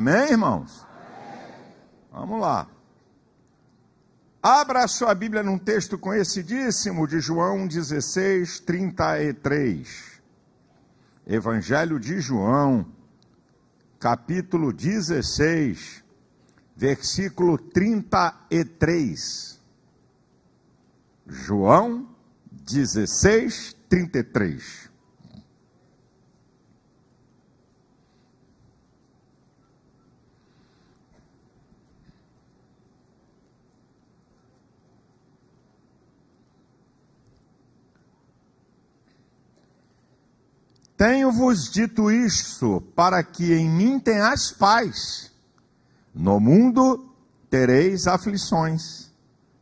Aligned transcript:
Amém, 0.00 0.30
irmãos? 0.30 0.86
Vamos 2.10 2.40
lá. 2.40 2.66
Abra 4.42 4.84
a 4.84 4.88
sua 4.88 5.14
Bíblia 5.14 5.42
num 5.42 5.58
texto 5.58 5.98
conhecidíssimo 5.98 7.06
de 7.06 7.20
João 7.20 7.66
16, 7.66 8.60
33. 8.60 10.22
Evangelho 11.26 12.00
de 12.00 12.18
João, 12.18 12.86
capítulo 13.98 14.72
16, 14.72 16.02
versículo 16.74 17.58
33. 17.58 19.60
João 21.26 22.08
16, 22.50 23.76
33. 23.86 24.89
Tenho-vos 41.00 41.70
dito 41.70 42.10
isto 42.10 42.82
para 42.94 43.24
que 43.24 43.54
em 43.54 43.66
mim 43.70 43.98
tenhas 43.98 44.52
paz. 44.52 45.32
No 46.14 46.38
mundo 46.38 47.10
tereis 47.48 48.06
aflições, 48.06 49.10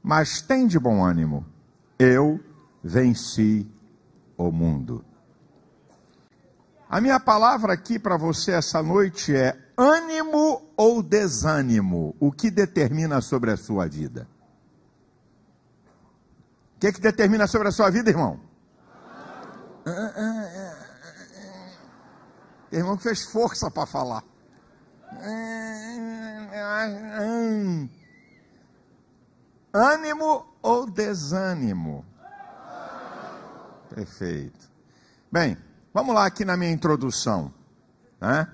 mas 0.03 0.43
tem 0.43 0.67
de 0.67 0.81
bom 0.81 1.01
ânimo. 1.01 1.47
Eu 1.97 2.41
venci 2.83 3.71
o 4.37 4.51
mundo. 4.51 5.05
A 6.91 7.01
minha 7.01 7.21
palavra 7.21 7.73
aqui 7.73 8.01
para 8.01 8.17
você 8.17 8.51
essa 8.51 8.83
noite 8.83 9.33
é 9.33 9.57
ânimo 9.77 10.73
ou 10.77 11.01
desânimo? 11.05 12.17
O 12.19 12.33
que 12.33 12.51
determina 12.51 13.21
sobre 13.21 13.53
a 13.53 13.57
sua 13.57 13.87
vida? 13.87 14.27
O 16.75 16.81
que, 16.81 16.91
que 16.95 17.01
determina 17.01 17.47
sobre 17.47 17.69
a 17.69 17.71
sua 17.71 17.91
vida, 17.91 18.11
irmão? 18.11 18.41
Ah, 19.87 20.13
ah, 20.17 20.49
ah. 20.57 20.78
Tem 22.71 22.81
irmão 22.81 22.97
que 22.97 23.03
fez 23.03 23.25
força 23.25 23.71
para 23.71 23.87
falar. 23.87 24.23
Ânimo 29.73 30.47
ou 30.63 30.91
desânimo? 30.91 32.05
Perfeito. 33.95 34.71
Bem, 35.33 35.57
vamos 35.93 36.15
lá 36.15 36.27
aqui 36.27 36.45
na 36.45 36.57
minha 36.57 36.71
introdução. 36.71 37.53
Né? 38.21 38.47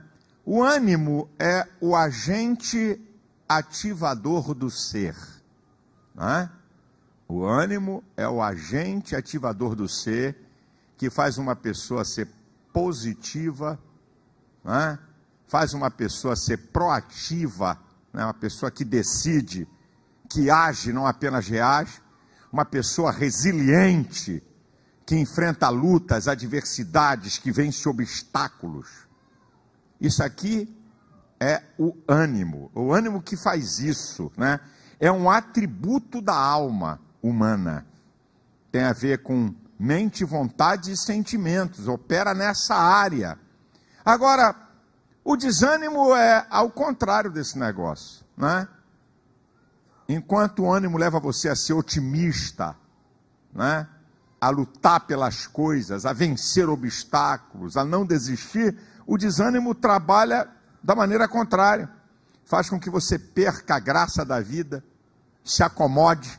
O 0.44 0.62
ânimo 0.62 1.28
é 1.38 1.66
o 1.80 1.96
agente 1.96 3.00
ativador 3.48 4.54
do 4.54 4.70
ser. 4.70 5.16
Né? 6.14 6.50
O 7.26 7.44
ânimo 7.44 8.04
é 8.16 8.28
o 8.28 8.40
agente 8.42 9.16
ativador 9.16 9.74
do 9.74 9.88
ser 9.88 10.36
que 10.96 11.10
faz 11.10 11.38
uma 11.38 11.56
pessoa 11.56 12.04
ser 12.04 12.28
positiva, 12.72 13.78
né? 14.64 14.98
faz 15.46 15.74
uma 15.74 15.90
pessoa 15.90 16.34
ser 16.34 16.56
proativa, 16.72 17.78
né? 18.12 18.24
uma 18.24 18.34
pessoa 18.34 18.70
que 18.70 18.84
decide, 18.84 19.68
que 20.28 20.50
age, 20.50 20.92
não 20.92 21.06
apenas 21.06 21.46
reage, 21.46 22.00
uma 22.50 22.64
pessoa 22.64 23.12
resiliente, 23.12 24.42
que 25.04 25.16
enfrenta 25.16 25.68
lutas, 25.68 26.28
adversidades, 26.28 27.36
que 27.38 27.52
vence 27.52 27.88
obstáculos. 27.88 28.88
Isso 30.00 30.22
aqui 30.22 30.74
é 31.38 31.62
o 31.78 31.94
ânimo, 32.08 32.70
o 32.74 32.92
ânimo 32.92 33.20
que 33.20 33.36
faz 33.36 33.78
isso, 33.78 34.32
né? 34.36 34.60
É 34.98 35.10
um 35.10 35.28
atributo 35.28 36.22
da 36.22 36.34
alma 36.34 37.00
humana. 37.22 37.84
Tem 38.70 38.82
a 38.82 38.92
ver 38.92 39.22
com 39.22 39.54
mente, 39.78 40.24
vontade 40.24 40.92
e 40.92 40.96
sentimentos, 40.96 41.88
opera 41.88 42.32
nessa 42.32 42.74
área. 42.74 43.38
Agora, 44.04 44.54
o 45.24 45.36
desânimo 45.36 46.14
é 46.14 46.46
ao 46.50 46.70
contrário 46.70 47.30
desse 47.30 47.58
negócio, 47.58 48.24
né? 48.36 48.68
Enquanto 50.06 50.64
o 50.64 50.72
ânimo 50.72 50.98
leva 50.98 51.18
você 51.18 51.48
a 51.48 51.56
ser 51.56 51.72
otimista, 51.72 52.76
né? 53.54 53.88
A 54.38 54.50
lutar 54.50 55.06
pelas 55.06 55.46
coisas, 55.46 56.04
a 56.04 56.12
vencer 56.12 56.68
obstáculos, 56.68 57.78
a 57.78 57.84
não 57.84 58.04
desistir, 58.04 58.76
o 59.06 59.16
desânimo 59.16 59.74
trabalha 59.74 60.46
da 60.82 60.94
maneira 60.94 61.26
contrária. 61.26 61.88
Faz 62.44 62.68
com 62.68 62.78
que 62.78 62.90
você 62.90 63.18
perca 63.18 63.76
a 63.76 63.80
graça 63.80 64.22
da 64.22 64.38
vida, 64.38 64.84
se 65.42 65.62
acomode, 65.62 66.38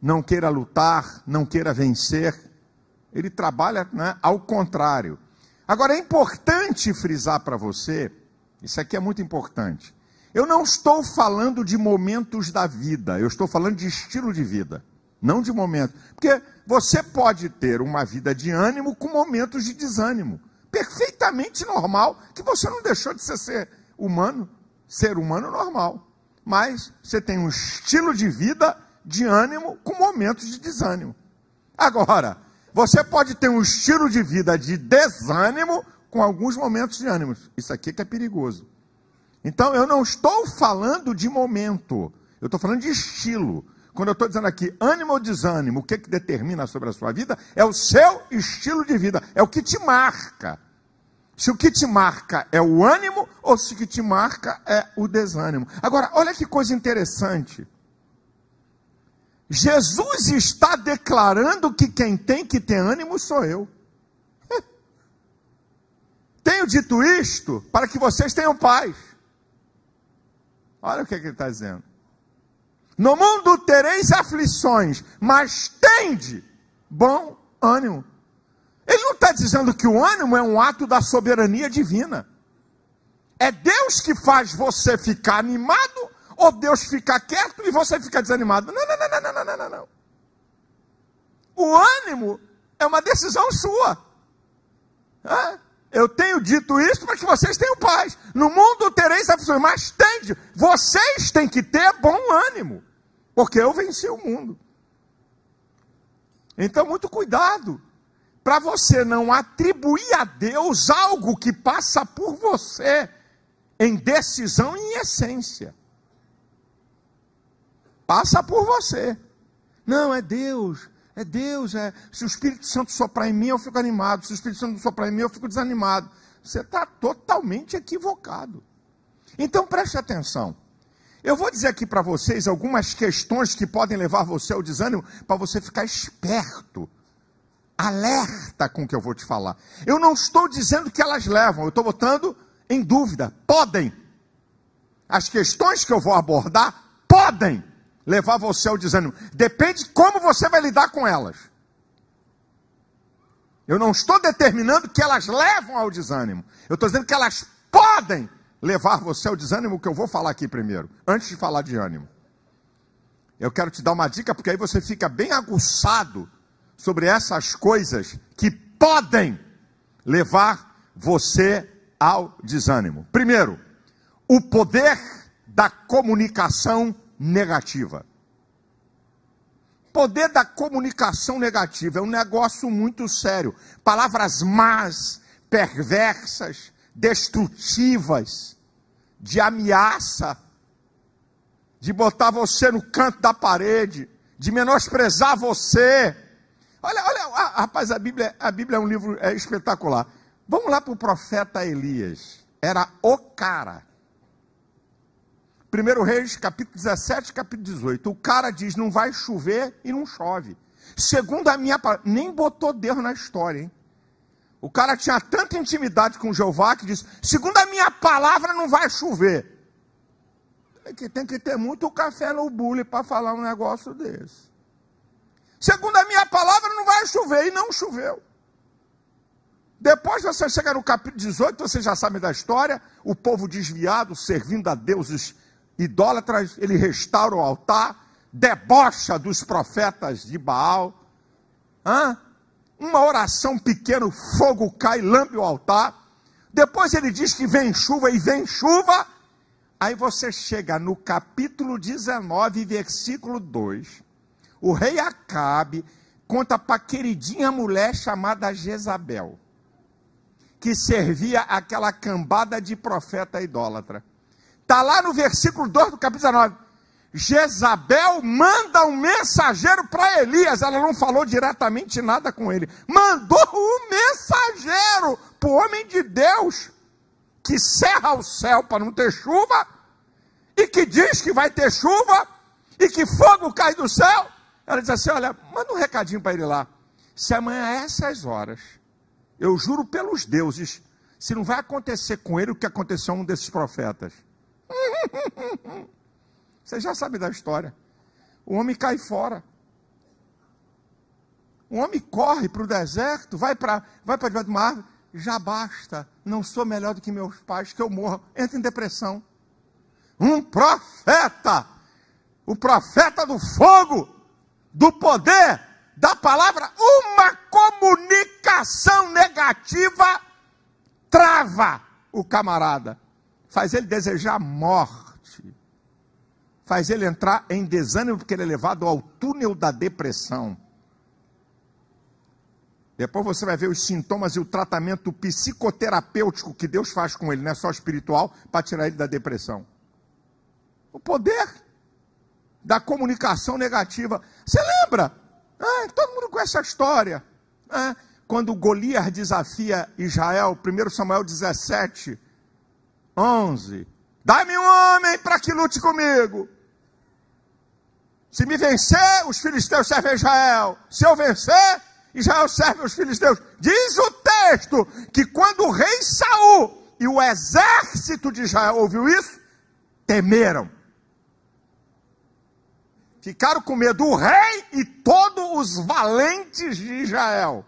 não 0.00 0.22
queira 0.22 0.48
lutar, 0.48 1.20
não 1.26 1.44
queira 1.44 1.74
vencer. 1.74 2.48
Ele 3.12 3.28
trabalha 3.28 3.88
né, 3.92 4.16
ao 4.22 4.38
contrário. 4.38 5.18
Agora 5.68 5.92
é 5.92 5.98
importante 5.98 6.94
frisar 6.94 7.40
para 7.40 7.58
você, 7.58 8.10
isso 8.62 8.80
aqui 8.80 8.96
é 8.96 9.00
muito 9.00 9.20
importante. 9.20 9.94
Eu 10.32 10.46
não 10.46 10.62
estou 10.62 11.04
falando 11.04 11.62
de 11.62 11.76
momentos 11.76 12.50
da 12.50 12.66
vida, 12.66 13.20
eu 13.20 13.28
estou 13.28 13.46
falando 13.46 13.76
de 13.76 13.86
estilo 13.86 14.32
de 14.32 14.42
vida, 14.42 14.82
não 15.20 15.42
de 15.42 15.52
momento. 15.52 15.92
Porque 16.14 16.40
você 16.66 17.02
pode 17.02 17.50
ter 17.50 17.82
uma 17.82 18.02
vida 18.02 18.34
de 18.34 18.50
ânimo 18.50 18.96
com 18.96 19.08
momentos 19.08 19.66
de 19.66 19.74
desânimo. 19.74 20.40
Perfeitamente 20.72 21.66
normal, 21.66 22.18
que 22.34 22.42
você 22.42 22.70
não 22.70 22.82
deixou 22.82 23.12
de 23.12 23.22
ser, 23.22 23.36
ser 23.36 23.68
humano, 23.98 24.48
ser 24.88 25.18
humano 25.18 25.50
normal. 25.50 26.08
Mas 26.46 26.94
você 27.02 27.20
tem 27.20 27.38
um 27.38 27.48
estilo 27.48 28.14
de 28.14 28.30
vida 28.30 28.74
de 29.04 29.24
ânimo 29.24 29.76
com 29.84 29.94
momentos 29.94 30.46
de 30.46 30.58
desânimo. 30.58 31.14
Agora, 31.76 32.38
você 32.72 33.02
pode 33.02 33.34
ter 33.34 33.48
um 33.48 33.60
estilo 33.60 34.08
de 34.08 34.22
vida 34.22 34.58
de 34.58 34.76
desânimo 34.76 35.84
com 36.10 36.22
alguns 36.22 36.56
momentos 36.56 36.98
de 36.98 37.06
ânimo. 37.06 37.36
Isso 37.56 37.72
aqui 37.72 37.92
que 37.92 38.02
é 38.02 38.04
perigoso. 38.04 38.66
Então, 39.44 39.74
eu 39.74 39.86
não 39.86 40.02
estou 40.02 40.46
falando 40.46 41.14
de 41.14 41.28
momento, 41.28 42.12
eu 42.40 42.46
estou 42.46 42.58
falando 42.58 42.80
de 42.80 42.88
estilo. 42.88 43.64
Quando 43.94 44.08
eu 44.08 44.12
estou 44.12 44.28
dizendo 44.28 44.46
aqui 44.46 44.74
ânimo 44.80 45.12
ou 45.12 45.20
desânimo, 45.20 45.80
o 45.80 45.82
que, 45.82 45.98
que 45.98 46.08
determina 46.08 46.66
sobre 46.66 46.88
a 46.88 46.92
sua 46.92 47.12
vida 47.12 47.36
é 47.56 47.64
o 47.64 47.72
seu 47.72 48.22
estilo 48.30 48.84
de 48.84 48.96
vida, 48.96 49.22
é 49.34 49.42
o 49.42 49.48
que 49.48 49.62
te 49.62 49.78
marca. 49.80 50.58
Se 51.36 51.50
o 51.50 51.56
que 51.56 51.70
te 51.70 51.86
marca 51.86 52.46
é 52.50 52.60
o 52.60 52.84
ânimo 52.84 53.28
ou 53.42 53.56
se 53.56 53.74
o 53.74 53.76
que 53.76 53.86
te 53.86 54.02
marca 54.02 54.60
é 54.66 54.86
o 54.96 55.06
desânimo. 55.06 55.66
Agora, 55.80 56.10
olha 56.14 56.34
que 56.34 56.44
coisa 56.44 56.74
interessante. 56.74 57.66
Jesus 59.50 60.28
está 60.28 60.76
declarando 60.76 61.72
que 61.72 61.88
quem 61.88 62.16
tem 62.16 62.44
que 62.44 62.60
ter 62.60 62.78
ânimo 62.78 63.18
sou 63.18 63.44
eu. 63.44 63.68
Tenho 66.44 66.66
dito 66.66 67.02
isto 67.02 67.64
para 67.72 67.88
que 67.88 67.98
vocês 67.98 68.34
tenham 68.34 68.54
paz. 68.54 68.94
Olha 70.82 71.02
o 71.02 71.06
que, 71.06 71.14
é 71.14 71.18
que 71.18 71.26
ele 71.26 71.32
está 71.32 71.48
dizendo. 71.48 71.82
No 72.96 73.16
mundo 73.16 73.56
tereis 73.58 74.12
aflições, 74.12 75.02
mas 75.20 75.68
tende 75.68 76.44
bom 76.90 77.36
ânimo. 77.60 78.04
Ele 78.86 79.02
não 79.02 79.12
está 79.12 79.32
dizendo 79.32 79.72
que 79.74 79.86
o 79.86 80.04
ânimo 80.04 80.36
é 80.36 80.42
um 80.42 80.60
ato 80.60 80.86
da 80.86 81.00
soberania 81.00 81.70
divina. 81.70 82.26
É 83.38 83.52
Deus 83.52 84.00
que 84.00 84.14
faz 84.14 84.52
você 84.52 84.98
ficar 84.98 85.38
animado 85.38 86.10
ou 86.38 86.52
Deus 86.52 86.84
fica 86.84 87.18
quieto 87.18 87.62
e 87.64 87.70
você 87.72 88.00
fica 88.00 88.22
desanimado. 88.22 88.72
Não, 88.72 88.86
não, 88.86 88.96
não, 88.96 89.08
não, 89.08 89.32
não, 89.32 89.44
não, 89.44 89.56
não, 89.56 89.68
não. 89.68 89.88
O 91.56 91.76
ânimo 91.76 92.40
é 92.78 92.86
uma 92.86 93.02
decisão 93.02 93.50
sua. 93.50 93.98
Eu 95.90 96.08
tenho 96.08 96.40
dito 96.40 96.78
isso 96.78 97.04
para 97.04 97.16
que 97.16 97.26
vocês 97.26 97.56
tenham 97.56 97.76
paz. 97.76 98.16
No 98.32 98.48
mundo 98.48 98.88
tereis 98.92 99.28
aflições, 99.28 99.60
mas 99.60 99.90
tende. 99.90 100.36
Vocês 100.54 101.32
têm 101.32 101.48
que 101.48 101.60
ter 101.60 101.92
bom 101.94 102.16
ânimo, 102.46 102.84
porque 103.34 103.60
eu 103.60 103.72
venci 103.72 104.08
o 104.08 104.16
mundo. 104.16 104.56
Então, 106.56 106.86
muito 106.86 107.08
cuidado 107.08 107.82
para 108.44 108.60
você 108.60 109.04
não 109.04 109.32
atribuir 109.32 110.14
a 110.14 110.24
Deus 110.24 110.88
algo 110.88 111.36
que 111.36 111.52
passa 111.52 112.06
por 112.06 112.36
você 112.36 113.10
em 113.80 113.96
decisão 113.96 114.76
e 114.76 114.80
em 114.80 114.98
essência 115.00 115.74
passa 118.08 118.42
por 118.42 118.64
você. 118.64 119.16
Não, 119.86 120.14
é 120.14 120.22
Deus. 120.22 120.88
É 121.14 121.22
Deus. 121.22 121.74
É... 121.74 121.92
Se 122.10 122.24
o 122.24 122.26
Espírito 122.26 122.66
Santo 122.66 122.90
soprar 122.90 123.28
em 123.28 123.34
mim, 123.34 123.48
eu 123.48 123.58
fico 123.58 123.78
animado. 123.78 124.24
Se 124.24 124.32
o 124.32 124.34
Espírito 124.34 124.58
Santo 124.58 124.80
soprar 124.80 125.08
em 125.08 125.12
mim, 125.12 125.20
eu 125.20 125.28
fico 125.28 125.46
desanimado. 125.46 126.08
Você 126.42 126.60
está 126.60 126.86
totalmente 126.86 127.76
equivocado. 127.76 128.64
Então 129.38 129.66
preste 129.66 129.98
atenção. 129.98 130.56
Eu 131.22 131.36
vou 131.36 131.50
dizer 131.50 131.68
aqui 131.68 131.84
para 131.84 132.00
vocês 132.00 132.48
algumas 132.48 132.94
questões 132.94 133.54
que 133.54 133.66
podem 133.66 133.98
levar 133.98 134.24
você 134.24 134.54
ao 134.54 134.62
desânimo, 134.62 135.04
para 135.26 135.36
você 135.36 135.60
ficar 135.60 135.84
esperto, 135.84 136.88
alerta 137.76 138.68
com 138.68 138.84
o 138.84 138.88
que 138.88 138.94
eu 138.94 139.00
vou 139.00 139.14
te 139.14 139.24
falar. 139.26 139.56
Eu 139.84 139.98
não 139.98 140.14
estou 140.14 140.48
dizendo 140.48 140.90
que 140.90 141.02
elas 141.02 141.26
levam, 141.26 141.64
eu 141.64 141.68
estou 141.68 141.84
botando 141.84 142.34
em 142.70 142.82
dúvida. 142.82 143.34
Podem, 143.46 143.92
as 145.08 145.28
questões 145.28 145.84
que 145.84 145.92
eu 145.92 146.00
vou 146.00 146.14
abordar 146.14 147.02
podem 147.06 147.67
levar 148.08 148.38
você 148.38 148.70
ao 148.70 148.78
desânimo. 148.78 149.12
Depende 149.34 149.84
como 149.90 150.18
você 150.18 150.48
vai 150.48 150.62
lidar 150.62 150.88
com 150.88 151.06
elas. 151.06 151.36
Eu 153.66 153.78
não 153.78 153.90
estou 153.90 154.18
determinando 154.18 154.88
que 154.88 155.02
elas 155.02 155.26
levam 155.26 155.76
ao 155.76 155.90
desânimo. 155.90 156.42
Eu 156.70 156.74
estou 156.74 156.88
dizendo 156.88 157.04
que 157.04 157.12
elas 157.12 157.46
podem 157.70 158.26
levar 158.62 158.96
você 158.96 159.28
ao 159.28 159.36
desânimo, 159.36 159.78
que 159.78 159.86
eu 159.86 159.92
vou 159.92 160.08
falar 160.08 160.30
aqui 160.30 160.48
primeiro, 160.48 160.88
antes 161.06 161.28
de 161.28 161.36
falar 161.36 161.60
de 161.60 161.76
ânimo. 161.76 162.08
Eu 163.38 163.50
quero 163.52 163.70
te 163.70 163.82
dar 163.82 163.92
uma 163.92 164.08
dica, 164.08 164.34
porque 164.34 164.50
aí 164.50 164.56
você 164.56 164.80
fica 164.80 165.06
bem 165.06 165.30
aguçado 165.30 166.28
sobre 166.78 167.06
essas 167.06 167.54
coisas 167.54 168.18
que 168.38 168.50
podem 168.50 169.38
levar 170.04 170.74
você 170.96 171.68
ao 172.00 172.38
desânimo. 172.42 173.06
Primeiro, 173.12 173.60
o 174.26 174.40
poder 174.40 174.98
da 175.46 175.68
comunicação 175.68 176.96
negativa. 177.18 178.04
Poder 179.92 180.28
da 180.28 180.44
comunicação 180.44 181.38
negativa 181.38 181.98
é 181.98 182.02
um 182.02 182.06
negócio 182.06 182.70
muito 182.70 183.08
sério. 183.08 183.54
Palavras 183.82 184.42
más, 184.42 185.20
perversas, 185.50 186.72
destrutivas, 186.94 188.56
de 189.18 189.40
ameaça, 189.40 190.36
de 191.80 191.92
botar 191.92 192.30
você 192.30 192.70
no 192.70 192.82
canto 192.82 193.20
da 193.20 193.34
parede, 193.34 194.08
de 194.38 194.52
menosprezar 194.52 195.36
você. 195.36 196.14
Olha, 196.82 197.04
olha, 197.04 197.52
rapaz, 197.54 197.90
a 197.90 197.98
Bíblia, 197.98 198.36
a 198.38 198.50
Bíblia 198.50 198.76
é 198.76 198.80
um 198.80 198.86
livro 198.86 199.18
é 199.20 199.32
espetacular. 199.34 200.06
Vamos 200.46 200.70
lá 200.70 200.80
para 200.80 200.92
o 200.92 200.96
profeta 200.96 201.64
Elias. 201.64 202.46
Era 202.62 202.88
o 203.02 203.18
cara. 203.18 203.87
1 205.70 206.02
Reis, 206.02 206.36
capítulo 206.36 206.76
17, 206.76 207.32
capítulo 207.32 207.62
18. 207.62 208.10
O 208.10 208.14
cara 208.14 208.50
diz: 208.50 208.74
não 208.74 208.90
vai 208.90 209.12
chover 209.12 209.78
e 209.84 209.92
não 209.92 210.06
chove. 210.06 210.56
Segundo 210.96 211.48
a 211.48 211.58
minha 211.58 211.78
palavra, 211.78 212.02
nem 212.06 212.32
botou 212.32 212.72
Deus 212.72 212.96
na 212.98 213.12
história, 213.12 213.60
hein? 213.60 213.70
O 214.60 214.70
cara 214.70 214.96
tinha 214.96 215.20
tanta 215.20 215.56
intimidade 215.56 216.18
com 216.18 216.32
Jeová 216.32 216.74
que 216.74 216.86
diz: 216.86 217.04
segundo 217.22 217.56
a 217.58 217.66
minha 217.66 217.90
palavra, 217.90 218.54
não 218.54 218.68
vai 218.68 218.88
chover. 218.88 219.58
É 220.86 220.92
que 220.94 221.06
tem 221.06 221.26
que 221.26 221.38
ter 221.38 221.56
muito 221.56 221.90
café 221.90 222.32
no 222.32 222.48
bule 222.48 222.82
para 222.82 223.04
falar 223.04 223.34
um 223.34 223.42
negócio 223.42 223.92
desse. 223.92 224.48
Segundo 225.60 225.96
a 225.96 226.04
minha 226.06 226.24
palavra, 226.24 226.70
não 226.70 226.84
vai 226.86 227.06
chover, 227.06 227.46
e 227.46 227.50
não 227.50 227.70
choveu. 227.70 228.22
Depois 229.78 230.22
você 230.22 230.48
chega 230.48 230.72
no 230.72 230.82
capítulo 230.82 231.18
18, 231.18 231.68
você 231.68 231.82
já 231.82 231.94
sabe 231.94 232.18
da 232.18 232.30
história, 232.30 232.80
o 233.04 233.14
povo 233.14 233.46
desviado, 233.46 234.16
servindo 234.16 234.68
a 234.68 234.74
deuses 234.74 235.34
idólatras, 235.78 236.58
ele 236.58 236.76
restaura 236.76 237.36
o 237.36 237.40
altar, 237.40 237.96
debocha 238.32 239.18
dos 239.18 239.44
profetas 239.44 240.24
de 240.24 240.36
Baal. 240.36 240.92
Hã? 241.86 242.16
Uma 242.78 243.04
oração 243.04 243.58
pequena, 243.58 244.10
fogo 244.36 244.70
cai, 244.72 245.00
lambe 245.00 245.36
o 245.36 245.42
altar. 245.42 245.94
Depois 246.52 246.94
ele 246.94 247.10
diz 247.10 247.34
que 247.34 247.46
vem 247.46 247.72
chuva 247.72 248.10
e 248.10 248.18
vem 248.18 248.46
chuva. 248.46 249.06
Aí 249.80 249.94
você 249.94 250.32
chega 250.32 250.78
no 250.78 250.96
capítulo 250.96 251.78
19, 251.78 252.64
versículo 252.64 253.38
2. 253.38 254.02
O 254.60 254.72
rei 254.72 254.98
Acabe 254.98 255.84
conta 256.26 256.58
para 256.58 256.76
a 256.76 256.80
queridinha 256.80 257.50
mulher 257.52 257.94
chamada 257.94 258.52
Jezabel, 258.52 259.38
que 260.60 260.74
servia 260.74 261.42
aquela 261.42 261.92
cambada 261.92 262.60
de 262.60 262.74
profeta 262.74 263.40
idólatra. 263.40 264.04
Está 264.68 264.82
lá 264.82 265.00
no 265.00 265.14
versículo 265.14 265.66
2 265.66 265.92
do 265.92 265.96
capítulo 265.96 266.30
19. 266.30 266.54
Jezabel 267.14 268.20
manda 268.22 268.84
um 268.84 268.94
mensageiro 268.94 269.88
para 269.88 270.20
Elias. 270.20 270.60
Ela 270.60 270.78
não 270.78 270.92
falou 270.92 271.24
diretamente 271.24 272.02
nada 272.02 272.30
com 272.30 272.52
ele. 272.52 272.68
Mandou 272.86 273.48
um 273.54 273.88
mensageiro 273.88 275.18
para 275.40 275.48
o 275.48 275.54
homem 275.54 275.86
de 275.86 276.02
Deus 276.02 276.70
que 277.42 277.58
cerra 277.58 278.12
o 278.12 278.22
céu 278.22 278.62
para 278.62 278.84
não 278.84 278.92
ter 278.92 279.10
chuva 279.10 279.66
e 280.54 280.68
que 280.68 280.84
diz 280.84 281.22
que 281.22 281.32
vai 281.32 281.50
ter 281.50 281.72
chuva 281.72 282.28
e 282.78 282.90
que 282.90 283.06
fogo 283.06 283.50
cai 283.54 283.74
do 283.74 283.88
céu. 283.88 284.26
Ela 284.66 284.82
diz 284.82 284.90
assim: 284.90 285.08
Olha, 285.08 285.34
manda 285.50 285.72
um 285.72 285.78
recadinho 285.78 286.20
para 286.20 286.34
ele 286.34 286.44
lá. 286.44 286.66
Se 287.16 287.32
amanhã 287.32 287.64
a 287.64 287.84
essas 287.84 288.26
horas, 288.26 288.60
eu 289.40 289.56
juro 289.56 289.86
pelos 289.86 290.26
deuses, 290.26 290.82
se 291.18 291.34
não 291.34 291.42
vai 291.42 291.58
acontecer 291.58 292.18
com 292.18 292.38
ele 292.38 292.50
o 292.50 292.54
que 292.54 292.66
aconteceu 292.66 293.14
a 293.14 293.16
um 293.16 293.24
desses 293.24 293.48
profetas. 293.48 294.27
Você 296.64 296.80
já 296.80 296.94
sabe 296.94 297.18
da 297.18 297.28
história. 297.28 297.74
O 298.44 298.54
homem 298.54 298.76
cai 298.76 298.98
fora. 298.98 299.42
O 301.70 301.78
homem 301.78 302.00
corre 302.00 302.48
para 302.48 302.62
o 302.62 302.66
deserto, 302.66 303.36
vai 303.36 303.54
para 303.54 303.82
vai 304.04 304.16
debaixo 304.18 304.50
de 304.50 304.56
árvore. 304.56 304.86
Já 305.14 305.38
basta, 305.38 306.08
não 306.24 306.42
sou 306.42 306.64
melhor 306.64 306.94
do 306.94 307.00
que 307.00 307.10
meus 307.10 307.40
pais, 307.40 307.72
que 307.72 307.80
eu 307.80 307.88
morro. 307.88 308.22
Entra 308.36 308.58
em 308.58 308.60
depressão. 308.60 309.22
Um 310.20 310.42
profeta, 310.42 311.66
o 312.44 312.54
profeta 312.54 313.26
do 313.26 313.38
fogo, 313.38 314.08
do 314.72 314.92
poder, 314.92 315.60
da 315.96 316.14
palavra, 316.14 316.70
uma 316.78 317.34
comunicação 317.50 319.10
negativa 319.10 320.20
trava 321.08 321.82
o 322.12 322.22
camarada 322.24 322.98
faz 323.48 323.74
ele 323.74 323.86
desejar 323.86 324.38
morte, 324.38 325.54
faz 326.64 326.90
ele 326.90 327.06
entrar 327.06 327.44
em 327.48 327.64
desânimo 327.64 328.18
porque 328.18 328.34
ele 328.34 328.42
é 328.42 328.46
levado 328.46 328.86
ao 328.86 329.00
túnel 329.00 329.54
da 329.54 329.70
depressão. 329.70 330.56
Depois 332.96 333.24
você 333.24 333.46
vai 333.46 333.56
ver 333.56 333.68
os 333.68 333.86
sintomas 333.86 334.34
e 334.34 334.40
o 334.40 334.44
tratamento 334.44 335.12
psicoterapêutico 335.12 336.52
que 336.52 336.66
Deus 336.66 336.90
faz 336.90 337.14
com 337.14 337.32
ele, 337.32 337.42
não 337.42 337.52
é 337.52 337.54
só 337.54 337.70
espiritual, 337.70 338.34
para 338.50 338.62
tirar 338.62 338.88
ele 338.88 338.96
da 338.96 339.06
depressão. 339.06 339.64
O 340.92 340.98
poder 340.98 341.48
da 342.64 342.80
comunicação 342.80 343.56
negativa. 343.56 344.20
Você 344.44 344.60
lembra? 344.60 345.12
Ah, 345.58 345.88
todo 345.94 346.14
mundo 346.14 346.28
conhece 346.28 346.58
a 346.58 346.60
história. 346.60 347.24
Ah, 347.70 347.96
quando 348.26 348.54
Golias 348.54 349.10
desafia 349.10 349.88
Israel, 349.96 350.58
1 350.62 350.90
Samuel 350.90 351.24
17, 351.24 352.18
11. 353.18 353.86
Dá-me 354.24 354.56
um 354.56 354.64
homem 354.64 355.18
para 355.18 355.40
que 355.40 355.52
lute 355.52 355.80
comigo. 355.80 356.48
Se 358.30 358.46
me 358.46 358.56
vencer, 358.56 359.26
os 359.26 359.38
filisteus 359.38 359.88
servem 359.88 360.14
Israel. 360.14 360.78
Se 360.88 361.04
eu 361.04 361.16
vencer, 361.16 361.82
Israel 362.14 362.48
serve 362.48 362.82
os 362.84 362.94
filisteus. 362.94 363.40
Diz 363.58 363.98
o 363.98 364.10
texto 364.10 364.86
que 365.12 365.24
quando 365.26 365.64
o 365.64 365.70
rei 365.70 366.02
Saul 366.02 366.94
e 367.00 367.08
o 367.08 367.20
exército 367.20 368.30
de 368.30 368.42
Israel 368.42 368.76
ouviu 368.76 369.08
isso, 369.08 369.40
temeram. 370.06 370.70
Ficaram 373.20 373.60
com 373.60 373.74
medo 373.74 374.04
o 374.04 374.14
rei 374.14 374.64
e 374.72 374.84
todos 374.84 375.76
os 375.78 375.84
valentes 375.84 376.76
de 376.76 376.92
Israel. 376.94 377.64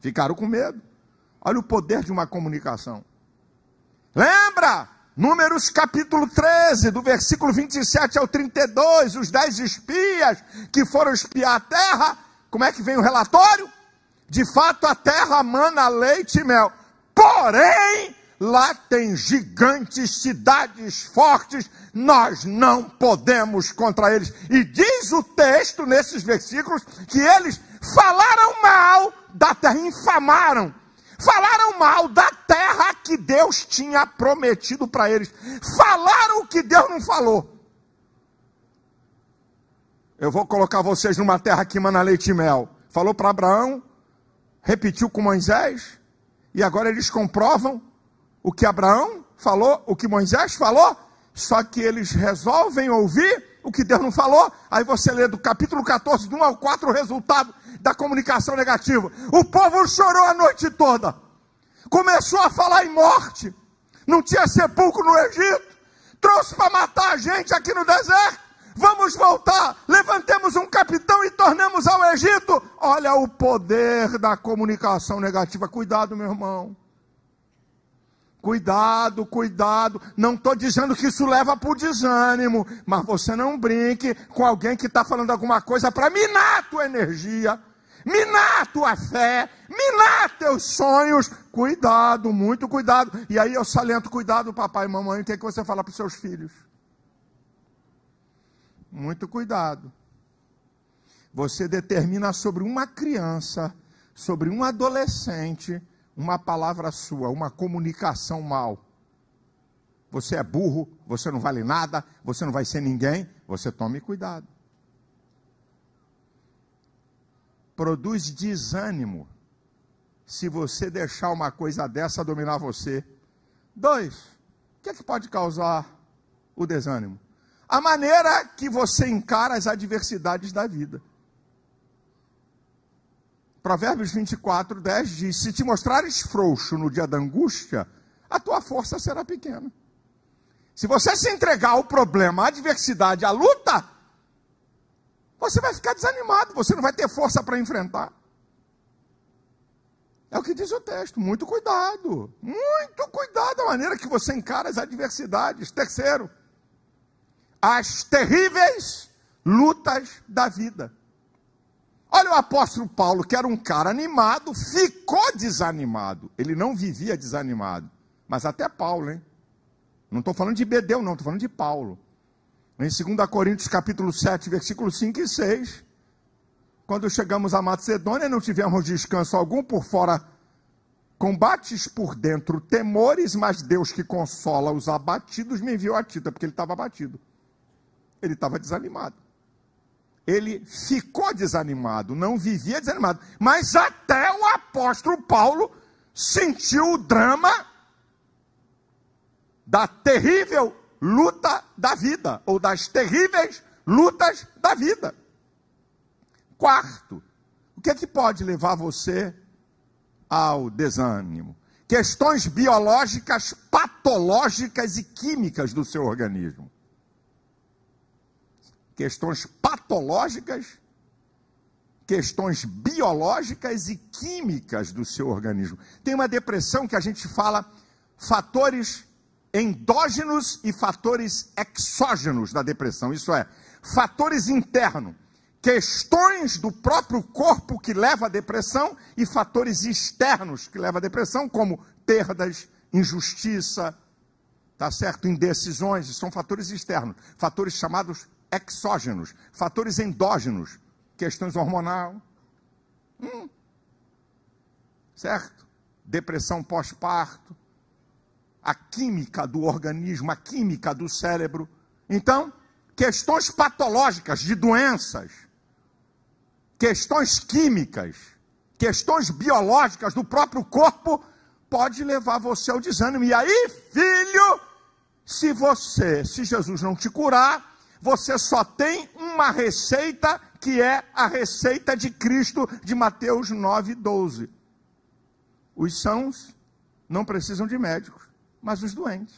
Ficaram 0.00 0.34
com 0.34 0.46
medo. 0.46 0.80
Olha 1.40 1.58
o 1.58 1.62
poder 1.62 2.02
de 2.02 2.10
uma 2.10 2.26
comunicação. 2.26 3.04
Lembra? 4.14 4.88
Números 5.16 5.70
capítulo 5.70 6.26
13, 6.26 6.90
do 6.90 7.00
versículo 7.00 7.52
27 7.52 8.18
ao 8.18 8.26
32, 8.26 9.14
os 9.14 9.30
dez 9.30 9.60
espias 9.60 10.42
que 10.72 10.84
foram 10.84 11.12
espiar 11.12 11.54
a 11.54 11.60
terra. 11.60 12.18
Como 12.50 12.64
é 12.64 12.72
que 12.72 12.82
vem 12.82 12.96
o 12.96 13.00
relatório? 13.00 13.70
De 14.28 14.44
fato, 14.44 14.88
a 14.88 14.94
terra 14.94 15.40
mana 15.44 15.86
leite 15.86 16.40
e 16.40 16.44
mel. 16.44 16.72
Porém, 17.14 18.16
lá 18.40 18.74
tem 18.74 19.14
gigantes, 19.16 20.20
cidades 20.20 21.04
fortes, 21.04 21.70
nós 21.92 22.44
não 22.44 22.82
podemos 22.82 23.70
contra 23.70 24.12
eles. 24.12 24.32
E 24.50 24.64
diz 24.64 25.12
o 25.12 25.22
texto 25.22 25.86
nesses 25.86 26.24
versículos 26.24 26.82
que 27.06 27.20
eles 27.20 27.60
falaram 27.94 28.60
mal 28.60 29.12
da 29.32 29.54
terra, 29.54 29.78
infamaram 29.78 30.74
Falaram 31.18 31.78
mal 31.78 32.08
da 32.08 32.30
terra 32.46 32.94
que 32.94 33.16
Deus 33.16 33.64
tinha 33.64 34.06
prometido 34.06 34.86
para 34.88 35.10
eles. 35.10 35.32
Falaram 35.76 36.40
o 36.40 36.46
que 36.46 36.62
Deus 36.62 36.88
não 36.90 37.00
falou. 37.00 37.50
Eu 40.18 40.30
vou 40.30 40.46
colocar 40.46 40.80
vocês 40.80 41.18
numa 41.18 41.38
terra 41.38 41.64
que 41.64 41.78
mana 41.78 42.00
leite 42.02 42.30
e 42.30 42.34
mel. 42.34 42.68
Falou 42.88 43.12
para 43.12 43.30
Abraão, 43.30 43.82
repetiu 44.62 45.10
com 45.10 45.20
Moisés, 45.20 45.98
e 46.54 46.62
agora 46.62 46.88
eles 46.88 47.10
comprovam 47.10 47.82
o 48.42 48.52
que 48.52 48.64
Abraão 48.64 49.24
falou, 49.36 49.82
o 49.86 49.96
que 49.96 50.06
Moisés 50.06 50.54
falou, 50.54 50.96
só 51.34 51.64
que 51.64 51.80
eles 51.80 52.12
resolvem 52.12 52.88
ouvir 52.88 53.58
o 53.64 53.72
que 53.72 53.82
Deus 53.82 54.00
não 54.00 54.12
falou. 54.12 54.52
Aí 54.70 54.84
você 54.84 55.10
lê 55.10 55.26
do 55.26 55.38
capítulo 55.38 55.82
14, 55.82 56.28
do 56.28 56.36
1 56.36 56.44
ao 56.44 56.56
4, 56.56 56.88
o 56.88 56.92
resultado 56.92 57.52
da 57.84 57.94
comunicação 57.94 58.56
negativa. 58.56 59.12
O 59.30 59.44
povo 59.44 59.86
chorou 59.86 60.24
a 60.24 60.32
noite 60.32 60.70
toda. 60.70 61.14
Começou 61.90 62.40
a 62.40 62.48
falar 62.48 62.86
em 62.86 62.88
morte. 62.88 63.54
Não 64.06 64.22
tinha 64.22 64.48
sepulcro 64.48 65.04
no 65.04 65.16
Egito. 65.18 65.74
trouxe 66.18 66.54
para 66.54 66.70
matar 66.70 67.12
a 67.12 67.16
gente 67.18 67.52
aqui 67.54 67.74
no 67.74 67.84
deserto. 67.84 68.42
Vamos 68.74 69.14
voltar, 69.14 69.76
levantemos 69.86 70.56
um 70.56 70.66
capitão 70.66 71.22
e 71.24 71.30
tornemos 71.30 71.86
ao 71.86 72.02
Egito. 72.12 72.60
Olha 72.80 73.14
o 73.14 73.28
poder 73.28 74.18
da 74.18 74.34
comunicação 74.34 75.20
negativa. 75.20 75.68
Cuidado, 75.68 76.16
meu 76.16 76.30
irmão. 76.30 76.74
Cuidado, 78.44 79.24
cuidado. 79.24 80.02
Não 80.14 80.34
estou 80.34 80.54
dizendo 80.54 80.94
que 80.94 81.06
isso 81.06 81.24
leva 81.24 81.56
para 81.56 81.70
o 81.70 81.74
desânimo, 81.74 82.66
mas 82.84 83.02
você 83.06 83.34
não 83.34 83.58
brinque 83.58 84.14
com 84.28 84.44
alguém 84.44 84.76
que 84.76 84.86
está 84.86 85.02
falando 85.02 85.30
alguma 85.30 85.62
coisa 85.62 85.90
para 85.90 86.10
minar 86.10 86.58
a 86.58 86.62
tua 86.62 86.84
energia, 86.84 87.58
minar 88.04 88.66
tua 88.72 88.96
fé, 88.96 89.48
minar 89.68 90.38
teus 90.38 90.64
sonhos. 90.64 91.28
Cuidado, 91.50 92.32
muito 92.32 92.68
cuidado. 92.68 93.26
E 93.28 93.38
aí 93.38 93.54
eu 93.54 93.64
saliento, 93.64 94.10
cuidado, 94.10 94.52
papai 94.52 94.86
e 94.86 94.88
mamãe, 94.88 95.20
o 95.20 95.24
que, 95.24 95.32
é 95.32 95.36
que 95.36 95.42
você 95.42 95.64
fala 95.64 95.82
para 95.82 95.90
os 95.90 95.96
seus 95.96 96.14
filhos? 96.14 96.52
Muito 98.90 99.26
cuidado. 99.26 99.92
Você 101.32 101.66
determina 101.66 102.32
sobre 102.32 102.62
uma 102.62 102.86
criança, 102.86 103.74
sobre 104.14 104.48
um 104.48 104.62
adolescente, 104.62 105.82
uma 106.16 106.38
palavra 106.38 106.92
sua, 106.92 107.28
uma 107.28 107.50
comunicação 107.50 108.40
mal. 108.40 108.84
Você 110.12 110.36
é 110.36 110.44
burro, 110.44 110.88
você 111.06 111.28
não 111.32 111.40
vale 111.40 111.64
nada, 111.64 112.04
você 112.22 112.44
não 112.44 112.52
vai 112.52 112.64
ser 112.64 112.80
ninguém, 112.80 113.28
você 113.48 113.72
tome 113.72 114.00
cuidado. 114.00 114.53
Produz 117.76 118.30
desânimo 118.30 119.28
se 120.26 120.48
você 120.48 120.90
deixar 120.90 121.30
uma 121.30 121.50
coisa 121.50 121.86
dessa 121.86 122.24
dominar 122.24 122.58
você. 122.58 123.04
Dois, 123.74 124.14
o 124.14 124.82
que, 124.82 124.90
é 124.90 124.94
que 124.94 125.02
pode 125.02 125.28
causar 125.28 125.86
o 126.54 126.66
desânimo? 126.66 127.18
a 127.68 127.80
maneira 127.80 128.44
que 128.56 128.68
você 128.68 129.08
encara 129.08 129.56
as 129.56 129.66
adversidades 129.66 130.52
da 130.52 130.66
vida. 130.66 131.02
Provérbios 133.62 134.12
24, 134.12 134.80
10 134.80 135.10
diz: 135.10 135.42
Se 135.42 135.52
te 135.52 135.64
mostrares 135.64 136.20
frouxo 136.20 136.76
no 136.76 136.90
dia 136.90 137.06
da 137.06 137.16
angústia, 137.16 137.86
a 138.28 138.38
tua 138.38 138.60
força 138.60 138.98
será 138.98 139.24
pequena. 139.24 139.72
Se 140.74 140.86
você 140.86 141.16
se 141.16 141.30
entregar 141.30 141.70
ao 141.70 141.84
problema, 141.84 142.44
à 142.44 142.48
adversidade, 142.48 143.24
à 143.24 143.30
luta, 143.30 143.84
você 145.50 145.60
vai 145.60 145.74
ficar 145.74 145.94
desanimado, 145.94 146.54
você 146.54 146.74
não 146.74 146.82
vai 146.82 146.92
ter 146.92 147.08
força 147.08 147.42
para 147.42 147.58
enfrentar. 147.58 148.12
É 150.30 150.38
o 150.38 150.42
que 150.42 150.54
diz 150.54 150.72
o 150.72 150.80
texto. 150.80 151.20
Muito 151.20 151.46
cuidado, 151.46 152.32
muito 152.42 153.08
cuidado 153.12 153.62
a 153.62 153.66
maneira 153.66 153.96
que 153.96 154.08
você 154.08 154.34
encara 154.34 154.68
as 154.68 154.78
adversidades. 154.78 155.70
Terceiro, 155.70 156.30
as 157.60 158.02
terríveis 158.04 159.10
lutas 159.44 160.22
da 160.26 160.48
vida. 160.48 160.92
Olha 162.10 162.30
o 162.30 162.34
apóstolo 162.34 162.88
Paulo, 162.88 163.24
que 163.24 163.36
era 163.36 163.46
um 163.46 163.56
cara 163.56 163.90
animado, 163.90 164.54
ficou 164.54 165.36
desanimado. 165.36 166.30
Ele 166.38 166.54
não 166.54 166.74
vivia 166.74 167.16
desanimado. 167.16 167.90
Mas 168.26 168.46
até 168.46 168.68
Paulo, 168.68 169.10
hein? 169.10 169.22
Não 170.10 170.20
estou 170.20 170.32
falando 170.32 170.56
de 170.56 170.64
Bedeu, 170.64 171.02
não, 171.02 171.12
estou 171.12 171.24
falando 171.24 171.40
de 171.40 171.48
Paulo. 171.48 171.98
Em 172.84 173.14
2 173.14 173.28
Coríntios 173.28 173.68
capítulo 173.68 174.12
7, 174.12 174.50
versículos 174.50 174.98
5 174.98 175.20
e 175.20 175.28
6. 175.28 175.84
Quando 176.86 177.08
chegamos 177.08 177.54
a 177.54 177.62
Macedônia, 177.62 178.28
não 178.28 178.40
tivemos 178.40 178.84
descanso 178.84 179.36
algum 179.36 179.62
por 179.62 179.84
fora 179.84 180.22
combates 181.16 181.88
por 181.88 182.14
dentro 182.14 182.60
temores, 182.60 183.34
mas 183.34 183.62
Deus 183.62 183.90
que 183.90 184.04
consola 184.04 184.70
os 184.70 184.88
abatidos 184.88 185.62
me 185.62 185.74
enviou 185.74 185.96
a 185.96 186.04
Tita, 186.04 186.30
porque 186.30 186.44
ele 186.44 186.52
estava 186.52 186.74
abatido 186.74 187.18
ele 188.24 188.34
estava 188.34 188.58
desanimado. 188.58 189.16
Ele 190.26 190.64
ficou 190.64 191.34
desanimado, 191.34 192.14
não 192.14 192.38
vivia 192.38 192.80
desanimado. 192.80 193.20
Mas 193.38 193.76
até 193.76 194.32
o 194.32 194.46
apóstolo 194.46 195.22
Paulo 195.22 195.70
sentiu 196.14 196.94
o 196.94 196.98
drama 196.98 197.66
da 199.66 199.86
terrível 199.86 200.74
luta 201.04 201.62
da 201.76 201.94
vida, 201.94 202.42
ou 202.46 202.58
das 202.58 202.88
terríveis 202.88 203.62
lutas 203.86 204.46
da 204.56 204.74
vida. 204.74 205.14
Quarto, 206.56 207.22
o 207.76 207.80
que 207.80 207.90
é 207.90 207.94
que 207.94 208.06
pode 208.06 208.42
levar 208.42 208.74
você 208.74 209.34
ao 210.28 210.70
desânimo? 210.70 211.54
Questões 211.86 212.46
biológicas, 212.46 213.52
patológicas 213.70 214.96
e 214.96 215.04
químicas 215.04 215.74
do 215.74 215.84
seu 215.84 216.04
organismo 216.04 216.70
questões 218.94 219.46
patológicas, 219.46 220.78
questões 222.06 222.64
biológicas 222.64 223.88
e 223.88 223.96
químicas 223.96 224.92
do 224.92 225.04
seu 225.04 225.28
organismo. 225.28 225.78
Tem 226.02 226.14
uma 226.14 226.28
depressão 226.28 226.86
que 226.86 226.96
a 226.96 227.00
gente 227.00 227.26
fala 227.28 227.64
fatores 228.16 229.04
endógenos 229.54 230.58
e 230.64 230.72
fatores 230.72 231.52
exógenos 231.56 232.52
da 232.52 232.60
depressão, 232.60 233.12
isso 233.12 233.32
é, 233.32 233.46
fatores 233.94 234.48
internos, 234.48 235.14
questões 235.62 236.58
do 236.58 236.72
próprio 236.72 237.22
corpo 237.22 237.78
que 237.78 237.94
leva 237.94 238.26
à 238.26 238.28
depressão 238.28 238.96
e 239.16 239.24
fatores 239.24 239.84
externos 239.84 240.66
que 240.66 240.76
levam 240.76 240.98
à 240.98 241.00
depressão, 241.00 241.48
como 241.48 241.86
perdas, 242.04 242.68
injustiça, 242.92 243.96
tá 244.76 244.90
certo? 244.90 245.28
Indecisões, 245.28 246.14
são 246.16 246.32
fatores 246.32 246.70
externos, 246.70 247.14
fatores 247.38 247.74
chamados 247.74 248.26
exógenos, 248.50 249.34
fatores 249.52 250.00
endógenos, 250.00 250.80
questões 251.16 251.54
hormonal, 251.54 252.20
hum, 253.20 253.48
certo? 255.14 255.64
Depressão 256.04 256.62
pós-parto, 256.62 257.56
a 258.64 258.74
química 258.74 259.46
do 259.46 259.62
organismo, 259.62 260.30
a 260.30 260.36
química 260.36 260.94
do 260.94 261.08
cérebro. 261.08 261.68
Então, 262.08 262.52
questões 262.96 263.50
patológicas 263.50 264.40
de 264.40 264.54
doenças, 264.54 265.30
questões 266.78 267.38
químicas, 267.38 268.16
questões 268.78 269.30
biológicas 269.30 270.14
do 270.14 270.24
próprio 270.24 270.64
corpo 270.64 271.22
pode 271.68 272.02
levar 272.02 272.38
você 272.38 272.70
ao 272.70 272.80
desânimo. 272.80 273.24
E 273.24 273.34
aí, 273.34 273.68
filho, 273.92 274.60
se 275.26 275.52
você, 275.52 276.24
se 276.24 276.44
Jesus 276.44 276.80
não 276.80 276.96
te 276.96 277.10
curar, 277.10 277.74
você 278.00 278.38
só 278.38 278.64
tem 278.64 279.08
uma 279.14 279.50
receita 279.50 280.40
que 280.60 280.80
é 280.80 281.04
a 281.14 281.26
receita 281.26 281.96
de 281.96 282.10
Cristo 282.10 282.68
de 282.82 282.94
Mateus 282.94 283.50
9:12. 283.50 284.48
Os 285.76 286.00
sãos 286.00 286.54
não 287.08 287.24
precisam 287.24 287.66
de 287.66 287.76
médicos, 287.78 288.22
mas 288.64 288.82
os 288.82 288.94
doentes. 288.94 289.34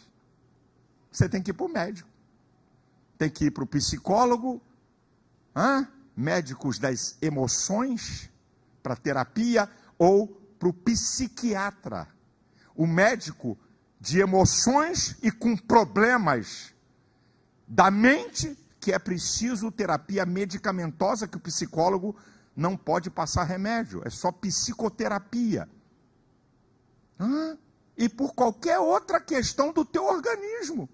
Você 1.11 1.29
tem 1.29 1.43
que 1.43 1.51
ir 1.51 1.55
para 1.55 1.67
o 1.67 1.69
médico. 1.69 2.09
Tem 3.19 3.29
que 3.29 3.47
ir 3.47 3.51
para 3.51 3.65
o 3.65 3.67
psicólogo, 3.67 4.63
hã? 5.55 5.89
médicos 6.17 6.79
das 6.79 7.19
emoções, 7.21 8.31
para 8.83 8.95
terapia, 8.95 9.69
ou 9.99 10.29
para 10.59 10.69
o 10.69 10.73
psiquiatra. 10.73 12.09
O 12.75 12.87
médico 12.87 13.59
de 14.01 14.21
emoções 14.21 15.19
e 15.23 15.33
com 15.33 15.57
problemas 15.57 16.73
da 17.67 17.91
mente 17.91 18.57
que 18.81 18.93
é 18.93 18.99
preciso 18.99 19.73
terapia 19.73 20.25
medicamentosa, 20.25 21.27
que 21.27 21.37
o 21.37 21.41
psicólogo 21.41 22.17
não 22.55 22.77
pode 22.77 23.11
passar 23.11 23.43
remédio, 23.43 24.01
é 24.05 24.11
só 24.11 24.31
psicoterapia. 24.31 25.69
Ah, 27.19 27.57
e 27.97 28.09
por 28.09 28.35
qualquer 28.35 28.79
outra 28.79 29.21
questão 29.21 29.73
do 29.73 29.85
teu 29.85 30.05
organismo. 30.05 30.89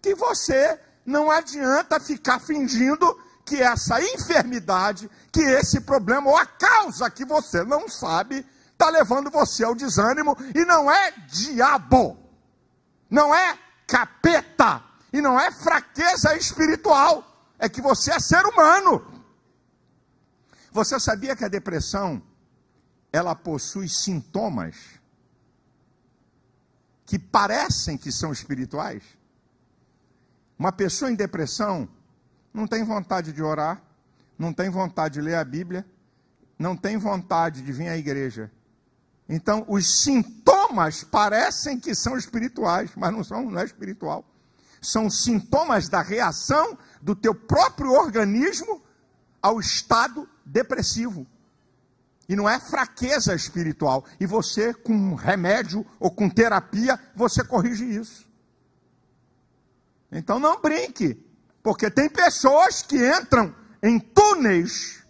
Que 0.00 0.14
você 0.14 0.80
não 1.04 1.30
adianta 1.30 2.00
ficar 2.00 2.40
fingindo 2.40 3.18
que 3.44 3.60
essa 3.60 4.00
enfermidade, 4.00 5.10
que 5.32 5.40
esse 5.40 5.80
problema, 5.80 6.30
ou 6.30 6.36
a 6.36 6.46
causa 6.46 7.10
que 7.10 7.24
você 7.24 7.64
não 7.64 7.88
sabe, 7.88 8.46
está 8.72 8.88
levando 8.88 9.30
você 9.30 9.64
ao 9.64 9.74
desânimo, 9.74 10.36
e 10.54 10.64
não 10.64 10.90
é 10.90 11.12
diabo, 11.28 12.16
não 13.10 13.34
é 13.34 13.58
capeta, 13.86 14.82
e 15.12 15.20
não 15.20 15.38
é 15.38 15.50
fraqueza 15.52 16.36
espiritual, 16.36 17.24
é 17.58 17.68
que 17.68 17.82
você 17.82 18.12
é 18.12 18.18
ser 18.18 18.44
humano. 18.46 19.06
Você 20.72 20.98
sabia 20.98 21.36
que 21.36 21.44
a 21.44 21.48
depressão 21.48 22.22
ela 23.12 23.34
possui 23.34 23.88
sintomas 23.88 25.01
que 27.12 27.18
parecem 27.18 27.98
que 27.98 28.10
são 28.10 28.32
espirituais? 28.32 29.02
Uma 30.58 30.72
pessoa 30.72 31.10
em 31.10 31.14
depressão 31.14 31.86
não 32.54 32.66
tem 32.66 32.82
vontade 32.84 33.34
de 33.34 33.42
orar, 33.42 33.82
não 34.38 34.50
tem 34.50 34.70
vontade 34.70 35.16
de 35.16 35.20
ler 35.20 35.34
a 35.34 35.44
Bíblia, 35.44 35.84
não 36.58 36.74
tem 36.74 36.96
vontade 36.96 37.60
de 37.60 37.70
vir 37.70 37.88
à 37.88 37.98
igreja. 37.98 38.50
Então, 39.28 39.62
os 39.68 40.00
sintomas 40.02 41.04
parecem 41.04 41.78
que 41.78 41.94
são 41.94 42.16
espirituais, 42.16 42.90
mas 42.96 43.12
não 43.12 43.22
são, 43.22 43.50
não 43.50 43.60
é 43.60 43.64
espiritual. 43.66 44.24
são 44.80 45.10
sintomas 45.10 45.90
da 45.90 46.00
reação 46.00 46.78
do 47.02 47.14
teu 47.14 47.34
próprio 47.34 47.92
organismo 47.92 48.82
ao 49.42 49.60
estado 49.60 50.26
depressivo. 50.46 51.26
E 52.28 52.36
não 52.36 52.48
é 52.48 52.58
fraqueza 52.58 53.34
espiritual. 53.34 54.04
E 54.20 54.26
você, 54.26 54.72
com 54.72 55.14
remédio 55.14 55.84
ou 55.98 56.10
com 56.10 56.28
terapia, 56.28 56.98
você 57.14 57.44
corrige 57.44 57.84
isso. 57.84 58.26
Então 60.10 60.38
não 60.38 60.60
brinque, 60.60 61.18
porque 61.62 61.90
tem 61.90 62.08
pessoas 62.08 62.82
que 62.82 62.96
entram 62.96 63.54
em 63.82 63.98
túneis 63.98 65.02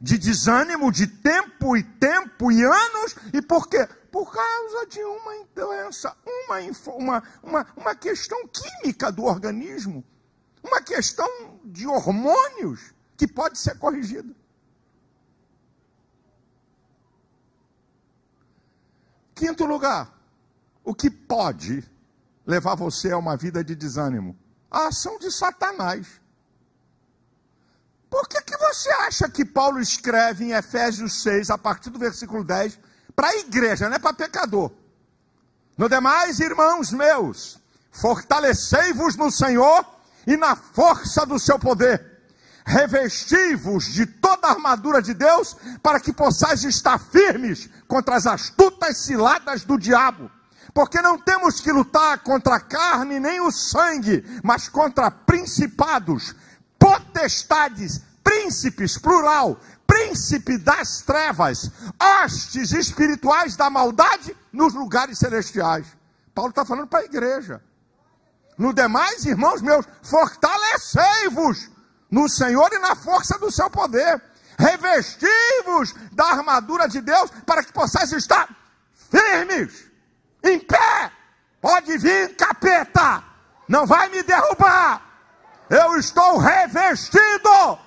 de 0.00 0.18
desânimo 0.18 0.92
de 0.92 1.06
tempo 1.06 1.76
e 1.76 1.82
tempo 1.82 2.52
e 2.52 2.62
anos, 2.62 3.16
e 3.32 3.40
por 3.40 3.68
quê? 3.68 3.88
Por 4.12 4.30
causa 4.32 4.86
de 4.86 5.02
uma 5.02 5.44
doença, 5.54 6.14
uma, 6.26 6.58
uma, 6.94 7.22
uma, 7.42 7.66
uma 7.76 7.94
questão 7.94 8.38
química 8.48 9.10
do 9.10 9.24
organismo, 9.24 10.04
uma 10.62 10.80
questão 10.80 11.28
de 11.64 11.86
hormônios 11.86 12.92
que 13.16 13.26
pode 13.26 13.58
ser 13.58 13.78
corrigida. 13.78 14.34
Quinto 19.44 19.66
lugar, 19.66 20.10
o 20.82 20.94
que 20.94 21.10
pode 21.10 21.84
levar 22.46 22.74
você 22.76 23.12
a 23.12 23.18
uma 23.18 23.36
vida 23.36 23.62
de 23.62 23.74
desânimo? 23.74 24.34
A 24.70 24.86
ação 24.86 25.18
de 25.18 25.30
Satanás. 25.30 26.18
Por 28.08 28.26
que, 28.26 28.40
que 28.40 28.56
você 28.56 28.88
acha 29.02 29.28
que 29.28 29.44
Paulo 29.44 29.82
escreve 29.82 30.46
em 30.46 30.52
Efésios 30.52 31.20
6, 31.22 31.50
a 31.50 31.58
partir 31.58 31.90
do 31.90 31.98
versículo 31.98 32.42
10, 32.42 32.78
para 33.14 33.28
a 33.28 33.36
igreja, 33.36 33.86
não 33.86 33.96
é 33.96 33.98
para 33.98 34.14
pecador? 34.14 34.72
No 35.76 35.90
demais, 35.90 36.40
irmãos 36.40 36.90
meus, 36.90 37.60
fortalecei-vos 37.92 39.14
no 39.14 39.30
Senhor 39.30 39.84
e 40.26 40.38
na 40.38 40.56
força 40.56 41.26
do 41.26 41.38
seu 41.38 41.58
poder. 41.58 42.13
Revesti-vos 42.64 43.92
de 43.92 44.06
toda 44.06 44.48
a 44.48 44.52
armadura 44.52 45.02
de 45.02 45.12
Deus, 45.12 45.54
para 45.82 46.00
que 46.00 46.12
possais 46.12 46.64
estar 46.64 46.98
firmes 46.98 47.68
contra 47.86 48.16
as 48.16 48.26
astutas 48.26 48.98
ciladas 49.04 49.64
do 49.64 49.78
diabo. 49.78 50.30
Porque 50.72 51.02
não 51.02 51.18
temos 51.18 51.60
que 51.60 51.70
lutar 51.70 52.18
contra 52.20 52.56
a 52.56 52.60
carne 52.60 53.20
nem 53.20 53.40
o 53.40 53.52
sangue, 53.52 54.24
mas 54.42 54.68
contra 54.68 55.10
principados, 55.10 56.34
potestades, 56.78 58.00
príncipes, 58.24 58.96
plural, 58.98 59.60
príncipe 59.86 60.56
das 60.56 61.02
trevas, 61.02 61.70
hostes 62.00 62.72
espirituais 62.72 63.56
da 63.56 63.68
maldade 63.68 64.34
nos 64.50 64.72
lugares 64.72 65.18
celestiais. 65.18 65.86
Paulo 66.34 66.50
está 66.50 66.64
falando 66.64 66.88
para 66.88 67.00
a 67.00 67.04
igreja. 67.04 67.62
No 68.56 68.72
demais, 68.72 69.26
irmãos 69.26 69.60
meus, 69.60 69.86
fortalecei-vos 70.02 71.73
no 72.14 72.28
Senhor 72.28 72.72
e 72.72 72.78
na 72.78 72.94
força 72.94 73.38
do 73.38 73.50
seu 73.50 73.68
poder. 73.68 74.22
Revesti-vos 74.58 75.94
da 76.12 76.26
armadura 76.26 76.88
de 76.88 77.00
Deus 77.00 77.30
para 77.44 77.62
que 77.64 77.72
possais 77.72 78.12
estar 78.12 78.48
firmes, 79.10 79.90
em 80.42 80.58
pé. 80.60 81.10
Pode 81.60 81.98
vir, 81.98 82.36
capeta, 82.36 83.24
não 83.68 83.86
vai 83.86 84.08
me 84.10 84.22
derrubar 84.22 85.14
eu 85.68 85.96
estou 85.96 86.38
revestido 86.38 87.78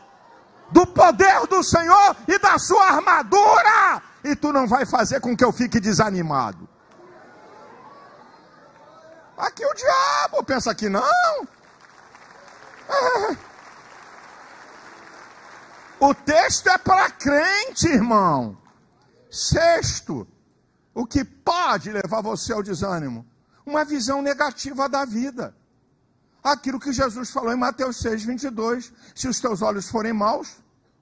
do 0.72 0.86
poder 0.88 1.48
do 1.48 1.64
Senhor 1.64 2.16
e 2.28 2.38
da 2.40 2.58
sua 2.58 2.86
armadura, 2.86 4.02
e 4.24 4.36
tu 4.36 4.52
não 4.52 4.68
vai 4.68 4.86
fazer 4.86 5.20
com 5.22 5.36
que 5.36 5.44
eu 5.44 5.52
fique 5.52 5.80
desanimado. 5.80 6.68
Aqui 9.38 9.64
o 9.66 9.74
diabo 9.74 10.44
pensa 10.44 10.74
que 10.74 10.90
não. 10.90 11.48
É. 12.90 13.38
O 16.00 16.14
texto 16.14 16.68
é 16.68 16.78
para 16.78 17.10
crente, 17.12 17.88
irmão. 17.88 18.58
Sexto, 19.30 20.28
o 20.94 21.06
que 21.06 21.24
pode 21.24 21.92
levar 21.92 22.22
você 22.22 22.54
ao 22.54 22.64
desânimo? 22.64 23.26
Uma 23.66 23.84
visão 23.84 24.22
negativa 24.22 24.88
da 24.88 25.06
vida 25.06 25.56
aquilo 26.52 26.80
que 26.80 26.94
Jesus 26.94 27.30
falou 27.30 27.54
em 27.54 27.58
Mateus 27.58 27.98
6, 27.98 28.24
22. 28.24 28.94
Se 29.16 29.28
os 29.28 29.40
teus 29.40 29.62
olhos 29.62 29.90
forem 29.90 30.14
maus, 30.14 30.58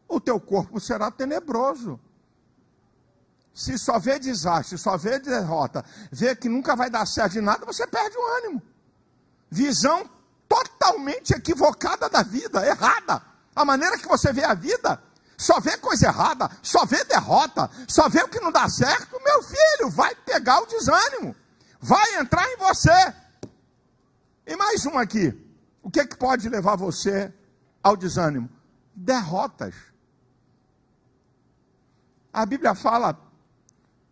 o 0.08 0.20
teu 0.20 0.40
corpo 0.40 0.80
será 0.80 1.12
tenebroso. 1.12 2.00
Se 3.54 3.78
só 3.78 3.98
vê 3.98 4.20
desastre, 4.20 4.78
só 4.78 4.98
vê 4.98 5.18
derrota, 5.18 5.86
vê 6.12 6.36
que 6.36 6.50
nunca 6.50 6.76
vai 6.76 6.90
dar 6.90 7.06
certo 7.06 7.34
de 7.34 7.42
nada, 7.42 7.66
você 7.66 7.88
perde 7.88 8.18
o 8.18 8.38
ânimo. 8.38 8.62
Visão 9.50 10.10
totalmente 10.48 11.32
equivocada 11.32 12.10
da 12.10 12.22
vida, 12.22 12.66
errada. 12.66 13.22
A 13.56 13.64
maneira 13.64 13.98
que 13.98 14.08
você 14.08 14.34
vê 14.34 14.44
a 14.44 14.54
vida, 14.54 15.02
só 15.38 15.60
vê 15.60 15.78
coisa 15.78 16.08
errada, 16.08 16.50
só 16.62 16.86
vê 16.86 17.04
derrota, 17.06 17.70
só 17.88 18.10
vê 18.10 18.22
o 18.22 18.28
que 18.28 18.40
não 18.40 18.52
dá 18.52 18.68
certo, 18.68 19.20
meu 19.24 19.44
filho, 19.44 19.90
vai 19.90 20.14
pegar 20.16 20.62
o 20.62 20.66
desânimo, 20.66 21.36
vai 21.80 22.16
entrar 22.18 22.46
em 22.52 22.58
você. 22.58 23.14
E 24.46 24.56
mais 24.56 24.86
um 24.86 24.98
aqui. 24.98 25.42
O 25.82 25.90
que, 25.90 26.00
é 26.00 26.08
que 26.08 26.18
pode 26.18 26.50
levar 26.50 26.76
você 26.76 27.34
ao 27.82 27.96
desânimo? 27.96 28.50
Derrotas. 28.96 29.76
A 32.34 32.46
Bíblia 32.46 32.76
fala 32.76 33.18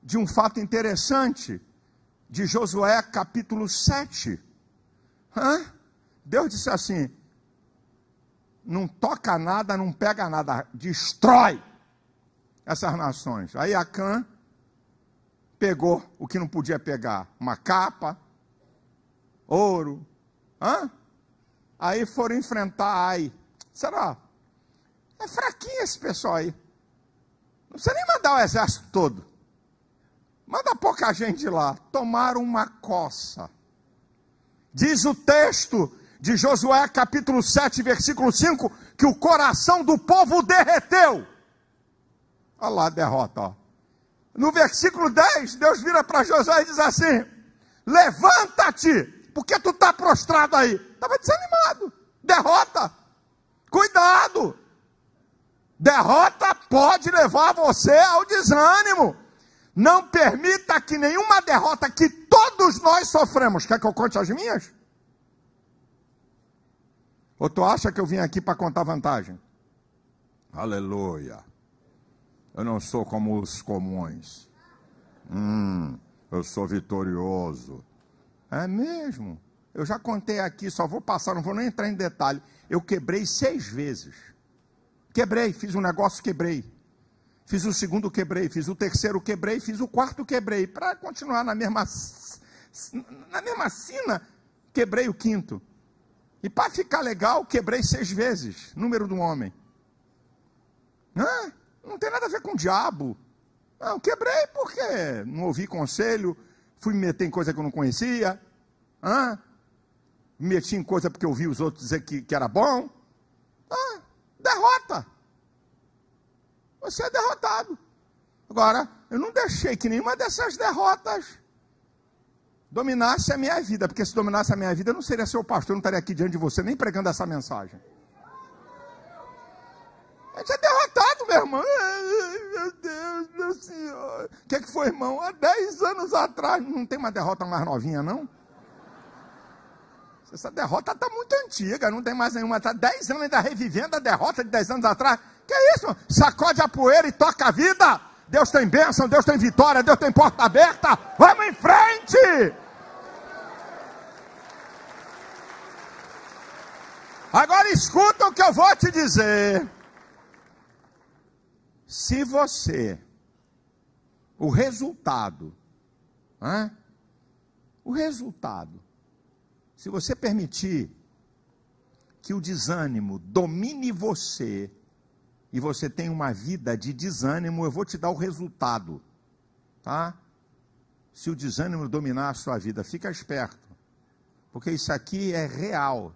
de 0.01 0.17
um 0.17 0.25
fato 0.27 0.59
interessante 0.59 1.61
de 2.29 2.45
Josué 2.45 3.01
capítulo 3.01 3.67
7. 3.67 4.39
Hã? 5.35 5.65
Deus 6.23 6.49
disse 6.49 6.69
assim: 6.69 7.11
não 8.65 8.87
toca 8.87 9.37
nada, 9.37 9.75
não 9.77 9.91
pega 9.91 10.29
nada, 10.29 10.67
destrói 10.73 11.61
essas 12.65 12.95
nações. 12.97 13.55
Aí 13.55 13.73
Acã 13.73 14.25
pegou 15.59 16.03
o 16.17 16.27
que 16.27 16.39
não 16.39 16.47
podia 16.47 16.79
pegar: 16.79 17.27
uma 17.39 17.55
capa, 17.55 18.17
ouro, 19.47 20.05
Hã? 20.63 20.89
Aí 21.77 22.05
foram 22.05 22.37
enfrentar 22.37 23.09
Ai. 23.09 23.31
Será? 23.73 24.15
É 25.19 25.27
fraquinho 25.27 25.81
esse 25.81 25.99
pessoal 25.99 26.35
aí. 26.35 26.55
Não 27.69 27.73
precisa 27.73 27.93
nem 27.93 28.05
mandar 28.07 28.35
o 28.35 28.39
exército 28.39 28.87
todo. 28.91 29.25
Manda 30.47 30.75
pouca 30.75 31.11
gente 31.11 31.49
lá. 31.49 31.75
Tomaram 31.91 32.41
uma 32.41 32.67
coça. 32.67 33.49
Diz 34.73 35.03
o 35.03 35.13
texto 35.13 35.91
de 36.23 36.37
Josué, 36.37 36.87
capítulo 36.87 37.43
7, 37.43 37.83
versículo 37.83 38.31
5, 38.31 38.71
que 38.97 39.05
o 39.05 39.13
coração 39.13 39.83
do 39.83 39.97
povo 39.97 40.41
derreteu. 40.41 41.27
Olha 42.57 42.69
lá 42.69 42.85
a 42.85 42.89
derrota, 42.89 43.41
ó. 43.41 43.53
No 44.33 44.49
versículo 44.49 45.09
10, 45.09 45.55
Deus 45.55 45.81
vira 45.81 46.01
para 46.01 46.23
Josué 46.23 46.61
e 46.61 46.65
diz 46.65 46.79
assim: 46.79 47.25
Levanta-te 47.85 49.03
por 49.33 49.45
que 49.45 49.59
tu 49.59 49.71
está 49.71 49.91
prostrado 49.91 50.55
aí? 50.55 50.75
Estava 50.75 51.17
desanimado. 51.17 51.91
Derrota. 52.23 52.93
Cuidado. 53.69 54.57
Derrota 55.77 56.55
pode 56.69 57.11
levar 57.11 57.53
você 57.53 57.97
ao 57.97 58.25
desânimo. 58.25 59.13
Não 59.75 60.07
permita 60.07 60.79
que 60.79 60.97
nenhuma 60.97 61.41
derrota 61.41 61.89
que 61.89 62.07
todos 62.07 62.81
nós 62.81 63.09
sofremos. 63.09 63.65
Quer 63.65 63.77
que 63.77 63.85
eu 63.85 63.93
conte 63.93 64.17
as 64.17 64.29
minhas? 64.29 64.71
Ou 67.37 67.49
tu 67.49 67.63
acha 67.63 67.91
que 67.91 67.99
eu 67.99 68.05
vim 68.05 68.17
aqui 68.17 68.39
para 68.39 68.55
contar 68.55 68.83
vantagem? 68.83 69.39
Aleluia. 70.51 71.43
Eu 72.53 72.63
não 72.63 72.79
sou 72.79 73.03
como 73.03 73.39
os 73.39 73.61
comuns. 73.61 74.49
Hum, 75.29 75.97
eu 76.31 76.43
sou 76.43 76.67
vitorioso. 76.67 77.83
É 78.51 78.67
mesmo. 78.67 79.41
Eu 79.73 79.85
já 79.85 79.97
contei 79.97 80.39
aqui, 80.39 80.69
só 80.69 80.87
vou 80.87 81.01
passar, 81.01 81.33
não 81.33 81.41
vou 81.41 81.55
nem 81.55 81.67
entrar 81.67 81.89
em 81.89 81.95
detalhe. 81.95 82.41
Eu 82.69 82.79
quebrei 82.79 83.25
seis 83.25 83.67
vezes. 83.67 84.13
Quebrei, 85.11 85.51
fiz 85.51 85.73
um 85.73 85.81
negócio, 85.81 86.23
quebrei. 86.23 86.63
Fiz 87.47 87.65
o 87.65 87.73
segundo, 87.73 88.11
quebrei. 88.11 88.47
Fiz 88.49 88.67
o 88.67 88.75
terceiro, 88.75 89.19
quebrei. 89.19 89.59
Fiz 89.59 89.79
o 89.79 89.87
quarto, 89.87 90.23
quebrei. 90.23 90.67
Para 90.67 90.95
continuar 90.95 91.43
na 91.43 91.55
mesma, 91.55 91.85
na 93.31 93.41
mesma 93.41 93.69
sina, 93.69 94.21
quebrei 94.71 95.09
o 95.09 95.13
quinto. 95.13 95.59
E 96.43 96.49
para 96.49 96.69
ficar 96.69 97.01
legal, 97.01 97.45
quebrei 97.45 97.81
seis 97.81 98.11
vezes. 98.11 98.75
Número 98.75 99.07
do 99.07 99.15
homem. 99.17 99.51
Não, 101.15 101.51
não 101.83 101.97
tem 101.97 102.11
nada 102.11 102.25
a 102.25 102.29
ver 102.29 102.41
com 102.41 102.51
o 102.51 102.57
diabo. 102.57 103.17
Não, 103.79 103.99
quebrei 103.99 104.47
porque 104.53 105.23
não 105.25 105.45
ouvi 105.45 105.65
conselho 105.65 106.37
fui 106.83 106.93
me 106.93 106.99
meter 106.99 107.25
em 107.25 107.31
coisa 107.31 107.53
que 107.53 107.59
eu 107.59 107.63
não 107.63 107.71
conhecia, 107.71 108.39
Hã? 109.01 109.39
me 110.37 110.55
meti 110.55 110.75
em 110.75 110.83
coisa 110.83 111.09
porque 111.09 111.25
eu 111.25 111.33
vi 111.33 111.47
os 111.47 111.61
outros 111.61 111.83
dizer 111.83 112.01
que, 112.01 112.21
que 112.21 112.35
era 112.35 112.47
bom. 112.47 112.89
Ah, 113.69 114.01
derrota. 114.39 115.05
Você 116.81 117.03
é 117.03 117.09
derrotado. 117.09 117.77
Agora, 118.49 118.89
eu 119.09 119.17
não 119.17 119.31
deixei 119.31 119.77
que 119.77 119.87
nenhuma 119.87 120.17
dessas 120.17 120.57
derrotas 120.57 121.39
dominasse 122.73 123.31
a 123.31 123.37
minha 123.37 123.61
vida, 123.61 123.87
porque 123.87 124.03
se 124.03 124.15
dominasse 124.15 124.51
a 124.51 124.55
minha 124.55 124.73
vida, 124.73 124.89
eu 124.89 124.95
não 124.95 125.01
seria 125.01 125.27
seu 125.27 125.43
pastor, 125.43 125.73
eu 125.73 125.75
não 125.75 125.79
estaria 125.79 125.99
aqui 125.99 126.13
diante 126.15 126.31
de 126.31 126.39
você 126.39 126.63
nem 126.63 126.75
pregando 126.75 127.07
essa 127.07 127.23
mensagem. 127.23 127.79
A 130.35 130.39
gente 130.39 130.51
é 130.51 130.57
derrotado, 130.57 131.27
meu 131.27 131.37
irmão. 131.37 131.63
Meu 132.55 132.71
Deus, 132.81 133.29
meu 133.37 133.53
Senhor. 133.53 134.25
O 134.25 134.47
que, 134.47 134.55
é 134.55 134.59
que 134.59 134.71
foi, 134.71 134.87
irmão? 134.87 135.21
Há 135.21 135.31
10 135.31 135.83
anos 135.83 136.13
atrás, 136.15 136.63
não 136.67 136.83
tem 136.83 136.97
uma 136.97 137.11
derrota 137.11 137.45
mais 137.45 137.63
novinha, 137.63 138.01
não? 138.01 138.27
Essa 140.33 140.49
derrota 140.49 140.93
está 140.93 141.07
muito 141.09 141.31
antiga, 141.45 141.91
não 141.91 142.01
tem 142.01 142.15
mais 142.15 142.33
nenhuma. 142.33 142.57
Está 142.57 142.73
10 142.73 143.11
anos 143.11 143.23
ainda 143.23 143.39
revivendo 143.39 143.97
a 143.97 143.99
derrota 143.99 144.43
de 144.43 144.49
10 144.49 144.71
anos 144.71 144.85
atrás. 144.85 145.19
Que 145.45 145.53
é 145.53 145.75
isso? 145.75 145.95
Sacode 146.09 146.59
a 146.59 146.67
poeira 146.67 147.07
e 147.07 147.11
toca 147.11 147.45
a 147.45 147.51
vida. 147.51 148.01
Deus 148.27 148.49
tem 148.49 148.67
bênção, 148.67 149.07
Deus 149.07 149.23
tem 149.23 149.37
vitória, 149.37 149.83
Deus 149.83 149.99
tem 149.99 150.11
porta 150.11 150.43
aberta. 150.43 150.97
Vamos 151.19 151.45
em 151.45 151.53
frente! 151.53 152.62
Agora 157.33 157.71
escuta 157.71 158.27
o 158.27 158.31
que 158.31 158.43
eu 158.43 158.53
vou 158.53 158.75
te 158.75 158.91
dizer. 158.91 159.67
Se 161.87 162.23
você, 162.23 162.99
o 164.37 164.51
resultado, 164.51 165.51
o 167.83 167.91
resultado, 167.91 168.79
se 169.75 169.89
você 169.89 170.15
permitir 170.15 170.91
que 172.21 172.35
o 172.35 172.39
desânimo 172.39 173.17
domine 173.17 173.91
você, 173.91 174.69
e 175.51 175.59
você 175.59 175.89
tem 175.89 176.09
uma 176.09 176.31
vida 176.31 176.77
de 176.77 176.93
desânimo, 176.93 177.65
eu 177.65 177.71
vou 177.71 177.83
te 177.83 177.97
dar 177.97 178.11
o 178.11 178.15
resultado, 178.15 179.01
tá? 179.81 180.15
Se 181.11 181.31
o 181.31 181.35
desânimo 181.35 181.89
dominar 181.89 182.29
a 182.29 182.33
sua 182.35 182.59
vida, 182.59 182.83
fica 182.83 183.09
esperto, 183.09 183.75
porque 184.51 184.69
isso 184.69 184.93
aqui 184.93 185.33
é 185.33 185.47
real. 185.47 186.15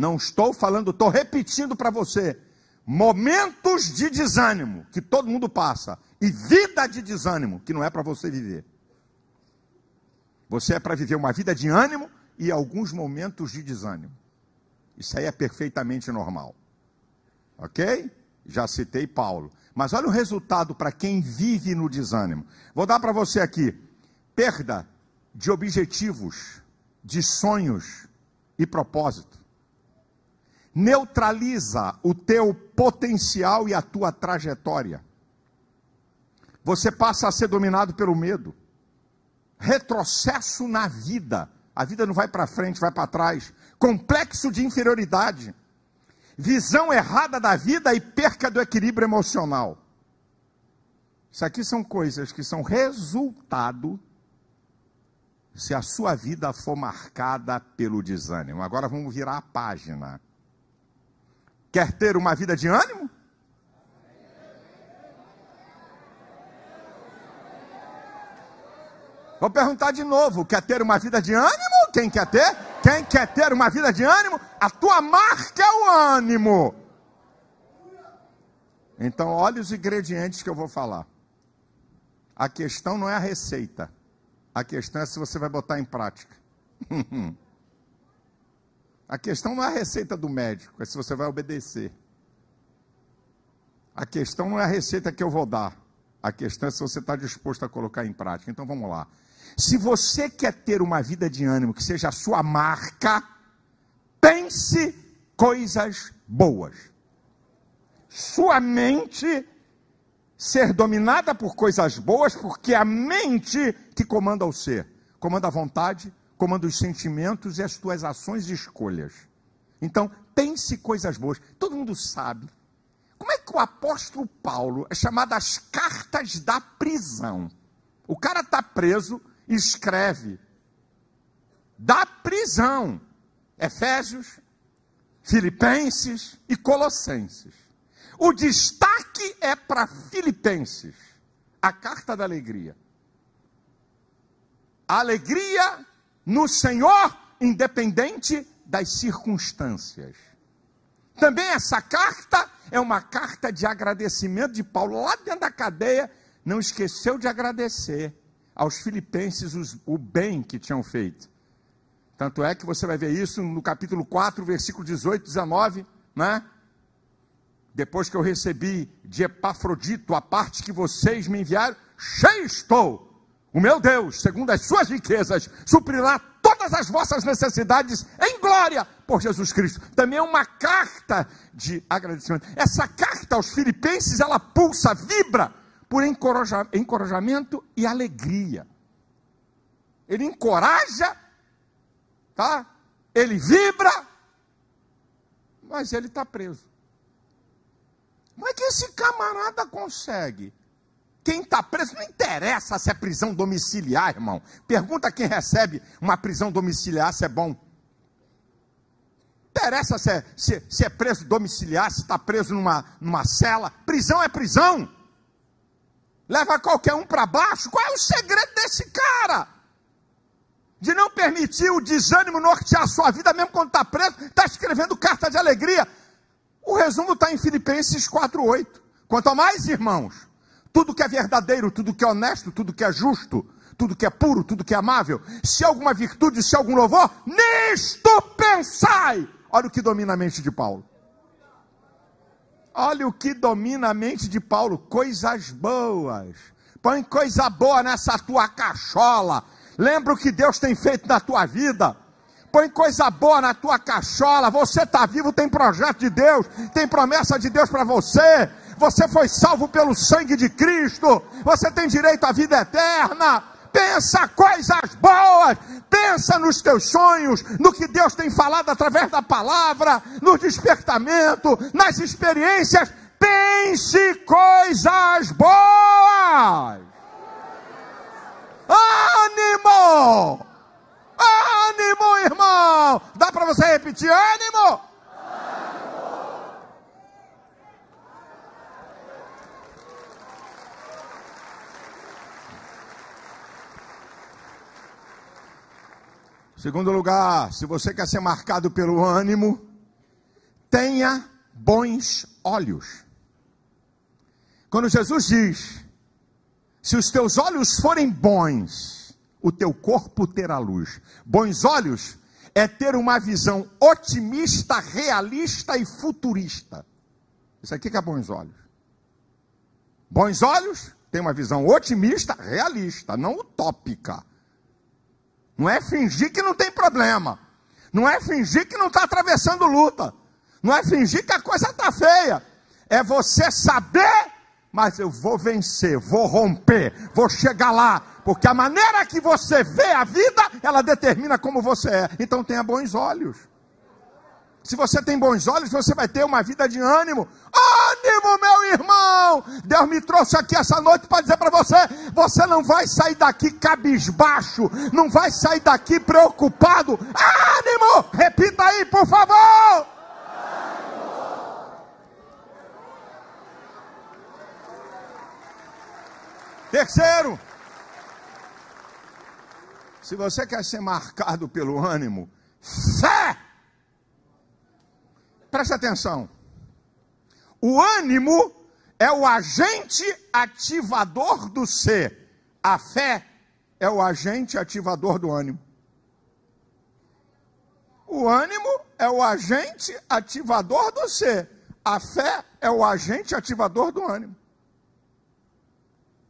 Não 0.00 0.16
estou 0.16 0.54
falando, 0.54 0.92
estou 0.92 1.10
repetindo 1.10 1.76
para 1.76 1.90
você 1.90 2.40
momentos 2.86 3.94
de 3.94 4.08
desânimo 4.08 4.86
que 4.90 5.02
todo 5.02 5.28
mundo 5.28 5.46
passa 5.46 5.98
e 6.18 6.30
vida 6.30 6.86
de 6.86 7.02
desânimo 7.02 7.60
que 7.60 7.74
não 7.74 7.84
é 7.84 7.90
para 7.90 8.00
você 8.00 8.30
viver. 8.30 8.64
Você 10.48 10.72
é 10.72 10.80
para 10.80 10.94
viver 10.94 11.16
uma 11.16 11.34
vida 11.34 11.54
de 11.54 11.68
ânimo 11.68 12.10
e 12.38 12.50
alguns 12.50 12.94
momentos 12.94 13.52
de 13.52 13.62
desânimo. 13.62 14.10
Isso 14.96 15.18
aí 15.18 15.26
é 15.26 15.32
perfeitamente 15.32 16.10
normal. 16.10 16.54
Ok? 17.58 18.10
Já 18.46 18.66
citei 18.66 19.06
Paulo. 19.06 19.52
Mas 19.74 19.92
olha 19.92 20.06
o 20.06 20.10
resultado 20.10 20.74
para 20.74 20.90
quem 20.90 21.20
vive 21.20 21.74
no 21.74 21.90
desânimo. 21.90 22.46
Vou 22.74 22.86
dar 22.86 23.00
para 23.00 23.12
você 23.12 23.38
aqui: 23.38 23.78
perda 24.34 24.88
de 25.34 25.50
objetivos, 25.50 26.62
de 27.04 27.22
sonhos 27.22 28.08
e 28.58 28.66
propósito 28.66 29.39
neutraliza 30.74 31.98
o 32.02 32.14
teu 32.14 32.54
potencial 32.54 33.68
e 33.68 33.74
a 33.74 33.82
tua 33.82 34.12
trajetória. 34.12 35.04
Você 36.62 36.90
passa 36.90 37.28
a 37.28 37.32
ser 37.32 37.48
dominado 37.48 37.94
pelo 37.94 38.14
medo. 38.14 38.54
Retrocesso 39.58 40.68
na 40.68 40.86
vida. 40.88 41.50
A 41.74 41.84
vida 41.84 42.06
não 42.06 42.14
vai 42.14 42.28
para 42.28 42.46
frente, 42.46 42.80
vai 42.80 42.90
para 42.90 43.06
trás. 43.06 43.52
Complexo 43.78 44.50
de 44.50 44.64
inferioridade. 44.64 45.54
Visão 46.36 46.92
errada 46.92 47.40
da 47.40 47.56
vida 47.56 47.94
e 47.94 48.00
perca 48.00 48.50
do 48.50 48.60
equilíbrio 48.60 49.06
emocional. 49.06 49.78
Isso 51.30 51.44
aqui 51.44 51.64
são 51.64 51.84
coisas 51.84 52.32
que 52.32 52.42
são 52.42 52.62
resultado 52.62 54.00
se 55.54 55.74
a 55.74 55.82
sua 55.82 56.14
vida 56.14 56.52
for 56.52 56.76
marcada 56.76 57.60
pelo 57.60 58.02
desânimo. 58.02 58.62
Agora 58.62 58.88
vamos 58.88 59.14
virar 59.14 59.36
a 59.36 59.42
página. 59.42 60.20
Quer 61.72 61.92
ter 61.92 62.16
uma 62.16 62.34
vida 62.34 62.56
de 62.56 62.68
ânimo? 62.68 63.08
Vou 69.40 69.50
perguntar 69.50 69.92
de 69.92 70.04
novo: 70.04 70.44
quer 70.44 70.62
ter 70.62 70.82
uma 70.82 70.98
vida 70.98 71.22
de 71.22 71.32
ânimo? 71.32 71.92
Quem 71.92 72.10
quer 72.10 72.26
ter? 72.26 72.56
Quem 72.82 73.04
quer 73.04 73.26
ter 73.28 73.52
uma 73.52 73.70
vida 73.70 73.92
de 73.92 74.04
ânimo? 74.04 74.40
A 74.60 74.68
tua 74.68 75.00
marca 75.00 75.62
é 75.62 75.72
o 75.72 75.90
ânimo. 76.16 76.74
Então, 78.98 79.28
olha 79.28 79.60
os 79.62 79.72
ingredientes 79.72 80.42
que 80.42 80.50
eu 80.50 80.54
vou 80.54 80.68
falar. 80.68 81.06
A 82.36 82.48
questão 82.48 82.98
não 82.98 83.08
é 83.08 83.14
a 83.14 83.18
receita. 83.18 83.90
A 84.54 84.62
questão 84.62 85.00
é 85.00 85.06
se 85.06 85.18
você 85.18 85.38
vai 85.38 85.48
botar 85.48 85.78
em 85.78 85.84
prática. 85.84 86.36
A 89.10 89.18
questão 89.18 89.56
não 89.56 89.64
é 89.64 89.66
a 89.66 89.70
receita 89.70 90.16
do 90.16 90.28
médico, 90.28 90.80
é 90.80 90.86
se 90.86 90.96
você 90.96 91.16
vai 91.16 91.26
obedecer. 91.26 91.90
A 93.92 94.06
questão 94.06 94.48
não 94.48 94.60
é 94.60 94.62
a 94.62 94.68
receita 94.68 95.10
que 95.10 95.20
eu 95.20 95.28
vou 95.28 95.44
dar. 95.44 95.76
A 96.22 96.30
questão 96.30 96.68
é 96.68 96.70
se 96.70 96.78
você 96.78 97.00
está 97.00 97.16
disposto 97.16 97.64
a 97.64 97.68
colocar 97.68 98.06
em 98.06 98.12
prática. 98.12 98.52
Então 98.52 98.64
vamos 98.64 98.88
lá. 98.88 99.08
Se 99.58 99.76
você 99.76 100.30
quer 100.30 100.52
ter 100.52 100.80
uma 100.80 101.02
vida 101.02 101.28
de 101.28 101.44
ânimo 101.44 101.74
que 101.74 101.82
seja 101.82 102.10
a 102.10 102.12
sua 102.12 102.40
marca, 102.40 103.20
pense 104.20 104.94
coisas 105.36 106.12
boas. 106.24 106.76
Sua 108.08 108.60
mente 108.60 109.44
ser 110.38 110.72
dominada 110.72 111.34
por 111.34 111.56
coisas 111.56 111.98
boas, 111.98 112.36
porque 112.36 112.74
a 112.74 112.84
mente 112.84 113.72
te 113.92 114.04
comanda 114.04 114.46
o 114.46 114.52
ser, 114.52 114.86
comanda 115.18 115.48
a 115.48 115.50
vontade, 115.50 116.14
comanda 116.40 116.66
os 116.66 116.78
sentimentos 116.78 117.58
e 117.58 117.62
as 117.62 117.76
tuas 117.76 118.02
ações 118.02 118.48
e 118.48 118.54
escolhas. 118.54 119.12
Então, 119.78 120.10
pense 120.34 120.78
coisas 120.78 121.18
boas. 121.18 121.38
Todo 121.58 121.76
mundo 121.76 121.94
sabe. 121.94 122.48
Como 123.18 123.30
é 123.30 123.36
que 123.36 123.54
o 123.54 123.58
apóstolo 123.58 124.26
Paulo 124.26 124.86
é 124.88 124.94
chamado 124.94 125.34
as 125.34 125.58
cartas 125.58 126.40
da 126.40 126.58
prisão? 126.58 127.50
O 128.08 128.16
cara 128.16 128.40
está 128.40 128.62
preso 128.62 129.20
e 129.46 129.54
escreve 129.54 130.40
da 131.78 132.06
prisão. 132.06 132.98
Efésios, 133.58 134.40
Filipenses 135.22 136.38
e 136.48 136.56
Colossenses. 136.56 137.52
O 138.18 138.32
destaque 138.32 139.36
é 139.42 139.54
para 139.54 139.86
Filipenses, 139.86 140.94
a 141.60 141.70
carta 141.70 142.16
da 142.16 142.24
alegria. 142.24 142.74
A 144.88 145.00
alegria 145.00 145.89
no 146.24 146.46
Senhor, 146.48 147.16
independente 147.40 148.46
das 148.64 149.00
circunstâncias. 149.00 150.16
Também 151.16 151.46
essa 151.48 151.82
carta 151.82 152.48
é 152.70 152.78
uma 152.80 153.00
carta 153.00 153.52
de 153.52 153.66
agradecimento 153.66 154.52
de 154.52 154.62
Paulo, 154.62 155.02
lá 155.02 155.16
dentro 155.16 155.40
da 155.40 155.50
cadeia, 155.50 156.10
não 156.44 156.58
esqueceu 156.58 157.18
de 157.18 157.28
agradecer 157.28 158.14
aos 158.54 158.78
filipenses 158.78 159.54
os, 159.54 159.76
o 159.84 159.98
bem 159.98 160.42
que 160.42 160.58
tinham 160.58 160.82
feito. 160.82 161.28
Tanto 162.16 162.44
é 162.44 162.54
que 162.54 162.66
você 162.66 162.86
vai 162.86 162.98
ver 162.98 163.10
isso 163.10 163.42
no 163.42 163.62
capítulo 163.62 164.04
4, 164.04 164.44
versículo 164.44 164.84
18, 164.84 165.24
19, 165.24 165.86
né? 166.14 166.44
Depois 167.74 168.08
que 168.08 168.16
eu 168.16 168.20
recebi 168.20 168.90
de 169.04 169.22
Epafrodito 169.22 170.14
a 170.14 170.20
parte 170.20 170.62
que 170.62 170.72
vocês 170.72 171.26
me 171.28 171.40
enviaram, 171.40 171.76
cheio 171.96 172.44
estou 172.44 173.09
o 173.52 173.60
meu 173.60 173.80
Deus, 173.80 174.20
segundo 174.20 174.50
as 174.50 174.62
suas 174.66 174.88
riquezas, 174.88 175.50
suprirá 175.66 176.18
todas 176.40 176.72
as 176.72 176.88
vossas 176.88 177.24
necessidades 177.24 178.06
em 178.20 178.40
glória 178.40 178.84
por 179.06 179.20
Jesus 179.20 179.52
Cristo. 179.52 179.80
Também 179.94 180.18
é 180.18 180.22
uma 180.22 180.44
carta 180.44 181.28
de 181.52 181.82
agradecimento. 181.90 182.46
Essa 182.54 182.86
carta 182.86 183.34
aos 183.34 183.52
filipenses, 183.52 184.20
ela 184.20 184.38
pulsa, 184.38 184.94
vibra 184.94 185.52
por 185.88 186.04
encorajamento 186.04 187.64
e 187.76 187.84
alegria. 187.84 188.64
Ele 190.08 190.24
encoraja, 190.24 191.16
tá? 192.36 192.64
Ele 193.12 193.36
vibra, 193.36 194.06
mas 195.64 195.92
ele 195.92 196.06
está 196.06 196.24
preso. 196.24 196.68
Como 198.36 198.46
é 198.46 198.54
que 198.54 198.62
esse 198.62 198.92
camarada 198.92 199.66
consegue 199.66 200.52
quem 201.22 201.42
está 201.42 201.62
preso 201.62 201.94
não 201.94 202.02
interessa 202.02 202.78
se 202.78 202.90
é 202.90 202.94
prisão 202.94 203.34
domiciliar, 203.34 204.10
irmão. 204.10 204.42
Pergunta 204.66 205.12
quem 205.12 205.26
recebe 205.26 205.82
uma 206.00 206.16
prisão 206.16 206.50
domiciliar 206.50 207.12
se 207.12 207.24
é 207.24 207.28
bom. 207.28 207.54
Interessa 209.50 209.98
se 209.98 210.10
é, 210.10 210.24
se, 210.36 210.62
se 210.70 210.84
é 210.84 210.88
preso 210.88 211.24
domiciliar, 211.26 211.90
se 211.90 212.02
está 212.02 212.18
preso 212.18 212.54
numa, 212.54 212.84
numa 213.00 213.24
cela. 213.24 213.70
Prisão 213.84 214.22
é 214.22 214.28
prisão. 214.28 214.88
Leva 216.28 216.58
qualquer 216.58 216.94
um 216.94 217.04
para 217.04 217.26
baixo. 217.26 217.70
Qual 217.70 217.84
é 217.84 217.90
o 217.90 217.98
segredo 217.98 218.54
desse 218.54 218.90
cara? 218.90 219.48
De 220.80 220.94
não 220.94 221.10
permitir 221.10 221.70
o 221.70 221.80
desânimo 221.80 222.40
nortear 222.40 222.84
a 222.84 222.86
sua 222.86 223.10
vida, 223.10 223.34
mesmo 223.34 223.50
quando 223.50 223.66
está 223.66 223.84
preso, 223.84 224.16
está 224.24 224.46
escrevendo 224.46 224.96
carta 224.96 225.28
de 225.28 225.36
alegria. 225.36 225.86
O 226.62 226.76
resumo 226.76 227.12
está 227.12 227.30
em 227.30 227.36
Filipenses 227.36 228.08
4,8. 228.08 228.80
Quanto 229.06 229.28
a 229.28 229.34
mais, 229.34 229.66
irmãos, 229.66 230.29
tudo 230.72 230.94
que 230.94 231.02
é 231.02 231.08
verdadeiro, 231.08 231.70
tudo 231.70 231.94
que 231.94 232.04
é 232.04 232.08
honesto, 232.08 232.52
tudo 232.52 232.72
que 232.72 232.84
é 232.84 232.92
justo, 232.92 233.46
tudo 233.76 233.96
que 233.96 234.06
é 234.06 234.10
puro, 234.10 234.44
tudo 234.44 234.64
que 234.64 234.74
é 234.74 234.76
amável, 234.76 235.20
se 235.42 235.64
alguma 235.64 235.94
virtude, 235.94 236.42
se 236.42 236.54
algum 236.54 236.74
louvor, 236.74 237.10
nisto 237.26 238.22
pensai. 238.36 239.28
Olha 239.50 239.66
o 239.66 239.70
que 239.70 239.82
domina 239.82 240.12
a 240.12 240.16
mente 240.16 240.42
de 240.42 240.50
Paulo. 240.50 240.84
Olha 242.72 243.06
o 243.06 243.12
que 243.12 243.34
domina 243.34 243.88
a 243.90 243.94
mente 243.94 244.28
de 244.28 244.38
Paulo, 244.38 244.78
coisas 244.78 245.50
boas. 245.50 246.36
Põe 246.80 247.02
coisa 247.02 247.50
boa 247.50 247.82
nessa 247.82 248.18
tua 248.18 248.48
cachola. 248.48 249.42
Lembra 249.76 250.14
o 250.14 250.16
que 250.16 250.30
Deus 250.30 250.58
tem 250.58 250.74
feito 250.74 251.08
na 251.08 251.18
tua 251.18 251.46
vida. 251.46 251.96
Põe 252.52 252.68
coisa 252.68 253.10
boa 253.10 253.40
na 253.40 253.54
tua 253.54 253.78
cachola. 253.78 254.50
Você 254.50 254.82
está 254.82 255.06
vivo, 255.06 255.32
tem 255.32 255.48
projeto 255.48 255.98
de 255.98 256.10
Deus, 256.10 256.46
tem 256.72 256.86
promessa 256.86 257.38
de 257.38 257.48
Deus 257.50 257.68
para 257.68 257.84
você. 257.84 258.50
Você 258.80 259.06
foi 259.06 259.28
salvo 259.28 259.68
pelo 259.68 259.94
sangue 259.94 260.34
de 260.34 260.48
Cristo. 260.48 261.22
Você 261.44 261.70
tem 261.70 261.86
direito 261.86 262.24
à 262.24 262.32
vida 262.32 262.58
eterna. 262.58 263.44
Pensa 263.70 264.26
coisas 264.26 264.94
boas, 264.96 265.56
pensa 265.88 266.38
nos 266.40 266.60
teus 266.60 266.90
sonhos, 266.90 267.44
no 267.60 267.72
que 267.72 267.86
Deus 267.86 268.16
tem 268.16 268.28
falado 268.28 268.68
através 268.68 269.08
da 269.08 269.22
palavra, 269.22 270.02
no 270.20 270.36
despertamento, 270.36 271.56
nas 271.72 271.98
experiências. 271.98 272.90
Pense 273.16 274.14
coisas 274.26 275.30
boas. 275.32 276.80
Ânimo! 278.66 280.46
Ânimo, 281.68 282.18
irmão! 282.24 283.02
Dá 283.14 283.30
para 283.30 283.44
você 283.44 283.66
repetir? 283.66 284.10
Ânimo! 284.10 284.89
Segundo 296.60 296.92
lugar, 296.92 297.54
se 297.54 297.64
você 297.64 297.94
quer 297.94 298.06
ser 298.06 298.20
marcado 298.20 298.70
pelo 298.70 299.02
ânimo, 299.02 299.66
tenha 300.68 301.26
bons 301.54 302.26
olhos. 302.44 303.02
Quando 304.68 304.86
Jesus 304.90 305.24
diz: 305.24 305.82
Se 306.82 306.98
os 306.98 307.10
teus 307.10 307.38
olhos 307.38 307.80
forem 307.80 308.10
bons, 308.10 309.16
o 309.40 309.50
teu 309.50 309.72
corpo 309.72 310.26
terá 310.26 310.58
luz. 310.58 311.00
Bons 311.24 311.64
olhos 311.64 312.18
é 312.54 312.68
ter 312.68 312.94
uma 312.94 313.18
visão 313.18 313.66
otimista, 313.80 314.80
realista 314.80 315.78
e 315.78 315.86
futurista. 315.86 316.84
Isso 317.62 317.74
aqui 317.74 317.88
que 317.88 317.96
é 317.96 318.02
bons 318.02 318.28
olhos. 318.28 318.56
Bons 320.10 320.42
olhos 320.42 320.94
tem 321.10 321.22
uma 321.22 321.32
visão 321.32 321.66
otimista, 321.66 322.34
realista, 322.34 323.16
não 323.16 323.32
utópica. 323.32 324.22
Não 325.60 325.68
é 325.68 325.78
fingir 325.78 326.32
que 326.32 326.40
não 326.40 326.54
tem 326.54 326.70
problema. 326.70 327.38
Não 327.92 328.08
é 328.08 328.18
fingir 328.18 328.66
que 328.66 328.78
não 328.78 328.86
está 328.86 329.02
atravessando 329.02 329.66
luta. 329.66 330.10
Não 330.62 330.74
é 330.74 330.82
fingir 330.82 331.26
que 331.26 331.34
a 331.34 331.40
coisa 331.42 331.68
está 331.68 331.92
feia. 331.92 332.42
É 332.88 333.02
você 333.02 333.50
saber, 333.50 334.32
mas 334.72 334.98
eu 334.98 335.10
vou 335.10 335.36
vencer, 335.36 335.98
vou 335.98 336.26
romper, 336.26 336.94
vou 337.12 337.28
chegar 337.28 337.72
lá. 337.72 338.00
Porque 338.24 338.48
a 338.48 338.54
maneira 338.54 339.04
que 339.04 339.20
você 339.20 339.62
vê 339.62 339.92
a 339.92 340.02
vida, 340.02 340.50
ela 340.62 340.80
determina 340.80 341.36
como 341.36 341.60
você 341.60 341.90
é. 341.90 342.10
Então 342.18 342.42
tenha 342.42 342.62
bons 342.62 342.94
olhos. 342.94 343.36
Se 344.64 344.76
você 344.76 345.02
tem 345.02 345.18
bons 345.18 345.46
olhos, 345.46 345.70
você 345.70 345.94
vai 345.94 346.08
ter 346.08 346.24
uma 346.24 346.42
vida 346.42 346.66
de 346.66 346.80
ânimo. 346.80 347.28
Ânimo, 348.02 348.38
meu 348.40 348.64
irmão! 348.72 349.44
Deus 349.64 349.88
me 349.88 350.00
trouxe 350.00 350.36
aqui 350.36 350.56
essa 350.56 350.80
noite 350.80 351.06
para 351.06 351.22
dizer 351.22 351.36
para 351.36 351.50
você: 351.50 351.76
você 352.12 352.46
não 352.46 352.62
vai 352.62 352.86
sair 352.86 353.14
daqui 353.14 353.50
cabisbaixo, 353.52 354.70
não 354.92 355.10
vai 355.10 355.30
sair 355.30 355.60
daqui 355.60 356.00
preocupado. 356.00 356.92
Ânimo! 356.92 358.08
Repita 358.12 358.64
aí, 358.64 358.84
por 358.86 359.06
favor! 359.06 359.86
Terceiro, 366.70 367.38
se 370.00 370.14
você 370.14 370.46
quer 370.46 370.64
ser 370.64 370.80
marcado 370.80 371.48
pelo 371.48 371.84
ânimo, 371.84 372.30
fé! 373.00 373.36
Preste 375.50 375.74
atenção. 375.74 376.28
O 377.60 377.80
ânimo 377.80 378.54
é 378.98 379.10
o 379.10 379.26
agente 379.26 380.04
ativador 380.32 381.48
do 381.48 381.66
ser. 381.66 382.28
A 382.62 382.78
fé 382.78 383.26
é 383.78 383.88
o 383.88 384.00
agente 384.00 384.58
ativador 384.58 385.18
do 385.18 385.30
ânimo. 385.30 385.58
O 388.06 388.28
ânimo 388.28 388.80
é 388.98 389.08
o 389.08 389.22
agente 389.22 389.96
ativador 390.08 390.92
do 390.92 391.08
ser. 391.08 391.48
A 391.84 392.00
fé 392.00 392.44
é 392.60 392.70
o 392.70 392.84
agente 392.84 393.34
ativador 393.34 393.92
do 393.92 394.04
ânimo. 394.04 394.36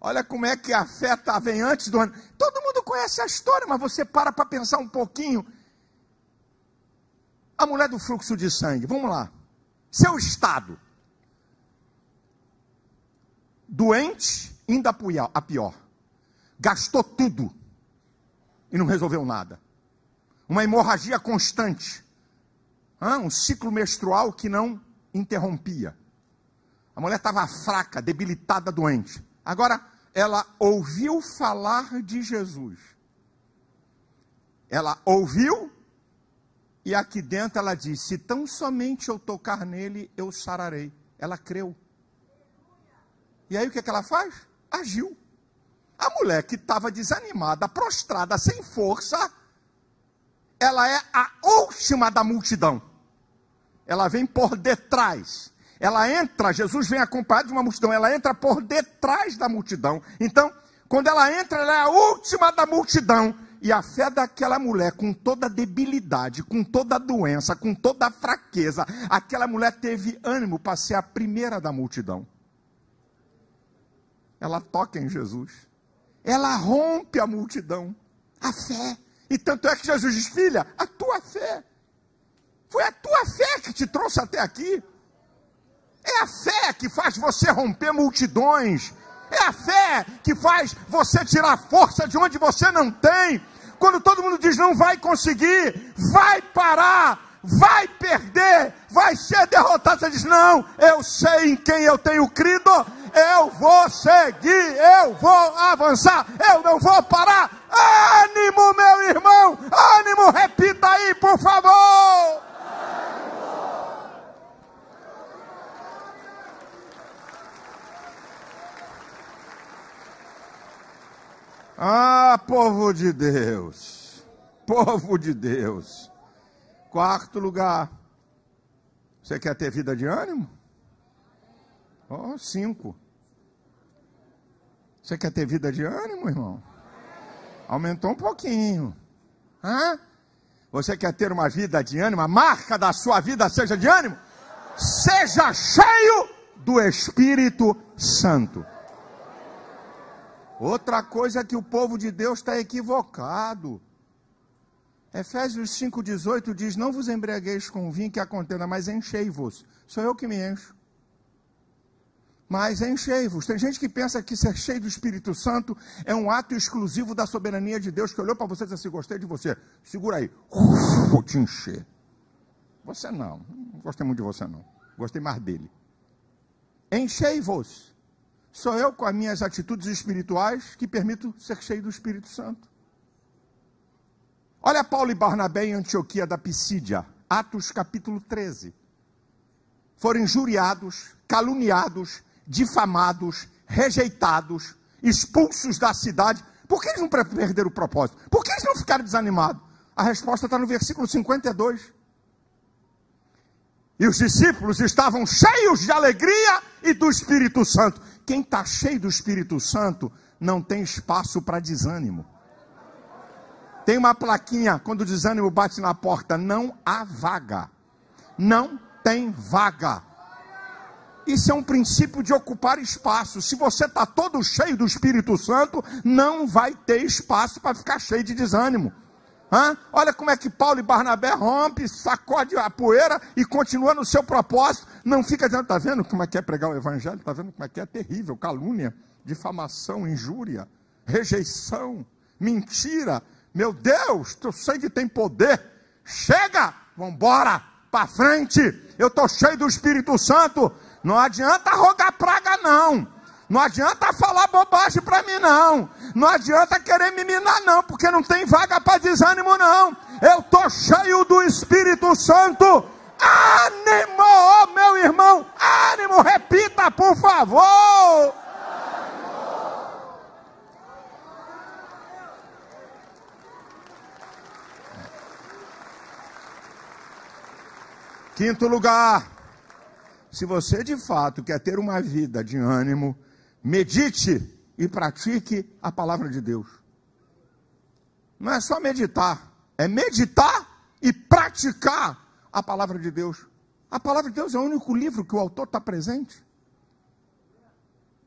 Olha 0.01 0.25
como 0.25 0.47
é 0.47 0.57
que 0.57 0.73
a 0.73 0.87
fé 0.87 1.17
tá, 1.17 1.39
vem 1.39 1.61
antes 1.61 1.89
do 1.89 2.01
ânimo. 2.01 2.17
Todo 2.39 2.63
mundo 2.63 2.83
conhece 2.83 3.21
a 3.21 3.27
história, 3.27 3.67
mas 3.67 3.81
você 3.81 4.05
para 4.05 4.33
para 4.33 4.47
pensar 4.47 4.79
um 4.79 4.89
pouquinho. 4.89 5.45
A 7.59 7.67
mulher 7.67 7.89
do 7.89 7.99
fluxo 7.99 8.37
de 8.37 8.51
sangue, 8.51 8.87
vamos 8.87 9.11
lá. 9.11 9.31
Seu 9.91 10.17
estado. 10.17 10.79
Doente, 13.73 14.53
ainda 14.69 14.93
a 15.33 15.41
pior. 15.41 15.75
Gastou 16.59 17.05
tudo 17.05 17.55
e 18.73 18.77
não 18.77 18.85
resolveu 18.85 19.25
nada. 19.25 19.61
Uma 20.49 20.65
hemorragia 20.65 21.21
constante. 21.21 22.05
um 23.17 23.31
ciclo 23.31 23.71
menstrual 23.71 24.33
que 24.33 24.49
não 24.49 24.81
interrompia. 25.15 25.97
A 26.95 27.01
mulher 27.01 27.17
estava 27.17 27.47
fraca, 27.47 28.03
debilitada, 28.03 28.73
doente. 28.73 29.25
Agora, 29.45 29.81
ela 30.13 30.45
ouviu 30.59 31.23
falar 31.23 32.03
de 32.03 32.23
Jesus. 32.23 32.79
Ela 34.69 35.01
ouviu 35.05 35.71
e 36.85 36.95
aqui 36.95 37.23
dentro 37.23 37.59
ela 37.59 37.75
diz: 37.75 38.03
Se 38.03 38.19
tão 38.19 38.47
somente 38.47 39.09
eu 39.09 39.19
tocar 39.19 39.65
nele, 39.65 40.11
eu 40.17 40.33
sararei. 40.33 40.93
Ela 41.19 41.39
creu. 41.39 41.77
E 43.51 43.59
aí 43.59 43.67
o 43.67 43.71
que, 43.71 43.81
é 43.81 43.83
que 43.83 43.91
ela 43.91 44.03
faz? 44.03 44.33
Agiu. 44.71 45.17
A 45.99 46.09
mulher 46.11 46.45
que 46.45 46.55
estava 46.55 46.91
desanimada, 46.91 47.69
prostrada, 47.69 48.39
sem 48.39 48.63
força, 48.63 49.31
ela 50.59 50.89
é 50.89 51.01
a 51.13 51.31
última 51.43 52.11
da 52.11 52.23
multidão. 52.23 52.81
Ela 53.87 54.09
vem 54.09 54.25
por 54.25 54.57
detrás. 54.57 55.53
Ela 55.81 56.09
entra, 56.09 56.53
Jesus 56.53 56.89
vem 56.89 57.01
acompanhado 57.01 57.49
de 57.49 57.53
uma 57.53 57.63
multidão, 57.63 57.93
ela 57.93 58.15
entra 58.15 58.33
por 58.35 58.63
detrás 58.63 59.37
da 59.37 59.49
multidão. 59.49 60.01
Então, 60.21 60.53
quando 60.89 61.09
ela 61.09 61.33
entra, 61.33 61.59
ela 61.59 61.73
é 61.73 61.81
a 61.81 61.89
última 61.89 62.51
da 62.53 62.67
multidão. 62.67 63.35
E 63.63 63.71
a 63.73 63.83
fé 63.83 64.09
daquela 64.09 64.59
mulher, 64.59 64.93
com 64.93 65.13
toda 65.13 65.49
debilidade, 65.49 66.43
com 66.43 66.65
toda 66.65 66.99
doença, 66.99 67.55
com 67.55 67.75
toda 67.75 68.11
fraqueza, 68.11 68.87
aquela 69.09 69.47
mulher 69.47 69.73
teve 69.73 70.19
ânimo 70.25 70.59
para 70.59 70.77
ser 70.77 70.95
a 70.95 71.03
primeira 71.03 71.61
da 71.61 71.71
multidão. 71.71 72.27
Ela 74.41 74.61
toca 74.61 74.99
em 74.99 75.09
Jesus. 75.09 75.53
Ela 76.25 76.57
rompe 76.57 77.21
a 77.21 77.27
multidão. 77.27 77.95
A 78.41 78.53
fé. 78.53 78.97
E 79.29 79.39
tanto 79.39 79.69
é 79.69 79.77
que 79.77 79.87
Jesus 79.87 80.15
diz: 80.15 80.29
Filha, 80.29 80.67
a 80.79 80.87
tua 80.87 81.21
fé. 81.21 81.63
Foi 82.71 82.83
a 82.83 82.93
tua 82.93 83.27
fé 83.27 83.61
que 83.61 83.73
te 83.73 83.87
trouxe 83.87 84.21
até 84.21 84.41
aqui. 84.41 84.83
É 86.05 86.23
a 86.23 86.27
fé 86.27 86.73
que 86.73 86.89
faz 86.89 87.17
você 87.17 87.51
romper 87.51 87.93
multidões. 87.93 88.95
É 89.31 89.45
a 89.45 89.53
fé 89.53 90.07
que 90.25 90.35
faz 90.35 90.75
você 90.89 91.25
tirar 91.25 91.57
força 91.57 92.09
de 92.09 92.17
onde 92.17 92.39
você 92.39 92.71
não 92.73 92.91
tem. 92.91 93.41
Quando 93.79 94.01
todo 94.01 94.23
mundo 94.23 94.39
diz 94.39 94.57
não 94.57 94.75
vai 94.75 94.97
conseguir, 94.97 95.95
vai 96.13 96.43
parar, 96.43 97.30
vai 97.43 97.89
perder, 97.89 98.75
vai 98.91 99.17
ser 99.17 99.47
derrotado, 99.47 100.01
você 100.01 100.11
diz: 100.11 100.25
não, 100.25 100.65
eu 100.79 101.03
sei 101.03 101.53
em 101.53 101.57
quem 101.57 101.85
eu 101.85 101.97
tenho 101.97 102.29
crido, 102.29 102.71
eu 103.15 103.51
vou 103.51 103.89
seguir, 103.91 104.77
eu 105.05 105.15
vou 105.15 105.59
avançar, 105.59 106.27
eu 106.53 106.63
não 106.63 106.79
vou 106.79 107.03
parar. 107.05 107.51
Ânimo, 107.71 108.75
meu 108.75 109.03
irmão, 109.09 109.59
ânimo, 109.99 110.31
repita 110.31 110.89
aí, 110.89 111.15
por 111.15 111.39
favor. 111.39 112.51
Ah, 121.83 122.39
povo 122.47 122.93
de 122.93 123.11
Deus, 123.11 124.23
povo 124.67 125.19
de 125.19 125.33
Deus. 125.33 126.10
Quarto 126.91 127.39
lugar, 127.39 127.89
você 129.23 129.39
quer 129.39 129.55
ter 129.55 129.71
vida 129.71 129.95
de 129.95 130.07
ânimo? 130.07 130.51
Oh, 132.09 132.37
cinco. 132.37 132.97
Você 135.01 135.17
quer 135.17 135.31
ter 135.31 135.47
vida 135.47 135.71
de 135.71 135.85
ânimo, 135.85 136.29
irmão? 136.29 136.63
Aumentou 137.69 138.11
um 138.11 138.17
pouquinho. 138.17 138.97
Hã? 139.63 140.01
Você 140.73 140.97
quer 140.97 141.13
ter 141.13 141.31
uma 141.31 141.49
vida 141.49 141.83
de 141.85 142.01
ânimo? 142.01 142.23
A 142.23 142.29
marca 142.29 142.77
da 142.77 142.93
sua 142.93 143.21
vida 143.21 143.49
seja 143.49 143.77
de 143.77 143.87
ânimo? 143.87 144.17
Seja 144.77 145.53
cheio 145.53 146.29
do 146.57 146.81
Espírito 146.81 147.77
Santo. 147.97 148.67
Outra 150.59 151.05
coisa 151.05 151.41
é 151.41 151.45
que 151.45 151.57
o 151.57 151.63
povo 151.63 151.97
de 151.97 152.11
Deus 152.11 152.41
está 152.41 152.59
equivocado. 152.59 153.81
Efésios 155.13 155.71
5,18 155.71 156.55
diz: 156.55 156.77
Não 156.77 156.93
vos 156.93 157.09
embriagueis 157.09 157.69
com 157.69 157.91
vinho 157.91 158.11
que 158.11 158.21
a 158.21 158.27
contenda, 158.27 158.67
mas 158.67 158.87
enchei-vos. 158.87 159.65
Sou 159.87 160.03
eu 160.03 160.15
que 160.15 160.29
me 160.29 160.37
encho. 160.37 160.75
Mas 162.49 162.81
enchei-vos. 162.81 163.47
Tem 163.47 163.59
gente 163.59 163.79
que 163.79 163.89
pensa 163.89 164.23
que 164.23 164.37
ser 164.37 164.57
cheio 164.57 164.81
do 164.81 164.89
Espírito 164.89 165.35
Santo 165.35 165.77
é 166.05 166.15
um 166.15 166.31
ato 166.31 166.55
exclusivo 166.55 167.15
da 167.15 167.27
soberania 167.27 167.79
de 167.79 167.91
Deus, 167.91 168.13
que 168.13 168.21
olhou 168.21 168.37
para 168.37 168.47
você 168.47 168.65
e 168.65 168.67
disse 168.67 168.75
assim: 168.75 168.91
Gostei 168.91 169.19
de 169.19 169.27
você. 169.27 169.57
Segura 169.83 170.17
aí. 170.17 170.31
Uf, 170.51 171.11
vou 171.11 171.23
te 171.23 171.39
encher. 171.39 171.85
Você 172.85 173.11
não. 173.11 173.39
Não 173.49 173.81
gostei 173.81 174.07
muito 174.07 174.19
de 174.19 174.25
você, 174.25 174.47
não. 174.47 174.65
Gostei 174.97 175.21
mais 175.21 175.41
dele. 175.41 175.71
Enchei-vos. 176.91 177.95
Sou 178.53 178.75
eu, 178.75 178.93
com 178.93 179.05
as 179.05 179.15
minhas 179.15 179.43
atitudes 179.43 179.87
espirituais, 179.87 180.75
que 180.77 180.87
permito 180.87 181.35
ser 181.39 181.61
cheio 181.63 181.83
do 181.83 181.89
Espírito 181.89 182.29
Santo. 182.29 182.70
Olha 184.63 184.85
Paulo 184.85 185.11
e 185.11 185.15
Barnabé 185.15 185.65
em 185.65 185.73
Antioquia 185.73 186.27
da 186.27 186.37
Pisídia, 186.37 187.07
Atos 187.29 187.73
capítulo 187.73 188.21
13. 188.21 188.75
Foram 189.97 190.21
injuriados, 190.21 191.15
caluniados, 191.27 192.23
difamados, 192.47 193.49
rejeitados, 193.67 194.75
expulsos 195.03 195.79
da 195.79 195.95
cidade. 195.95 196.45
Por 196.69 196.83
que 196.83 196.89
eles 196.91 197.01
não 197.01 197.09
perderam 197.09 197.69
o 197.69 197.73
propósito? 197.73 198.19
Por 198.31 198.45
que 198.45 198.53
eles 198.53 198.65
não 198.65 198.77
ficaram 198.77 199.03
desanimados? 199.03 199.63
A 199.97 200.03
resposta 200.03 200.47
está 200.47 200.59
no 200.59 200.67
versículo 200.67 201.07
52. 201.07 201.93
E 203.99 204.07
os 204.07 204.19
discípulos 204.19 204.79
estavam 204.81 205.25
cheios 205.27 205.81
de 205.81 205.91
alegria 205.91 206.63
e 206.83 206.93
do 206.93 207.09
Espírito 207.09 207.65
Santo. 207.65 208.01
Quem 208.27 208.41
está 208.41 208.65
cheio 208.65 209.01
do 209.01 209.09
Espírito 209.09 209.59
Santo 209.59 210.13
não 210.39 210.63
tem 210.63 210.83
espaço 210.83 211.41
para 211.41 211.61
desânimo. 211.61 212.27
Tem 213.85 213.99
uma 213.99 214.15
plaquinha, 214.15 214.79
quando 214.79 215.03
o 215.03 215.05
desânimo 215.05 215.51
bate 215.51 215.81
na 215.81 215.95
porta, 215.95 216.37
não 216.37 216.75
há 216.85 217.05
vaga. 217.05 217.71
Não 218.37 218.79
tem 219.03 219.31
vaga. 219.31 220.03
Isso 221.27 221.51
é 221.51 221.55
um 221.55 221.63
princípio 221.63 222.23
de 222.23 222.33
ocupar 222.33 222.79
espaço. 222.79 223.41
Se 223.41 223.55
você 223.55 223.85
está 223.85 224.05
todo 224.07 224.43
cheio 224.43 224.77
do 224.77 224.87
Espírito 224.87 225.37
Santo, 225.37 225.83
não 226.05 226.47
vai 226.47 226.75
ter 226.75 227.03
espaço 227.03 227.61
para 227.61 227.75
ficar 227.75 227.99
cheio 227.99 228.25
de 228.25 228.35
desânimo. 228.35 228.93
Hã? 229.53 229.77
Olha 229.93 230.13
como 230.13 230.31
é 230.31 230.37
que 230.37 230.49
Paulo 230.49 230.79
e 230.79 230.83
Barnabé 230.83 231.33
rompe, 231.35 231.89
sacode 231.89 232.57
a 232.57 232.71
poeira 232.71 233.21
e 233.37 233.45
continua 233.45 233.95
no 233.95 234.05
seu 234.05 234.23
propósito. 234.23 234.87
Não 235.05 235.25
fica 235.25 235.49
dizendo, 235.49 235.63
está 235.63 235.79
vendo 235.79 236.05
como 236.05 236.23
é 236.23 236.27
que 236.27 236.39
é 236.39 236.43
pregar 236.43 236.71
o 236.71 236.77
evangelho? 236.77 237.17
Está 237.17 237.33
vendo 237.33 237.53
como 237.53 237.65
é 237.65 237.69
que 237.69 237.81
é 237.81 237.87
terrível? 237.87 238.37
Calúnia, 238.37 238.95
difamação, 239.25 240.07
injúria, 240.07 240.69
rejeição, 241.05 242.07
mentira. 242.39 243.21
Meu 243.55 243.73
Deus, 243.73 244.37
eu 244.43 244.53
sei 244.53 244.79
que 244.79 244.89
tem 244.89 245.09
poder. 245.09 245.61
Chega, 246.05 246.73
vamos 246.97 247.15
embora, 247.15 247.63
para 247.91 248.07
frente. 248.07 248.61
Eu 248.99 249.09
estou 249.09 249.29
cheio 249.29 249.57
do 249.57 249.67
Espírito 249.67 250.17
Santo. 250.19 250.73
Não 251.03 251.19
adianta 251.19 251.71
rogar 251.71 252.13
praga, 252.13 252.59
não. 252.63 253.07
Não 253.49 253.61
adianta 253.61 254.13
falar 254.13 254.47
bobagem 254.47 255.03
para 255.03 255.25
mim, 255.25 255.41
não. 255.41 255.91
Não 256.15 256.29
adianta 256.29 256.79
querer 256.79 257.11
me 257.11 257.25
minar, 257.25 257.63
não, 257.63 257.83
porque 257.83 258.09
não 258.09 258.23
tem 258.23 258.47
vaga 258.47 258.81
para 258.81 258.99
desânimo, 258.99 259.57
não. 259.57 259.97
Eu 260.23 260.39
estou 260.39 260.71
cheio 260.71 261.25
do 261.25 261.43
Espírito 261.43 262.15
Santo. 262.15 262.65
Ânimo, 262.65 264.23
oh, 264.23 264.67
meu 264.73 264.97
irmão, 264.99 265.45
ânimo, 265.93 266.23
repita, 266.23 266.91
por 266.93 267.17
favor. 267.17 268.35
Quinto 278.41 278.67
lugar, 278.67 279.31
se 280.33 280.47
você 280.47 280.83
de 280.83 280.97
fato 280.97 281.43
quer 281.43 281.61
ter 281.61 281.79
uma 281.79 282.01
vida 282.01 282.43
de 282.43 282.57
ânimo, 282.57 283.15
medite 283.63 284.59
e 284.79 284.89
pratique 284.89 285.71
a 285.83 285.93
palavra 285.93 286.27
de 286.27 286.41
Deus. 286.41 286.67
Não 288.39 288.51
é 288.51 288.59
só 288.63 288.81
meditar, 288.81 289.53
é 289.77 289.87
meditar 289.87 290.87
e 291.03 291.13
praticar 291.13 292.19
a 292.51 292.63
palavra 292.63 292.99
de 292.99 293.11
Deus. 293.11 293.47
A 293.91 294.01
palavra 294.01 294.31
de 294.31 294.37
Deus 294.37 294.55
é 294.55 294.59
o 294.59 294.63
único 294.63 294.95
livro 294.95 295.23
que 295.23 295.37
o 295.37 295.39
autor 295.39 295.67
está 295.67 295.79
presente. 295.79 296.43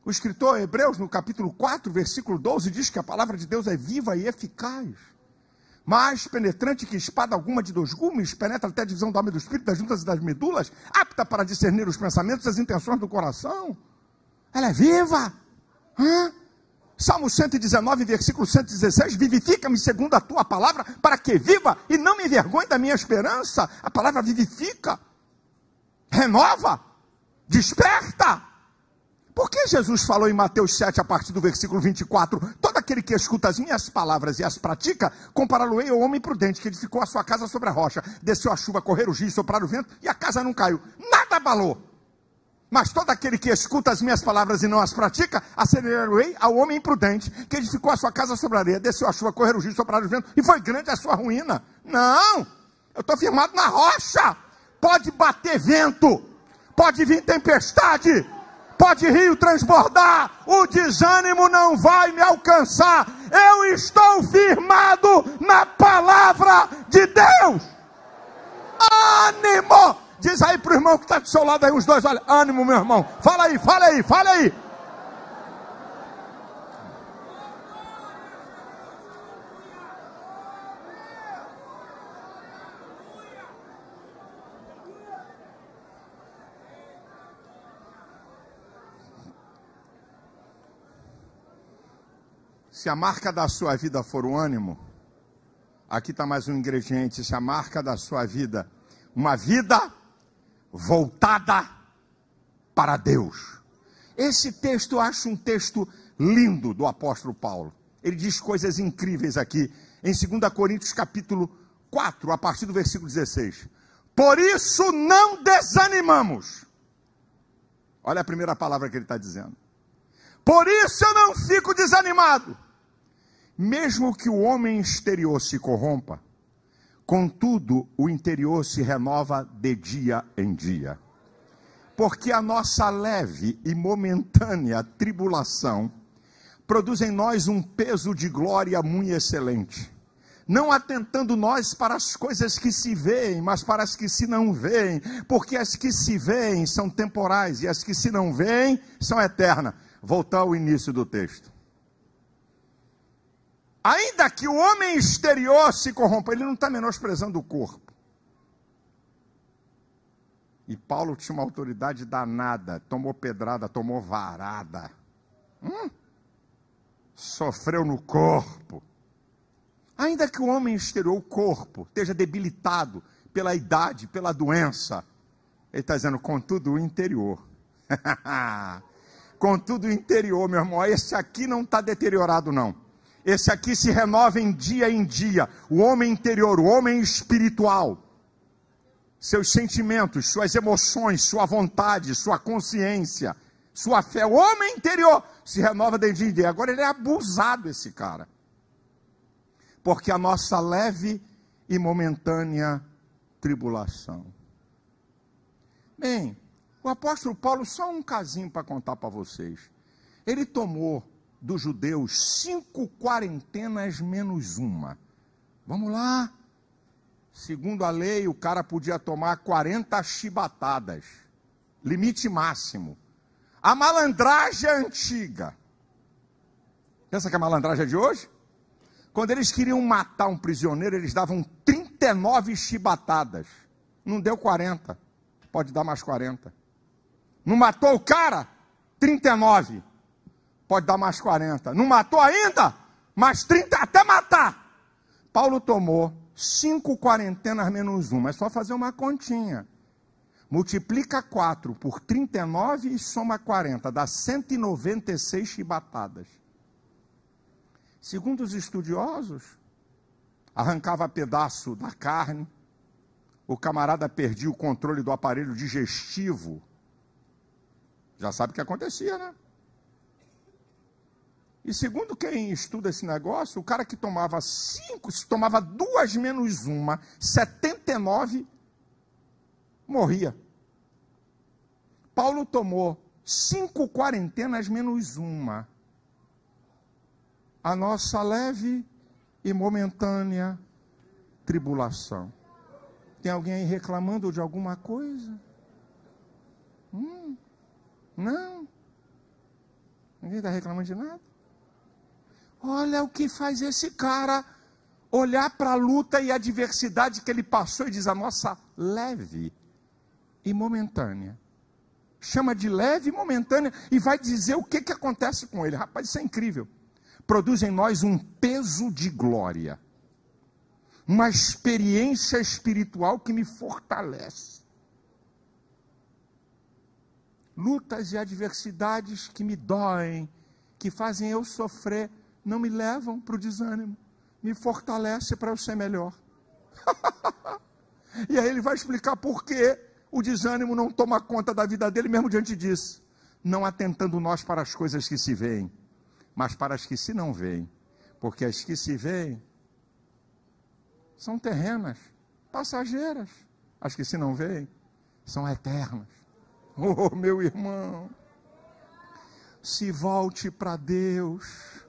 O 0.04 0.12
escritor 0.12 0.60
Hebreus, 0.60 0.96
no 0.96 1.08
capítulo 1.08 1.52
4, 1.52 1.92
versículo 1.92 2.38
12, 2.38 2.70
diz 2.70 2.88
que 2.88 3.00
a 3.00 3.02
palavra 3.02 3.36
de 3.36 3.48
Deus 3.48 3.66
é 3.66 3.76
viva 3.76 4.16
e 4.16 4.28
eficaz 4.28 4.94
mais 5.84 6.26
penetrante 6.26 6.86
que 6.86 6.96
espada 6.96 7.34
alguma 7.34 7.62
de 7.62 7.72
dois 7.72 7.92
gumes, 7.92 8.32
penetra 8.32 8.70
até 8.70 8.82
a 8.82 8.84
divisão 8.86 9.12
do 9.12 9.18
homem 9.18 9.30
do 9.30 9.38
espírito, 9.38 9.66
das 9.66 9.76
juntas 9.78 10.02
e 10.02 10.04
das 10.06 10.18
medulas, 10.20 10.72
apta 10.90 11.26
para 11.26 11.44
discernir 11.44 11.86
os 11.86 11.96
pensamentos 11.96 12.46
e 12.46 12.48
as 12.48 12.58
intenções 12.58 12.98
do 12.98 13.06
coração. 13.06 13.76
Ela 14.52 14.68
é 14.68 14.72
viva. 14.72 15.32
Hã? 15.98 16.32
Salmo 16.96 17.28
119, 17.28 18.04
versículo 18.04 18.46
116: 18.46 19.16
Vivifica-me 19.16 19.76
segundo 19.76 20.14
a 20.14 20.20
tua 20.20 20.44
palavra, 20.44 20.84
para 21.02 21.18
que 21.18 21.38
viva 21.38 21.76
e 21.88 21.98
não 21.98 22.16
me 22.16 22.24
envergonhe 22.24 22.68
da 22.68 22.78
minha 22.78 22.94
esperança. 22.94 23.68
A 23.82 23.90
palavra 23.90 24.22
vivifica, 24.22 24.98
renova, 26.10 26.80
desperta. 27.48 28.53
Por 29.34 29.50
que 29.50 29.66
Jesus 29.66 30.04
falou 30.04 30.28
em 30.28 30.32
Mateus 30.32 30.76
7, 30.76 31.00
a 31.00 31.04
partir 31.04 31.32
do 31.32 31.40
versículo 31.40 31.80
24: 31.80 32.38
Todo 32.60 32.76
aquele 32.76 33.02
que 33.02 33.14
escuta 33.14 33.48
as 33.48 33.58
minhas 33.58 33.88
palavras 33.88 34.38
e 34.38 34.44
as 34.44 34.56
pratica, 34.56 35.12
compará-lo-ei 35.32 35.88
ao 35.88 35.98
homem 35.98 36.20
prudente 36.20 36.60
que 36.60 36.68
edificou 36.68 37.02
a 37.02 37.06
sua 37.06 37.24
casa 37.24 37.48
sobre 37.48 37.68
a 37.68 37.72
rocha, 37.72 38.02
desceu 38.22 38.52
a 38.52 38.56
chuva, 38.56 38.80
correr 38.80 39.08
o 39.08 39.14
giz, 39.14 39.34
soprar 39.34 39.64
o 39.64 39.66
vento, 39.66 39.88
e 40.00 40.08
a 40.08 40.14
casa 40.14 40.44
não 40.44 40.54
caiu, 40.54 40.80
nada 41.10 41.36
abalou. 41.36 41.76
Mas 42.70 42.92
todo 42.92 43.10
aquele 43.10 43.36
que 43.36 43.50
escuta 43.50 43.90
as 43.90 44.00
minhas 44.00 44.22
palavras 44.22 44.62
e 44.62 44.68
não 44.68 44.78
as 44.80 44.92
pratica, 44.92 45.42
acelerarei 45.56 46.36
ao 46.40 46.56
homem 46.56 46.78
imprudente 46.78 47.30
que 47.48 47.56
edificou 47.56 47.90
a 47.90 47.96
sua 47.96 48.12
casa 48.12 48.36
sobre 48.36 48.58
a 48.58 48.60
areia, 48.60 48.80
desceu 48.80 49.08
a 49.08 49.12
chuva, 49.12 49.32
correr 49.32 49.56
o 49.56 49.60
giz, 49.60 49.74
soprar 49.74 50.02
o 50.02 50.08
vento, 50.08 50.28
e 50.36 50.42
foi 50.42 50.60
grande 50.60 50.90
a 50.90 50.96
sua 50.96 51.14
ruína. 51.14 51.62
Não! 51.84 52.46
Eu 52.94 53.00
estou 53.00 53.16
firmado 53.16 53.54
na 53.54 53.66
rocha. 53.66 54.36
Pode 54.80 55.10
bater 55.12 55.58
vento, 55.58 56.22
pode 56.76 57.04
vir 57.04 57.22
tempestade, 57.22 58.28
pode 58.78 59.08
rio 59.10 59.36
transbordar, 59.36 60.30
o 60.46 60.66
desânimo 60.66 61.48
não 61.48 61.76
vai 61.76 62.12
me 62.12 62.20
alcançar. 62.20 63.06
Eu 63.30 63.74
estou 63.74 64.22
firmado 64.24 65.24
na 65.40 65.66
palavra 65.66 66.68
de 66.88 67.06
Deus. 67.06 67.62
Ânimo! 69.28 69.96
Diz 70.20 70.40
aí 70.40 70.56
para 70.56 70.72
o 70.72 70.74
irmão 70.76 70.96
que 70.96 71.04
está 71.04 71.18
do 71.18 71.28
seu 71.28 71.44
lado 71.44 71.66
aí, 71.66 71.72
os 71.72 71.84
dois, 71.84 72.04
olha, 72.04 72.22
ânimo, 72.26 72.64
meu 72.64 72.76
irmão. 72.76 73.06
Fala 73.20 73.44
aí, 73.44 73.58
fala 73.58 73.86
aí, 73.86 74.02
fala 74.02 74.30
aí. 74.30 74.52
Se 92.84 92.90
a 92.90 92.94
marca 92.94 93.32
da 93.32 93.48
sua 93.48 93.76
vida 93.76 94.02
for 94.02 94.26
o 94.26 94.36
ânimo, 94.36 94.78
aqui 95.88 96.10
está 96.10 96.26
mais 96.26 96.48
um 96.48 96.52
ingrediente. 96.52 97.24
Se 97.24 97.34
a 97.34 97.40
marca 97.40 97.82
da 97.82 97.96
sua 97.96 98.26
vida, 98.26 98.70
uma 99.16 99.36
vida 99.36 99.90
voltada 100.70 101.66
para 102.74 102.98
Deus. 102.98 103.58
Esse 104.18 104.52
texto 104.52 104.96
eu 104.96 105.00
acho 105.00 105.30
um 105.30 105.34
texto 105.34 105.88
lindo 106.20 106.74
do 106.74 106.86
apóstolo 106.86 107.32
Paulo. 107.32 107.72
Ele 108.02 108.16
diz 108.16 108.38
coisas 108.38 108.78
incríveis 108.78 109.38
aqui 109.38 109.72
em 110.02 110.12
2 110.12 110.52
Coríntios 110.52 110.92
capítulo 110.92 111.50
4, 111.90 112.32
a 112.32 112.36
partir 112.36 112.66
do 112.66 112.74
versículo 112.74 113.08
16. 113.08 113.66
Por 114.14 114.38
isso 114.38 114.92
não 114.92 115.42
desanimamos. 115.42 116.66
Olha 118.02 118.20
a 118.20 118.24
primeira 118.24 118.54
palavra 118.54 118.90
que 118.90 118.96
ele 118.98 119.06
está 119.06 119.16
dizendo. 119.16 119.56
Por 120.44 120.68
isso 120.68 121.02
eu 121.02 121.14
não 121.14 121.34
fico 121.34 121.72
desanimado. 121.72 122.62
Mesmo 123.56 124.12
que 124.12 124.28
o 124.28 124.40
homem 124.40 124.80
exterior 124.80 125.40
se 125.40 125.60
corrompa, 125.60 126.20
contudo 127.06 127.88
o 127.96 128.08
interior 128.08 128.64
se 128.64 128.82
renova 128.82 129.48
de 129.60 129.76
dia 129.76 130.24
em 130.36 130.52
dia. 130.52 130.98
Porque 131.96 132.32
a 132.32 132.42
nossa 132.42 132.90
leve 132.90 133.60
e 133.64 133.72
momentânea 133.72 134.82
tribulação 134.82 135.92
produz 136.66 137.00
em 137.00 137.12
nós 137.12 137.46
um 137.46 137.62
peso 137.62 138.12
de 138.12 138.28
glória 138.28 138.82
muito 138.82 139.12
excelente. 139.12 139.88
Não 140.48 140.72
atentando 140.72 141.36
nós 141.36 141.72
para 141.72 141.94
as 141.94 142.16
coisas 142.16 142.58
que 142.58 142.72
se 142.72 142.92
veem, 142.92 143.40
mas 143.40 143.62
para 143.62 143.84
as 143.84 143.94
que 143.94 144.08
se 144.08 144.26
não 144.26 144.52
veem, 144.52 145.00
porque 145.28 145.56
as 145.56 145.76
que 145.76 145.92
se 145.92 146.18
veem 146.18 146.66
são 146.66 146.90
temporais 146.90 147.62
e 147.62 147.68
as 147.68 147.84
que 147.84 147.94
se 147.94 148.10
não 148.10 148.34
veem 148.34 148.80
são 149.00 149.20
eternas. 149.20 149.74
Voltar 150.02 150.38
ao 150.38 150.56
início 150.56 150.92
do 150.92 151.06
texto. 151.06 151.53
Ainda 153.84 154.30
que 154.30 154.48
o 154.48 154.54
homem 154.56 154.96
exterior 154.96 155.70
se 155.74 155.92
corrompa, 155.92 156.32
ele 156.32 156.42
não 156.42 156.54
está 156.54 156.70
menosprezando 156.70 157.38
o 157.38 157.42
corpo. 157.42 157.92
E 160.66 160.74
Paulo 160.74 161.14
tinha 161.14 161.34
uma 161.34 161.42
autoridade 161.42 162.06
danada, 162.06 162.80
tomou 162.88 163.12
pedrada, 163.12 163.68
tomou 163.68 164.00
varada. 164.00 164.90
Hum? 165.62 165.90
Sofreu 167.14 167.84
no 167.84 168.00
corpo. 168.00 168.82
Ainda 169.98 170.26
que 170.30 170.40
o 170.40 170.46
homem 170.46 170.74
exterior, 170.74 171.14
o 171.14 171.20
corpo, 171.20 171.82
esteja 171.82 172.14
debilitado 172.14 173.02
pela 173.34 173.54
idade, 173.54 174.06
pela 174.06 174.32
doença, 174.32 175.04
ele 175.70 175.82
está 175.82 175.94
dizendo, 175.94 176.18
contudo, 176.18 176.72
o 176.72 176.78
interior. 176.78 177.46
contudo, 179.38 179.86
o 179.86 179.92
interior, 179.92 180.48
meu 180.48 180.60
irmão, 180.60 180.82
esse 180.86 181.14
aqui 181.14 181.46
não 181.46 181.60
está 181.60 181.82
deteriorado, 181.82 182.50
não. 182.50 182.83
Esse 183.24 183.50
aqui 183.50 183.74
se 183.74 183.90
renova 183.90 184.38
em 184.38 184.52
dia 184.52 184.90
em 184.90 185.04
dia. 185.04 185.48
O 185.70 185.80
homem 185.80 186.12
interior, 186.12 186.60
o 186.60 186.64
homem 186.64 187.00
espiritual. 187.00 187.98
Seus 189.18 189.50
sentimentos, 189.50 190.30
suas 190.30 190.54
emoções, 190.54 191.22
sua 191.22 191.46
vontade, 191.46 192.14
sua 192.14 192.38
consciência, 192.38 193.34
sua 193.72 194.02
fé. 194.02 194.26
O 194.26 194.34
homem 194.34 194.76
interior 194.76 195.22
se 195.42 195.62
renova 195.62 195.98
de 195.98 196.12
dia 196.12 196.28
em 196.28 196.32
dia. 196.32 196.48
Agora 196.50 196.70
ele 196.70 196.82
é 196.82 196.86
abusado, 196.86 197.68
esse 197.68 197.92
cara. 197.92 198.28
Porque 199.82 200.12
a 200.12 200.18
nossa 200.18 200.60
leve 200.60 201.22
e 201.66 201.78
momentânea 201.78 202.84
tribulação. 203.40 204.26
Bem, 205.98 206.36
o 206.82 206.88
apóstolo 206.90 207.34
Paulo, 207.34 207.64
só 207.64 207.90
um 207.90 208.02
casinho 208.02 208.50
para 208.50 208.62
contar 208.62 208.96
para 208.96 209.08
vocês. 209.08 209.70
Ele 210.26 210.44
tomou 210.44 211.02
dos 211.44 211.60
judeus 211.60 212.40
cinco 212.40 212.88
quarentenas 212.98 214.00
menos 214.00 214.56
uma. 214.56 214.98
Vamos 215.66 215.92
lá. 215.92 216.32
Segundo 217.34 217.84
a 217.84 217.90
lei, 217.90 218.26
o 218.26 218.32
cara 218.32 218.64
podia 218.64 218.98
tomar 218.98 219.36
40 219.36 220.02
chibatadas. 220.02 221.04
Limite 221.84 222.30
máximo. 222.30 222.96
A 223.62 223.74
malandragem 223.74 224.70
é 224.70 224.86
antiga. 224.86 225.54
Pensa 227.10 227.28
que 227.28 227.36
a 227.36 227.38
malandragem 227.38 227.84
é 227.84 227.88
de 227.88 227.96
hoje? 227.96 228.26
Quando 229.12 229.30
eles 229.30 229.52
queriam 229.52 229.82
matar 229.82 230.28
um 230.28 230.38
prisioneiro, 230.38 230.96
eles 230.96 231.12
davam 231.12 231.42
39 231.62 232.56
chibatadas. 232.56 233.46
Não 234.02 234.18
deu 234.18 234.38
40. 234.38 234.98
Pode 235.52 235.74
dar 235.74 235.84
mais 235.84 236.02
40. 236.02 236.54
Não 237.44 237.54
matou 237.54 237.94
o 237.94 238.00
cara? 238.00 238.48
39 238.98 239.82
pode 240.74 240.86
dar 240.86 240.98
mais 240.98 241.20
40. 241.20 241.72
Não 241.72 241.86
matou 241.86 242.20
ainda? 242.20 242.74
Mais 243.14 243.44
30 243.44 243.76
até 243.76 244.02
matar. 244.02 244.82
Paulo 245.32 245.60
tomou 245.60 246.12
cinco 246.34 246.98
quarentenas 246.98 247.70
menos 247.70 248.10
uma. 248.10 248.30
É 248.30 248.32
só 248.32 248.50
fazer 248.50 248.72
uma 248.74 248.92
continha. 248.92 249.68
Multiplica 250.50 251.22
4 251.22 251.76
por 251.76 252.00
39 252.00 252.88
e 252.88 252.98
soma 252.98 253.38
40. 253.38 253.92
Dá 253.92 254.04
196 254.04 255.46
chibatadas. 255.48 256.26
Segundo 258.00 258.42
os 258.42 258.52
estudiosos, 258.52 259.56
arrancava 260.56 261.08
pedaço 261.08 261.76
da 261.76 261.92
carne, 261.92 262.48
o 263.46 263.56
camarada 263.56 264.08
perdia 264.08 264.50
o 264.50 264.56
controle 264.56 265.04
do 265.04 265.12
aparelho 265.12 265.54
digestivo. 265.54 266.60
Já 268.18 268.32
sabe 268.32 268.50
o 268.50 268.54
que 268.54 268.60
acontecia, 268.60 269.16
né? 269.16 269.34
E 271.64 271.72
segundo 271.72 272.14
quem 272.14 272.50
estuda 272.50 272.90
esse 272.90 273.06
negócio, 273.06 273.58
o 273.60 273.64
cara 273.64 273.84
que 273.84 273.96
tomava 273.96 274.38
cinco, 274.40 275.10
se 275.10 275.26
tomava 275.26 275.62
duas 275.62 276.14
menos 276.14 276.66
uma, 276.66 277.00
79, 277.18 278.46
morria. 279.88 280.36
Paulo 282.14 282.44
tomou 282.44 283.02
cinco 283.24 283.88
quarentenas 283.88 284.68
menos 284.68 285.16
uma. 285.16 285.66
A 287.62 287.74
nossa 287.74 288.22
leve 288.22 288.84
e 289.42 289.52
momentânea 289.54 290.58
tribulação. 291.46 292.30
Tem 293.22 293.32
alguém 293.32 293.54
aí 293.54 293.64
reclamando 293.64 294.30
de 294.30 294.38
alguma 294.38 294.76
coisa? 294.76 295.40
Hum, 296.92 297.34
não. 298.14 298.68
Ninguém 300.20 300.38
está 300.38 300.50
reclamando 300.50 300.84
de 300.84 300.94
nada? 300.94 301.33
Olha 302.66 303.02
o 303.02 303.08
que 303.08 303.28
faz 303.28 303.60
esse 303.60 303.90
cara 303.90 304.42
olhar 305.10 305.50
para 305.50 305.72
a 305.72 305.74
luta 305.74 306.18
e 306.20 306.32
a 306.32 306.36
adversidade 306.36 307.20
que 307.20 307.30
ele 307.30 307.42
passou 307.42 307.86
e 307.86 307.90
diz: 307.90 308.06
a 308.06 308.14
nossa 308.14 308.56
leve 308.74 309.52
e 310.42 310.54
momentânea. 310.54 311.38
Chama 312.18 312.54
de 312.54 312.70
leve 312.70 313.10
e 313.10 313.12
momentânea 313.12 313.70
e 313.90 313.98
vai 313.98 314.18
dizer 314.18 314.54
o 314.54 314.64
que, 314.64 314.80
que 314.80 314.92
acontece 314.92 315.46
com 315.46 315.66
ele. 315.66 315.76
Rapaz, 315.76 316.08
isso 316.08 316.18
é 316.18 316.22
incrível. 316.22 316.66
Produz 317.26 317.62
em 317.62 317.70
nós 317.70 318.02
um 318.02 318.18
peso 318.18 318.90
de 318.90 319.10
glória, 319.10 319.78
uma 321.06 321.28
experiência 321.28 322.38
espiritual 322.40 323.18
que 323.18 323.32
me 323.32 323.44
fortalece. 323.44 324.62
Lutas 327.54 328.12
e 328.12 328.18
adversidades 328.18 329.28
que 329.28 329.44
me 329.44 329.54
doem, 329.54 330.28
que 330.78 330.90
fazem 330.90 331.28
eu 331.30 331.44
sofrer 331.44 332.10
não 332.44 332.58
me 332.58 332.68
levam 332.68 333.20
para 333.20 333.36
o 333.36 333.38
desânimo, 333.38 333.96
me 334.42 334.54
fortalece 334.54 335.34
para 335.34 335.50
eu 335.50 335.56
ser 335.56 335.74
melhor. 335.74 336.12
e 338.28 338.38
aí 338.38 338.48
ele 338.48 338.60
vai 338.60 338.74
explicar 338.74 339.16
por 339.16 339.44
que 339.44 339.78
o 340.10 340.22
desânimo 340.22 340.76
não 340.76 340.90
toma 340.90 341.20
conta 341.20 341.54
da 341.54 341.66
vida 341.66 341.90
dele, 341.90 342.08
mesmo 342.08 342.28
diante 342.28 342.54
disso. 342.54 343.02
Não 343.42 343.64
atentando 343.64 344.20
nós 344.20 344.44
para 344.44 344.62
as 344.62 344.74
coisas 344.74 345.08
que 345.08 345.18
se 345.18 345.34
veem, 345.34 345.72
mas 346.34 346.54
para 346.54 346.74
as 346.74 346.86
que 346.86 346.96
se 346.96 347.12
não 347.14 347.32
veem. 347.32 347.68
Porque 348.20 348.44
as 348.44 348.62
que 348.62 348.76
se 348.76 348.96
veem 348.96 349.42
são 351.16 351.38
terrenas, 351.38 351.98
passageiras. 352.52 353.28
As 353.80 353.94
que 353.94 354.04
se 354.04 354.16
não 354.16 354.34
veem 354.34 354.68
são 355.24 355.48
eternas. 355.48 356.08
Oh, 356.76 357.14
meu 357.14 357.40
irmão, 357.40 358.10
se 359.62 359.92
volte 359.92 360.50
para 360.50 360.74
Deus 360.74 361.83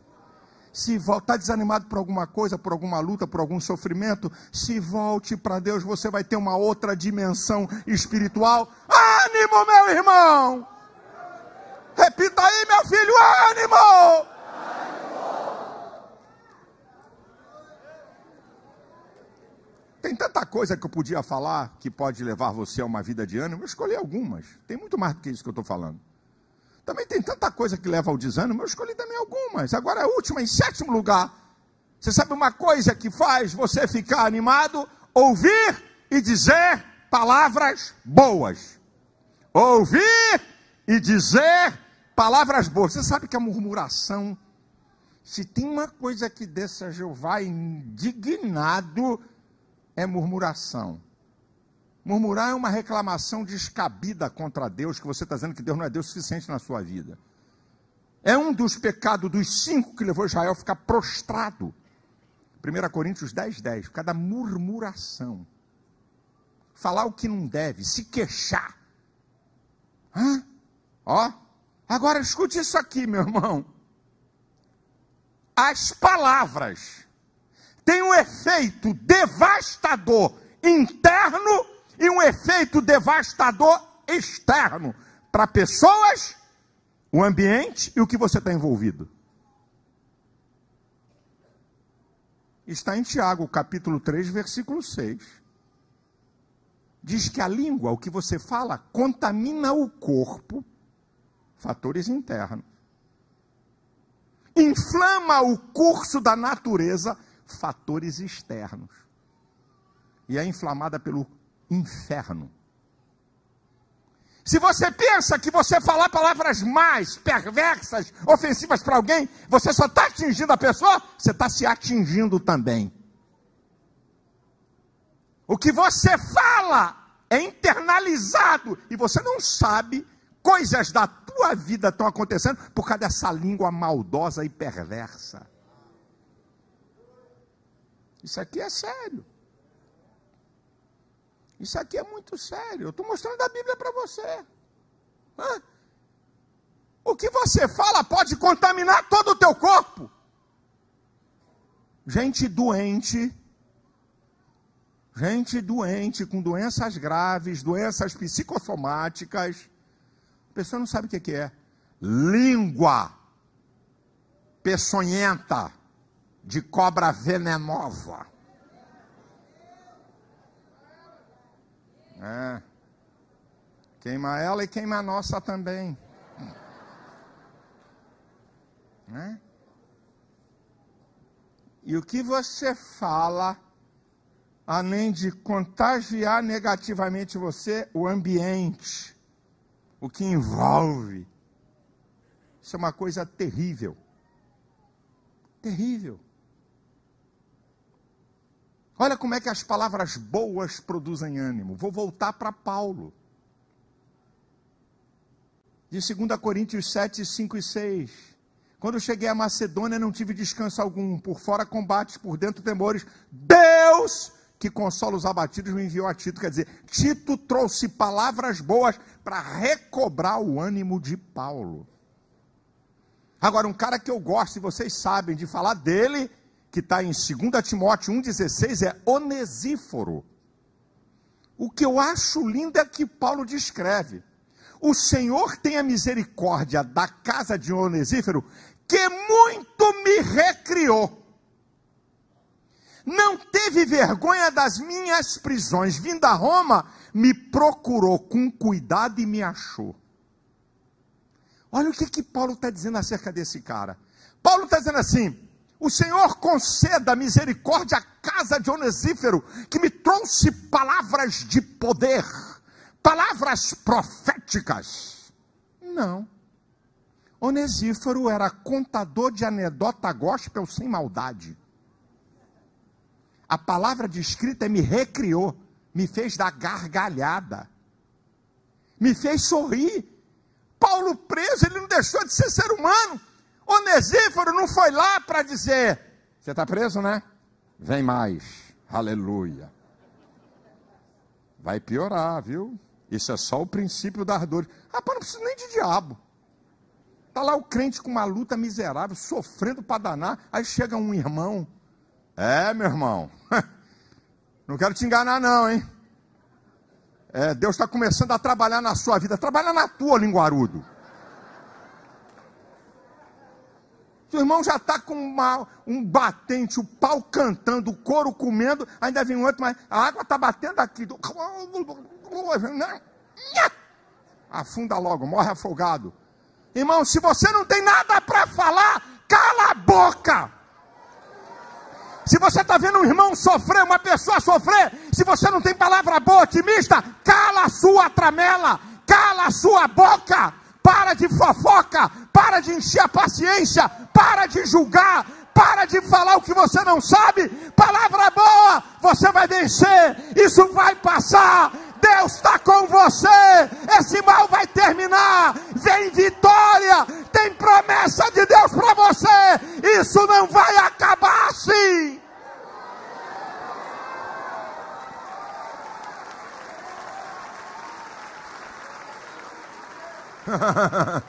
se 0.76 0.96
está 0.98 1.38
desanimado 1.38 1.86
por 1.86 1.98
alguma 1.98 2.28
coisa, 2.28 2.58
por 2.58 2.74
alguma 2.74 3.00
luta, 3.00 3.26
por 3.26 3.40
algum 3.40 3.62
sofrimento, 3.62 4.30
se 4.52 4.78
volte 4.78 5.38
para 5.38 5.58
Deus, 5.58 5.82
você 5.84 6.10
vai 6.12 6.22
ter 6.22 6.36
uma 6.36 6.58
outra 6.58 6.94
dimensão 6.94 7.66
espiritual. 7.88 8.70
Ânimo, 8.90 9.66
meu 9.66 9.90
irmão! 9.96 10.68
Repita 11.96 12.42
aí, 12.42 12.66
meu 12.68 12.86
filho, 12.90 13.14
ânimo! 13.52 14.26
Tem 20.02 20.14
tanta 20.14 20.46
coisa 20.46 20.76
que 20.76 20.86
eu 20.86 20.90
podia 20.90 21.24
falar 21.24 21.78
que 21.80 21.90
pode 21.90 22.22
levar 22.22 22.52
você 22.52 22.82
a 22.82 22.86
uma 22.86 23.02
vida 23.02 23.26
de 23.26 23.38
ânimo. 23.38 23.62
Eu 23.62 23.66
escolhi 23.66 23.96
algumas. 23.96 24.46
Tem 24.68 24.76
muito 24.76 24.98
mais 24.98 25.14
do 25.14 25.22
que 25.22 25.30
isso 25.30 25.42
que 25.42 25.48
eu 25.48 25.52
estou 25.52 25.64
falando. 25.64 26.02
Também 26.86 27.08
tem 27.08 27.22
tanta 27.22 27.50
coisa 27.50 27.78
que 27.78 27.90
leva 27.90 28.12
ao 28.12 28.18
desânimo, 28.18 28.62
eu 28.62 28.66
escolhi 28.68 28.94
também 28.94 29.18
algumas. 29.18 29.74
Agora 29.74 30.04
a 30.04 30.08
última, 30.08 30.42
em 30.42 30.48
sétimo 30.48 30.92
lugar. 30.92 31.34
Você 32.00 32.12
sabe 32.12 32.32
uma 32.34 32.52
coisa 32.52 32.94
que 32.94 33.10
faz 33.10 33.54
você 33.54 33.88
ficar 33.88 34.26
animado? 34.26 34.88
Ouvir 35.14 35.84
e 36.12 36.22
dizer 36.22 36.86
palavras 37.10 37.94
boas. 38.04 38.80
Ouvir 39.52 40.42
e 40.88 41.00
dizer 41.00 41.80
palavras 42.16 42.68
boas. 42.68 42.94
Você 42.94 43.02
sabe 43.02 43.28
que 43.28 43.36
a 43.36 43.40
murmuração, 43.40 44.38
se 45.24 45.44
tem 45.44 45.66
uma 45.66 45.88
coisa 45.88 46.30
que 46.30 46.46
deixa 46.46 46.92
Jeová 46.92 47.42
indignado, 47.42 49.20
é 49.96 50.06
murmuração. 50.06 51.02
Murmurar 52.06 52.52
é 52.52 52.54
uma 52.54 52.70
reclamação 52.70 53.44
descabida 53.44 54.30
contra 54.30 54.70
Deus, 54.70 55.00
que 55.00 55.08
você 55.08 55.24
está 55.24 55.34
dizendo 55.34 55.56
que 55.56 55.64
Deus 55.64 55.76
não 55.76 55.86
é 55.86 55.90
Deus 55.90 56.06
suficiente 56.06 56.48
na 56.48 56.60
sua 56.60 56.84
vida. 56.84 57.18
É 58.24 58.38
um 58.38 58.54
dos 58.54 58.78
pecados 58.78 59.30
dos 59.30 59.64
cinco 59.64 59.96
que 59.96 60.04
levou 60.04 60.28
Israel 60.28 60.52
a 60.52 60.56
ficar 60.56 60.76
prostrado. 60.76 61.74
1 62.64 62.90
Coríntios 62.92 63.34
10, 63.34 63.60
10. 63.60 63.90
Por 63.90 64.14
murmuração. 64.14 65.48
Falar 66.76 67.06
o 67.06 67.12
que 67.12 67.28
não 67.28 67.48
deve, 67.48 67.84
se 67.84 68.06
queixar. 68.06 68.78
Hã? 70.16 70.46
Ó, 71.04 71.32
agora 71.90 72.20
escute 72.20 72.60
isso 72.60 72.78
aqui, 72.78 73.08
meu 73.08 73.22
irmão. 73.22 73.66
as 75.56 75.92
palavras 75.92 77.04
têm 77.84 78.04
um 78.04 78.14
efeito 78.14 78.94
devastador 78.94 80.38
interno 80.62 81.75
e 81.98 82.10
um 82.10 82.22
efeito 82.22 82.82
devastador 82.82 83.82
externo 84.08 84.94
para 85.32 85.48
pessoas, 85.48 86.36
o 87.12 87.24
ambiente 87.24 87.92
e 87.96 88.02
o 88.02 88.08
que 88.08 88.18
você 88.18 88.38
está 88.38 88.54
envolvido. 88.54 89.10
Está 92.68 92.98
em 92.98 93.04
Tiago, 93.04 93.48
capítulo 93.48 94.00
3, 94.00 94.30
versículo 94.30 94.82
6. 94.82 95.22
Diz 97.04 97.30
que 97.30 97.40
a 97.40 97.48
língua, 97.48 97.92
o 97.92 97.98
que 97.98 98.10
você 98.10 98.40
fala, 98.40 98.80
contamina 98.92 99.72
o 99.72 99.90
corpo, 99.90 100.66
fatores 101.58 102.08
internos. 102.08 102.66
Inflama 104.56 105.42
o 105.42 105.58
curso 105.58 106.20
da 106.20 106.36
natureza, 106.36 107.16
fatores 107.46 108.20
externos. 108.20 108.90
E 110.28 110.38
é 110.38 110.44
inflamada 110.44 111.00
pelo 111.00 111.28
inferno. 111.70 112.52
Se 114.46 114.60
você 114.60 114.92
pensa 114.92 115.40
que 115.40 115.50
você 115.50 115.82
falar 115.82 116.08
palavras 116.10 116.62
mais 116.62 117.18
perversas, 117.18 118.14
ofensivas 118.28 118.84
para 118.84 118.98
alguém, 118.98 119.28
você 119.50 119.74
só 119.74 119.88
está 119.88 120.06
atingindo 120.06 120.54
a 120.54 120.58
pessoa, 120.58 121.02
você 121.18 121.32
está 121.32 121.50
se 121.50 121.66
atingindo 121.66 122.40
também. 122.40 122.94
O 125.48 125.58
que 125.58 125.72
você 125.72 126.16
fala 126.18 126.96
é 127.28 127.42
internalizado 127.42 128.78
e 128.90 128.96
você 128.96 129.20
não 129.24 129.40
sabe 129.40 130.08
coisas 130.44 130.92
da 130.92 131.08
tua 131.08 131.56
vida 131.56 131.90
estão 131.90 132.06
acontecendo 132.06 132.58
por 132.72 132.86
causa 132.86 133.00
dessa 133.00 133.32
língua 133.32 133.72
maldosa 133.72 134.46
e 134.46 134.50
perversa. 134.50 135.48
Isso 138.24 138.40
aqui 138.40 138.60
é 138.60 138.70
sério. 138.70 139.26
Isso 141.60 141.80
aqui 141.80 141.98
é 141.98 142.04
muito 142.04 142.38
sério. 142.38 142.88
Eu 142.88 142.90
estou 142.90 143.06
mostrando 143.06 143.42
a 143.42 143.50
Bíblia 143.50 143.76
para 143.76 143.92
você. 143.92 144.44
Hã? 145.38 145.62
O 147.04 147.16
que 147.16 147.30
você 147.30 147.68
fala 147.68 148.04
pode 148.04 148.36
contaminar 148.36 149.08
todo 149.10 149.30
o 149.30 149.36
teu 149.36 149.54
corpo. 149.56 150.10
Gente 152.08 152.48
doente, 152.48 153.34
gente 155.16 155.62
doente 155.62 156.26
com 156.26 156.42
doenças 156.42 156.98
graves, 156.98 157.64
doenças 157.64 158.14
psicossomáticas. 158.14 159.70
A 160.52 160.54
pessoa 160.54 160.80
não 160.80 160.86
sabe 160.86 161.08
o 161.08 161.22
que 161.22 161.32
é. 161.32 161.52
Língua 162.02 163.12
peçonhenta 164.62 165.72
de 166.44 166.62
cobra 166.62 167.12
venenosa. 167.12 168.26
É. 172.22 172.62
Queima 174.00 174.40
ela 174.40 174.64
e 174.64 174.68
queima 174.68 174.98
a 174.98 175.04
nossa 175.04 175.42
também. 175.42 175.98
É? 179.14 179.38
E 181.84 181.96
o 181.96 182.02
que 182.02 182.24
você 182.24 182.74
fala, 182.74 183.58
além 184.66 185.12
de 185.12 185.32
contagiar 185.32 186.42
negativamente 186.42 187.38
você, 187.38 187.88
o 187.94 188.08
ambiente, 188.08 189.16
o 190.00 190.10
que 190.10 190.24
envolve, 190.24 191.28
isso 192.62 192.76
é 192.76 192.80
uma 192.80 192.92
coisa 192.92 193.26
terrível. 193.26 193.96
Terrível. 195.62 196.20
Olha 198.98 199.18
como 199.18 199.36
é 199.36 199.42
que 199.42 199.50
as 199.50 199.62
palavras 199.62 200.16
boas 200.16 200.80
produzem 200.80 201.38
ânimo. 201.38 201.76
Vou 201.76 201.92
voltar 201.92 202.34
para 202.34 202.52
Paulo. 202.52 203.14
De 205.90 206.00
2 206.00 206.40
Coríntios 206.40 206.92
7, 206.92 207.26
5 207.26 207.58
e 207.58 207.62
6. 207.62 208.12
Quando 208.80 209.00
cheguei 209.00 209.28
à 209.28 209.36
Macedônia, 209.36 210.00
não 210.00 210.12
tive 210.12 210.34
descanso 210.34 210.82
algum. 210.82 211.20
Por 211.20 211.40
fora, 211.40 211.66
combates, 211.66 212.18
por 212.18 212.38
dentro, 212.38 212.64
temores. 212.64 213.06
Deus, 213.32 214.32
que 214.58 214.70
consola 214.70 215.18
os 215.18 215.26
abatidos, 215.26 215.74
me 215.74 215.84
enviou 215.84 216.08
a 216.08 216.14
Tito. 216.14 216.40
Quer 216.40 216.50
dizer, 216.50 216.68
Tito 216.88 217.38
trouxe 217.38 217.90
palavras 217.90 218.62
boas 218.62 218.98
para 219.24 219.42
recobrar 219.42 220.40
o 220.40 220.60
ânimo 220.60 221.02
de 221.02 221.18
Paulo. 221.18 221.86
Agora, 223.42 223.68
um 223.68 223.74
cara 223.74 224.00
que 224.00 224.10
eu 224.10 224.20
gosto, 224.20 224.56
e 224.56 224.62
vocês 224.62 224.94
sabem 224.94 225.36
de 225.36 225.46
falar 225.46 225.74
dele, 225.74 226.32
que 226.76 226.82
está 226.82 227.02
em 227.02 227.14
2 227.14 227.66
Timóteo 227.66 228.14
1,16 228.14 228.86
é 228.86 229.02
Onesíforo. 229.06 230.26
O 231.58 231.72
que 231.72 231.86
eu 231.86 231.98
acho 231.98 232.46
lindo 232.46 232.78
é 232.78 232.84
que 232.84 233.06
Paulo 233.06 233.46
descreve. 233.46 234.22
O 234.82 234.94
Senhor 234.94 235.56
tem 235.56 235.78
a 235.78 235.84
misericórdia 235.84 236.84
da 236.84 237.08
casa 237.08 237.58
de 237.58 237.72
Onesíforo, 237.72 238.44
que 238.86 239.08
muito 239.08 240.04
me 240.04 240.20
recriou. 240.20 241.26
Não 243.06 243.38
teve 243.38 243.86
vergonha 243.86 244.52
das 244.52 244.78
minhas 244.78 245.38
prisões. 245.38 245.96
Vindo 245.96 246.26
a 246.26 246.34
Roma, 246.34 246.92
me 247.14 247.34
procurou 247.34 248.20
com 248.20 248.52
cuidado 248.52 249.22
e 249.22 249.26
me 249.26 249.42
achou. 249.42 249.96
Olha 251.72 251.90
o 251.90 251.94
que, 251.94 252.06
que 252.06 252.22
Paulo 252.22 252.52
está 252.52 252.70
dizendo 252.70 252.98
acerca 252.98 253.32
desse 253.32 253.62
cara. 253.62 253.98
Paulo 254.44 254.66
está 254.66 254.78
dizendo 254.78 254.98
assim: 254.98 255.45
o 255.80 255.90
Senhor 255.90 256.38
conceda 256.38 257.16
misericórdia 257.16 257.98
à 257.98 258.02
casa 258.02 258.60
de 258.60 258.70
Onesífero, 258.70 259.42
que 259.70 259.80
me 259.80 259.90
trouxe 259.90 260.52
palavras 260.52 261.44
de 261.44 261.62
poder, 261.62 262.26
palavras 263.04 263.74
proféticas. 263.74 265.32
Não. 265.82 266.28
Onesífero 267.40 268.30
era 268.30 268.50
contador 268.50 269.32
de 269.32 269.46
anedota 269.46 270.12
gospel 270.14 270.66
sem 270.66 270.88
maldade. 270.88 271.58
A 273.48 273.58
palavra 273.58 274.08
de 274.08 274.20
escrita 274.20 274.68
me 274.68 274.82
recriou, 274.82 275.56
me 275.94 276.08
fez 276.08 276.36
dar 276.36 276.52
gargalhada, 276.52 277.70
me 279.00 279.14
fez 279.14 279.44
sorrir. 279.44 280.04
Paulo 280.80 281.16
preso, 281.16 281.66
ele 281.66 281.80
não 281.80 281.88
deixou 281.88 282.24
de 282.26 282.34
ser 282.34 282.50
ser 282.50 282.72
humano. 282.72 283.20
Onesíforo 283.66 284.54
não 284.54 284.68
foi 284.68 284.92
lá 284.92 285.20
para 285.22 285.44
dizer: 285.44 286.00
Você 286.40 286.52
está 286.52 286.66
preso, 286.66 287.02
né? 287.02 287.22
Vem 287.80 288.04
mais. 288.04 288.74
Aleluia. 288.90 289.72
Vai 291.60 291.80
piorar, 291.80 292.42
viu? 292.44 292.80
Isso 293.10 293.32
é 293.32 293.38
só 293.38 293.62
o 293.62 293.66
princípio 293.66 294.24
das 294.24 294.46
dores. 294.46 294.70
Rapaz, 294.94 295.16
não 295.16 295.20
precisa 295.20 295.44
nem 295.44 295.56
de 295.56 295.74
diabo. 295.74 296.18
Está 297.28 297.42
lá 297.42 297.56
o 297.56 297.64
crente 297.64 298.02
com 298.02 298.10
uma 298.10 298.24
luta 298.24 298.56
miserável, 298.56 299.16
sofrendo 299.16 299.82
para 299.84 300.04
danar. 300.04 300.40
Aí 300.52 300.64
chega 300.64 300.96
um 300.96 301.14
irmão. 301.14 301.68
É, 302.38 302.74
meu 302.74 302.88
irmão. 302.88 303.30
Não 304.68 304.78
quero 304.78 304.94
te 304.96 305.06
enganar, 305.06 305.40
não, 305.40 305.70
hein? 305.70 305.88
É, 307.32 307.54
Deus 307.54 307.76
está 307.76 307.88
começando 307.88 308.32
a 308.32 308.40
trabalhar 308.40 308.82
na 308.82 308.96
sua 308.96 309.20
vida. 309.20 309.38
Trabalha 309.38 309.72
na 309.72 309.88
tua, 309.88 310.18
linguarudo. 310.18 310.84
Seu 314.30 314.40
irmão 314.40 314.64
já 314.64 314.76
está 314.76 315.00
com 315.00 315.14
uma, 315.14 315.68
um 315.86 316.04
batente, 316.04 316.80
o 316.80 316.84
pau 316.84 317.22
cantando, 317.22 317.92
o 317.92 317.96
couro 317.96 318.34
comendo, 318.34 318.88
ainda 319.00 319.24
vem 319.24 319.44
outro, 319.44 319.62
mas 319.62 319.78
a 319.90 320.08
água 320.08 320.24
está 320.24 320.38
batendo 320.38 320.80
aqui. 320.80 321.08
Afunda 324.50 324.98
logo, 324.98 325.28
morre 325.28 325.50
afogado. 325.50 326.14
Irmão, 326.74 327.06
se 327.06 327.20
você 327.20 327.52
não 327.52 327.66
tem 327.66 327.82
nada 327.82 328.20
para 328.22 328.48
falar, 328.48 329.02
cala 329.28 329.72
a 329.72 329.74
boca. 329.74 330.52
Se 332.26 332.40
você 332.40 332.62
está 332.62 332.78
vendo 332.78 333.00
um 333.00 333.06
irmão 333.06 333.36
sofrer, 333.36 333.84
uma 333.84 334.00
pessoa 334.00 334.40
sofrer, 334.40 334.92
se 335.14 335.24
você 335.24 335.50
não 335.52 335.62
tem 335.62 335.76
palavra 335.76 336.20
boa, 336.20 336.44
otimista, 336.44 337.04
cala 337.24 337.66
a 337.66 337.70
sua 337.70 338.10
tramela, 338.10 338.80
cala 339.06 339.46
a 339.46 339.52
sua 339.52 339.88
boca, 339.88 340.54
para 340.86 341.16
de 341.16 341.28
fofoca, 341.28 342.12
para 342.32 342.60
de 342.60 342.72
encher 342.72 343.02
a 343.02 343.08
paciência, 343.08 343.90
para 344.14 344.46
de 344.46 344.64
julgar, 344.68 345.26
para 345.52 345.86
de 345.86 346.00
falar 346.02 346.36
o 346.36 346.42
que 346.42 346.54
você 346.54 346.84
não 346.84 347.02
sabe. 347.02 347.50
Palavra 347.76 348.30
boa, 348.30 348.84
você 349.02 349.32
vai 349.32 349.48
vencer, 349.48 350.16
isso 350.36 350.72
vai 350.74 350.94
passar. 350.94 351.72
Deus 352.00 352.36
está 352.36 352.60
com 352.60 352.86
você, 352.86 353.28
esse 353.98 354.22
mal 354.22 354.48
vai 354.48 354.68
terminar. 354.68 355.56
Vem 355.74 356.12
vitória, 356.12 357.08
tem 357.32 357.52
promessa 357.56 358.30
de 358.32 358.46
Deus 358.46 358.72
para 358.72 358.94
você. 358.94 360.00
Isso 360.00 360.24
não 360.28 360.46
vai 360.46 360.78
acabar 360.78 361.48
assim. 361.48 362.22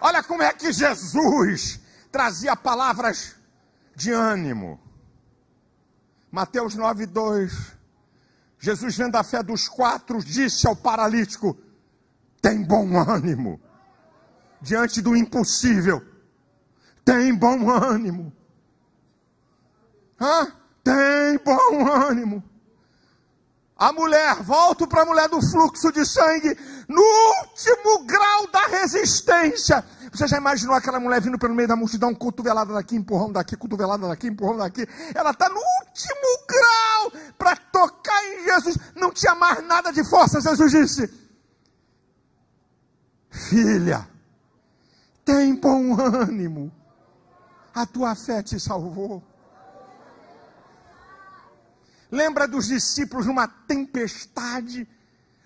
Olha 0.00 0.22
como 0.22 0.42
é 0.42 0.52
que 0.52 0.72
Jesus 0.72 1.80
trazia 2.12 2.54
palavras 2.54 3.36
de 3.94 4.12
ânimo. 4.12 4.80
Mateus 6.30 6.74
9, 6.74 7.06
2. 7.06 7.74
Jesus, 8.58 8.96
vendo 8.96 9.16
a 9.16 9.24
fé 9.24 9.42
dos 9.42 9.68
quatro, 9.68 10.22
disse 10.22 10.66
ao 10.66 10.74
paralítico: 10.76 11.56
Tem 12.40 12.62
bom 12.62 12.98
ânimo. 12.98 13.60
Diante 14.60 15.02
do 15.02 15.14
impossível, 15.14 16.02
tem 17.04 17.34
bom 17.34 17.70
ânimo. 17.70 18.32
Hã? 20.20 20.52
Tem 20.82 21.38
bom 21.44 21.86
ânimo. 21.90 22.42
A 23.76 23.92
mulher, 23.92 24.36
volto 24.42 24.86
para 24.86 25.02
a 25.02 25.04
mulher 25.04 25.28
do 25.28 25.40
fluxo 25.40 25.90
de 25.90 26.06
sangue, 26.06 26.56
no 26.88 27.02
último 27.02 28.04
grau 28.06 28.46
da 28.52 28.66
resistência. 28.66 29.84
Você 30.12 30.28
já 30.28 30.36
imaginou 30.36 30.76
aquela 30.76 31.00
mulher 31.00 31.20
vindo 31.20 31.36
pelo 31.36 31.56
meio 31.56 31.66
da 31.66 31.74
multidão, 31.74 32.14
cotovelada 32.14 32.72
daqui, 32.72 32.94
empurrão 32.94 33.32
daqui, 33.32 33.56
cotovelada 33.56 34.06
daqui, 34.06 34.28
empurrão 34.28 34.58
daqui? 34.58 34.86
Ela 35.12 35.32
está 35.32 35.48
no 35.48 35.56
último 35.56 36.46
grau 36.48 37.20
para 37.36 37.56
tocar 37.56 38.24
em 38.26 38.44
Jesus. 38.44 38.78
Não 38.94 39.10
tinha 39.10 39.34
mais 39.34 39.66
nada 39.66 39.92
de 39.92 40.08
força. 40.08 40.40
Jesus 40.40 40.70
disse: 40.70 41.12
Filha, 43.28 44.08
tem 45.24 45.56
bom 45.56 46.00
ânimo. 46.00 46.72
A 47.74 47.84
tua 47.84 48.14
fé 48.14 48.40
te 48.40 48.60
salvou. 48.60 49.20
Lembra 52.14 52.46
dos 52.46 52.68
discípulos 52.68 53.26
numa 53.26 53.48
tempestade, 53.48 54.86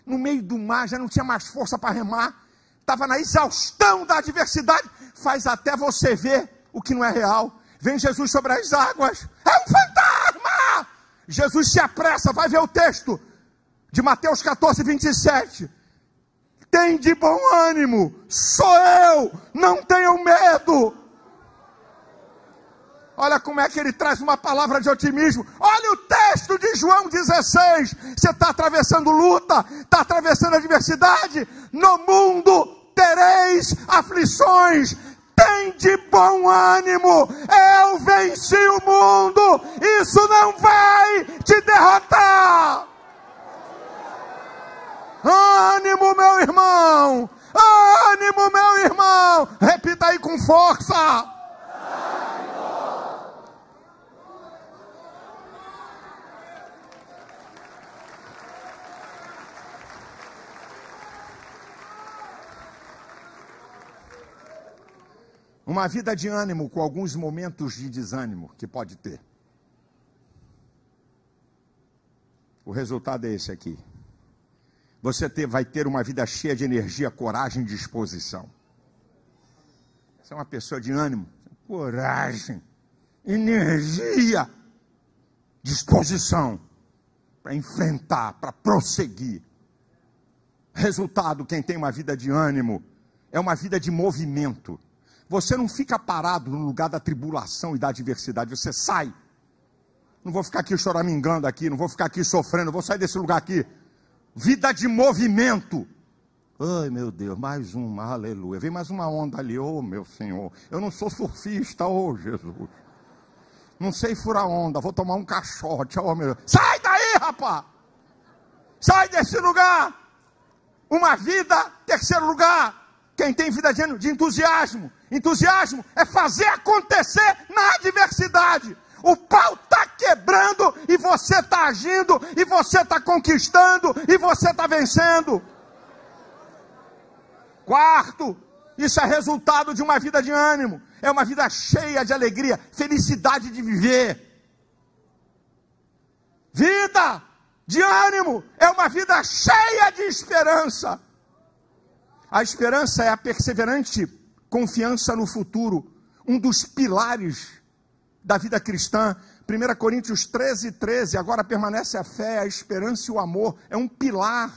no 0.05 0.19
meio 0.19 0.43
do 0.43 0.59
mar, 0.59 0.87
já 0.87 0.99
não 0.99 1.09
tinha 1.09 1.25
mais 1.25 1.49
força 1.49 1.79
para 1.79 1.95
remar, 1.95 2.45
estava 2.79 3.07
na 3.07 3.19
exaustão 3.19 4.05
da 4.05 4.19
adversidade, 4.19 4.87
faz 5.14 5.47
até 5.47 5.75
você 5.75 6.14
ver 6.14 6.47
o 6.71 6.83
que 6.83 6.95
não 6.95 7.03
é 7.03 7.11
real. 7.11 7.59
Vem 7.81 7.99
Jesus 7.99 8.31
sobre 8.31 8.53
as 8.53 8.71
águas, 8.75 9.27
é 9.47 9.51
um 9.51 9.73
fantasma! 9.73 10.87
Jesus 11.27 11.73
se 11.73 11.81
apressa, 11.81 12.35
vai 12.35 12.51
ver 12.51 12.59
o 12.59 12.69
texto 12.69 13.19
de 13.91 14.03
Mateus 14.03 14.43
14, 14.43 14.85
27. 14.85 15.71
Tem 16.71 16.99
de 16.99 17.14
bom 17.14 17.39
ânimo, 17.55 18.14
sou 18.29 18.77
eu, 18.77 19.33
não 19.55 19.83
tenham 19.83 20.23
medo. 20.23 20.95
Olha 23.21 23.41
como 23.41 23.61
é 23.61 23.69
que 23.69 23.81
ele 23.81 23.93
traz 23.93 24.21
uma 24.21 24.37
palavra 24.37 24.81
de 24.81 24.89
otimismo. 24.89 25.45
Olha 25.59 25.93
o 25.93 25.97
texto 25.97 26.57
de 26.57 26.77
João 26.77 27.09
16. 27.09 27.97
Você 28.16 28.31
está 28.31 28.51
atravessando 28.51 29.11
luta, 29.11 29.64
está 29.81 30.03
atravessando 30.03 30.55
adversidade. 30.55 31.47
No 31.73 31.99
mundo 31.99 32.64
tereis 32.95 33.75
aflições. 33.89 34.97
Tem 35.35 35.73
de 35.73 35.97
bom 36.12 36.49
ânimo. 36.49 37.29
Eu 37.83 37.99
venci 37.99 38.57
o 38.57 38.85
mundo. 38.87 39.62
Isso 40.01 40.29
não 40.29 40.57
vai 40.59 41.25
te 41.43 41.61
derrotar. 41.62 42.87
Ânimo, 45.25 46.14
meu 46.16 46.41
irmão. 46.41 47.31
Ânimo, 48.12 48.51
meu 48.53 48.79
irmão. 48.85 49.49
Repita 49.61 50.07
aí 50.07 50.21
com 50.21 50.39
força. 50.39 51.39
Uma 65.69 65.87
vida 65.87 66.16
de 66.16 66.29
ânimo 66.29 66.71
com 66.71 66.81
alguns 66.81 67.14
momentos 67.14 67.75
de 67.75 67.91
desânimo 67.91 68.51
que 68.57 68.66
pode 68.66 68.97
ter. 68.97 69.21
O 72.64 72.73
resultado 72.73 73.27
é 73.27 73.35
esse 73.35 73.53
aqui. 73.53 73.79
Você 75.03 75.29
ter, 75.29 75.47
vai 75.47 75.66
ter 75.66 75.87
uma 75.87 76.03
vida 76.03 76.25
cheia 76.25 76.57
de 76.57 76.64
energia, 76.64 77.11
coragem 77.11 77.64
e 77.64 77.66
disposição. 77.66 78.49
Você 80.23 80.33
é 80.33 80.37
uma 80.39 80.47
pessoa 80.47 80.81
de 80.81 80.91
ânimo, 80.91 81.29
coragem, 81.66 82.62
energia, 83.23 84.49
disposição 85.62 86.59
para 87.43 87.55
enfrentar, 87.55 88.33
para 88.41 88.53
prosseguir. 88.53 89.43
Resultado: 90.73 91.45
quem 91.45 91.62
tem 91.62 91.77
uma 91.77 91.93
vida 91.93 92.16
de 92.16 92.31
ânimo 92.31 92.83
é 93.31 93.39
uma 93.39 93.55
vida 93.55 93.79
de 93.79 93.91
movimento. 93.91 94.81
Você 95.29 95.57
não 95.57 95.68
fica 95.68 95.99
parado 95.99 96.51
no 96.51 96.64
lugar 96.64 96.89
da 96.89 96.99
tribulação 96.99 97.76
e 97.76 97.79
da 97.79 97.89
adversidade, 97.89 98.57
você 98.57 98.72
sai. 98.72 99.12
Não 100.24 100.33
vou 100.33 100.43
ficar 100.43 100.61
aqui 100.61 100.76
choramingando 100.76 101.47
aqui, 101.47 101.68
não 101.68 101.76
vou 101.76 101.89
ficar 101.89 102.07
aqui 102.07 102.24
sofrendo, 102.24 102.72
vou 102.72 102.83
sair 102.83 102.99
desse 102.99 103.18
lugar 103.18 103.37
aqui. 103.37 103.64
Vida 104.35 104.72
de 104.72 104.89
movimento. 104.89 105.87
Ai 106.59 106.91
meu 106.91 107.12
Deus, 107.12 107.39
mais 107.39 107.74
uma, 107.74 108.05
aleluia. 108.05 108.59
Vem 108.59 108.70
mais 108.70 108.91
uma 108.91 109.09
onda 109.09 109.39
ali, 109.39 109.59
oh 109.59 109.83
meu 109.83 110.05
Senhor. 110.05 110.51
Eu 110.70 110.81
não 110.81 110.91
sou 110.91 111.11
surfista, 111.11 111.87
oh 111.87 112.16
Jesus. 112.16 112.68
Não 113.79 113.93
sei 113.93 114.16
furar 114.16 114.47
onda, 114.47 114.81
vou 114.81 114.93
tomar 114.93 115.14
um 115.14 115.24
caixote, 115.24 116.01
oh 116.01 116.14
meu 116.14 116.35
Deus. 116.35 116.51
Sai 116.51 116.81
daí, 116.81 117.14
rapaz! 117.20 117.64
Sai 118.81 119.09
desse 119.09 119.39
lugar! 119.39 119.95
Uma 120.91 121.16
vida, 121.16 121.70
terceiro 121.87 122.26
lugar. 122.26 122.88
Quem 123.19 123.35
tem 123.35 123.51
vida 123.51 123.75
de, 123.75 124.09
entusiasmo, 124.09 124.93
Entusiasmo 125.11 125.85
é 125.97 126.07
fazer 126.07 126.47
acontecer 126.47 127.37
na 127.51 127.75
adversidade. 127.75 128.77
O 129.03 129.16
pau 129.16 129.55
está 129.55 129.87
quebrando 129.87 130.73
e 130.89 130.97
você 130.97 131.41
está 131.41 131.64
agindo, 131.64 132.21
e 132.37 132.45
você 132.45 132.81
está 132.81 133.01
conquistando, 133.01 133.93
e 134.07 134.16
você 134.16 134.51
está 134.51 134.69
vencendo. 134.69 135.43
Quarto, 137.64 138.37
isso 138.77 139.01
é 139.01 139.05
resultado 139.05 139.75
de 139.75 139.83
uma 139.83 139.99
vida 139.99 140.23
de 140.23 140.31
ânimo, 140.31 140.81
é 141.03 141.11
uma 141.11 141.25
vida 141.25 141.51
cheia 141.51 142.05
de 142.05 142.12
alegria, 142.12 142.57
felicidade 142.71 143.51
de 143.51 143.61
viver. 143.61 144.47
Vida 146.53 147.21
de 147.66 147.83
ânimo 147.83 148.45
é 148.59 148.69
uma 148.71 148.89
vida 148.89 149.25
cheia 149.25 149.91
de 149.91 150.03
esperança. 150.03 151.01
A 152.31 152.43
esperança 152.43 153.05
é 153.05 153.09
a 153.09 153.16
perseverante 153.16 154.07
confiança 154.51 155.16
no 155.16 155.26
futuro, 155.26 155.91
um 156.26 156.39
dos 156.39 156.64
pilares 156.64 157.49
da 158.22 158.37
vida 158.37 158.61
cristã. 158.61 159.16
1 159.49 159.74
Coríntios 159.76 160.26
13, 160.26 160.72
13, 160.72 161.16
agora 161.16 161.43
permanece 161.43 161.97
a 161.97 162.05
fé, 162.05 162.41
a 162.41 162.47
esperança 162.47 163.11
e 163.11 163.14
o 163.14 163.18
amor, 163.18 163.57
é 163.70 163.76
um 163.79 163.89
pilar. 163.89 164.53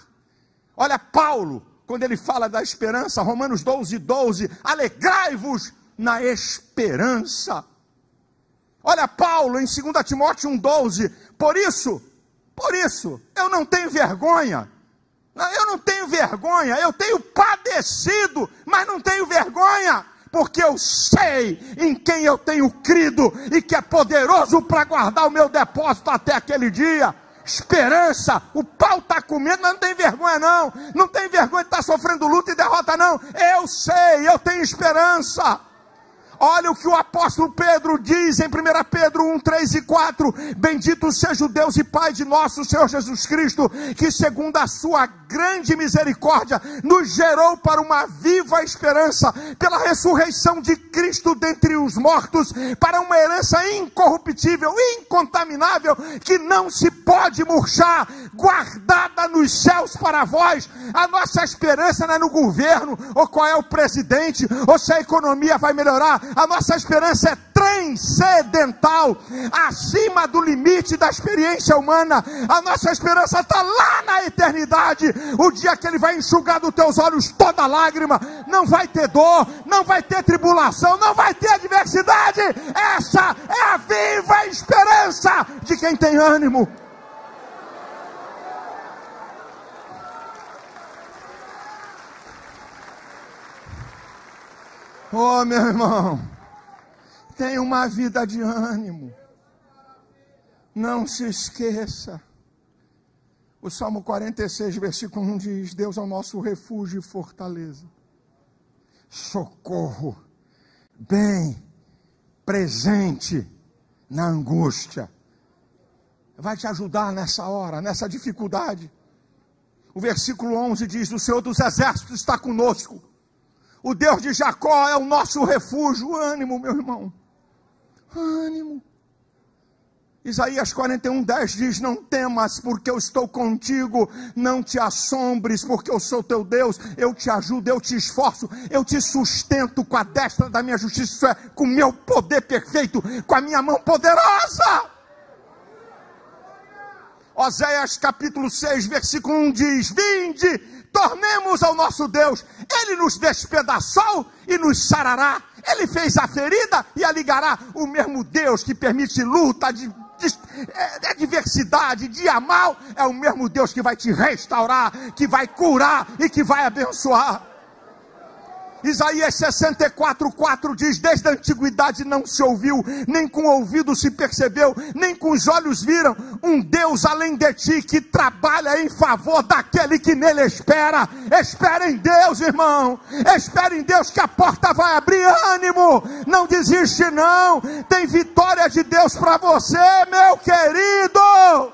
Olha 0.76 1.00
Paulo, 1.00 1.66
quando 1.88 2.04
ele 2.04 2.18
fala 2.18 2.50
da 2.50 2.62
esperança, 2.62 3.22
Romanos 3.22 3.64
12, 3.64 3.98
12, 4.00 4.52
alegrai-vos 4.62 5.72
na 5.98 6.22
esperança. 6.22 7.64
Olha 8.84 9.08
Paulo 9.08 9.60
em 9.60 9.66
2 9.66 10.06
Timóteo 10.06 10.50
1, 10.50 10.58
12, 10.58 11.10
por 11.38 11.56
isso, 11.56 12.02
por 12.54 12.76
isso, 12.76 13.22
eu 13.34 13.48
não 13.48 13.66
tenho 13.66 13.90
vergonha 13.90 14.70
eu 15.36 15.66
não 15.66 15.78
tenho 15.78 16.08
vergonha, 16.08 16.76
eu 16.76 16.92
tenho 16.92 17.20
padecido, 17.20 18.50
mas 18.66 18.86
não 18.86 19.00
tenho 19.00 19.26
vergonha, 19.26 20.06
porque 20.32 20.64
eu 20.64 20.78
sei 20.78 21.60
em 21.78 21.96
quem 21.96 22.24
eu 22.24 22.38
tenho 22.38 22.70
crido 22.70 23.32
e 23.52 23.62
que 23.62 23.76
é 23.76 23.82
poderoso 23.82 24.62
para 24.62 24.84
guardar 24.84 25.28
o 25.28 25.32
meu 25.32 25.50
depósito 25.50 26.10
até 26.10 26.34
aquele 26.34 26.70
dia. 26.70 27.16
Esperança, 27.44 28.42
o 28.54 28.64
pau 28.64 29.00
está 29.00 29.22
comendo, 29.22 29.64
mas 29.64 29.74
não 29.74 29.80
tem 29.80 29.96
vergonha, 29.96 30.38
não. 30.38 30.74
Não 30.94 31.08
tem 31.08 31.28
vergonha 31.28 31.64
de 31.64 31.68
estar 31.68 31.78
tá 31.78 31.84
sofrendo 31.84 32.28
luta 32.28 32.52
e 32.52 32.56
derrota, 32.56 32.96
não. 32.96 33.20
Eu 33.34 33.68
sei, 33.68 34.28
eu 34.28 34.38
tenho 34.38 34.62
esperança. 34.62 35.60
Olha 36.44 36.72
o 36.72 36.76
que 36.76 36.88
o 36.88 36.96
apóstolo 36.96 37.52
Pedro 37.52 38.00
diz 38.00 38.40
em 38.40 38.48
1 38.48 38.50
Pedro 38.90 39.32
1, 39.36 39.40
3 39.42 39.76
e 39.76 39.82
4: 39.84 40.34
Bendito 40.58 41.12
seja 41.12 41.46
o 41.46 41.48
Deus 41.48 41.78
e 41.78 41.84
Pai 41.84 42.12
de 42.12 42.26
nosso 42.26 42.66
Senhor 42.66 42.90
Jesus 42.90 43.28
Cristo, 43.28 43.70
que 43.96 44.10
segundo 44.10 44.58
a 44.58 44.66
sua 44.66 45.06
grande 45.06 45.76
misericórdia 45.76 46.60
nos 46.84 47.14
gerou 47.14 47.58
para 47.58 47.80
uma 47.80 48.08
viva 48.08 48.64
esperança, 48.64 49.32
pela 49.60 49.78
ressurreição 49.78 50.60
de 50.60 50.76
Cristo 50.76 51.36
dentre 51.36 51.78
os 51.78 51.96
mortos, 51.96 52.52
para 52.80 53.00
uma 53.00 53.18
herança 53.18 53.64
incorruptível, 53.76 54.74
incontaminável, 54.98 55.96
que 56.22 56.40
não 56.40 56.72
se 56.72 56.90
pode 56.90 57.46
murchar, 57.46 58.08
guardada 58.34 59.28
nos 59.28 59.62
céus 59.62 59.96
para 59.96 60.26
vós. 60.26 60.68
A 60.92 61.08
nossa 61.08 61.44
esperança 61.44 62.08
não 62.08 62.16
é 62.16 62.20
no 62.20 62.30
governo, 62.32 62.98
ou 63.14 63.28
qual 63.28 63.46
é 63.46 63.56
o 63.56 63.64
presidente, 63.64 64.48
ou 64.68 64.80
se 64.80 64.92
a 64.92 65.00
economia 65.00 65.60
vai 65.60 65.72
melhorar 65.72 66.31
a 66.36 66.48
nossa 66.48 66.76
esperança 66.76 67.30
é 67.30 67.38
transcendental, 67.54 69.18
acima 69.68 70.28
do 70.28 70.42
limite 70.42 70.98
da 70.98 71.10
experiência 71.10 71.78
humana. 71.78 72.24
A 72.50 72.62
nossa 72.62 72.92
esperança 72.92 73.40
está 73.40 73.62
lá 73.62 74.04
na 74.06 74.26
eternidade. 74.26 75.06
O 75.38 75.52
dia 75.52 75.76
que 75.78 75.88
Ele 75.88 76.00
vai 76.00 76.18
enxugar 76.18 76.60
dos 76.60 76.74
teus 76.74 76.98
olhos 76.98 77.32
toda 77.32 77.68
lágrima, 77.68 78.20
não 78.48 78.66
vai 78.66 78.88
ter 78.88 79.08
dor, 79.08 79.48
não 79.66 79.84
vai 79.84 80.02
ter 80.02 80.24
tribulação, 80.24 80.98
não 80.98 81.14
vai 81.14 81.34
ter 81.34 81.50
adversidade. 81.50 82.42
Essa 82.98 83.36
é 83.48 83.74
a 83.74 83.78
viva 83.78 84.48
esperança 84.48 85.46
de 85.64 85.78
quem 85.78 85.96
tem 85.96 86.18
ânimo. 86.18 86.68
Oh, 95.14 95.44
meu 95.44 95.68
irmão, 95.68 96.26
tenha 97.36 97.62
uma 97.62 97.86
vida 97.86 98.26
de 98.26 98.40
ânimo. 98.42 99.14
Não 100.74 101.06
se 101.06 101.28
esqueça. 101.28 102.22
O 103.62 103.70
Salmo 103.70 104.02
46, 104.04 104.78
versículo 104.78 105.26
1 105.34 105.38
diz: 105.38 105.74
Deus 105.74 105.98
é 105.98 106.02
o 106.02 106.08
nosso 106.08 106.40
refúgio 106.40 107.02
e 107.02 107.04
fortaleza, 107.04 107.86
socorro, 109.10 110.16
bem 110.98 111.62
presente 112.46 113.46
na 114.10 114.28
angústia. 114.28 115.12
Vai 116.38 116.56
te 116.56 116.68
ajudar 116.68 117.12
nessa 117.12 117.46
hora, 117.48 117.82
nessa 117.82 118.08
dificuldade. 118.08 118.90
O 119.94 120.00
versículo 120.00 120.56
11 120.56 120.88
diz: 120.88 121.12
O 121.12 121.20
Senhor 121.20 121.42
dos 121.42 121.60
exércitos 121.60 122.22
está 122.22 122.40
conosco 122.40 123.11
o 123.84 123.96
Deus 123.96 124.22
de 124.22 124.34
Jacó 124.34 124.88
é 124.90 124.96
o 124.96 125.06
nosso 125.06 125.44
refúgio. 125.44 126.16
Ânimo, 126.16 126.60
meu 126.60 126.76
irmão. 126.76 127.12
Ânimo. 128.16 128.82
Isaías 130.24 130.72
41, 130.72 131.24
10 131.24 131.52
diz: 131.54 131.80
Não 131.80 131.96
temas, 131.96 132.60
porque 132.60 132.92
eu 132.92 132.98
estou 132.98 133.28
contigo. 133.28 134.08
Não 134.36 134.62
te 134.62 134.80
assombres, 134.80 135.64
porque 135.64 135.90
eu 135.90 136.00
sou 136.00 136.22
teu 136.22 136.44
Deus. 136.44 136.80
Eu 136.96 137.14
te 137.14 137.30
ajudo, 137.30 137.68
eu 137.68 137.82
te 137.82 137.96
esforço, 137.96 138.48
eu 138.70 138.86
te 138.86 139.02
sustento 139.02 139.84
com 139.84 139.98
a 139.98 140.04
destra 140.04 140.48
da 140.48 140.62
minha 140.62 140.78
justiça, 140.78 141.32
é, 141.32 141.36
com 141.56 141.64
o 141.64 141.68
meu 141.68 141.92
poder 141.92 142.42
perfeito, 142.42 143.02
com 143.26 143.36
a 143.36 143.42
minha 143.42 143.62
mão 143.64 143.80
poderosa. 143.80 144.92
Oséias 147.34 147.98
capítulo 147.98 148.52
6, 148.52 148.86
versículo 148.86 149.36
1 149.36 149.52
diz: 149.54 149.90
Vinde, 149.90 150.81
tornemos 150.92 151.64
ao 151.64 151.76
nosso 151.76 152.08
Deus. 152.08 152.46
Ele 152.82 152.96
nos 152.96 153.18
despedaçou 153.18 154.26
e 154.48 154.58
nos 154.58 154.88
sarará. 154.88 155.42
Ele 155.68 155.88
fez 155.88 156.18
a 156.18 156.28
ferida 156.28 156.86
e 156.96 157.04
a 157.04 157.12
ligará. 157.12 157.58
O 157.74 157.88
mesmo 157.88 158.24
Deus 158.24 158.64
que 158.64 158.76
permite 158.76 159.24
luta, 159.24 159.72
de, 159.72 159.88
de, 159.88 160.28
é, 160.74 162.08
dia 162.08 162.40
mal, 162.40 162.78
é 162.96 163.04
o 163.04 163.14
mesmo 163.14 163.48
Deus 163.48 163.74
que 163.74 163.82
vai 163.82 163.96
te 163.96 164.12
restaurar, 164.12 164.92
que 165.16 165.28
vai 165.28 165.48
curar 165.48 166.08
e 166.20 166.30
que 166.30 166.44
vai 166.44 166.66
abençoar. 166.66 167.51
Isaías 168.84 169.36
64, 169.36 170.32
4 170.32 170.76
diz: 170.76 170.98
Desde 171.00 171.28
a 171.28 171.32
antiguidade 171.32 172.04
não 172.04 172.26
se 172.26 172.42
ouviu, 172.42 172.84
nem 173.08 173.28
com 173.28 173.42
o 173.42 173.60
ouvido 173.60 173.96
se 173.96 174.12
percebeu, 174.12 174.76
nem 174.96 175.16
com 175.16 175.32
os 175.32 175.48
olhos 175.48 175.84
viram 175.84 176.16
um 176.44 176.62
Deus 176.62 177.06
além 177.06 177.36
de 177.36 177.54
ti 177.54 177.82
que 177.82 178.02
trabalha 178.02 178.82
em 178.82 178.90
favor 178.90 179.44
daquele 179.44 180.00
que 180.00 180.16
nele 180.16 180.42
espera. 180.44 181.08
Espera 181.40 181.90
em 181.90 181.98
Deus, 181.98 182.42
irmão. 182.42 183.00
Espera 183.36 183.76
em 183.76 183.84
Deus 183.84 184.10
que 184.10 184.20
a 184.20 184.28
porta 184.28 184.74
vai 184.74 184.96
abrir. 184.96 185.24
Ânimo, 185.54 186.04
não 186.26 186.48
desiste, 186.48 187.10
não. 187.12 187.62
Tem 187.88 188.08
vitória 188.08 188.70
de 188.70 188.84
Deus 188.84 189.16
para 189.16 189.38
você, 189.38 189.78
meu 190.10 190.38
querido. 190.38 191.72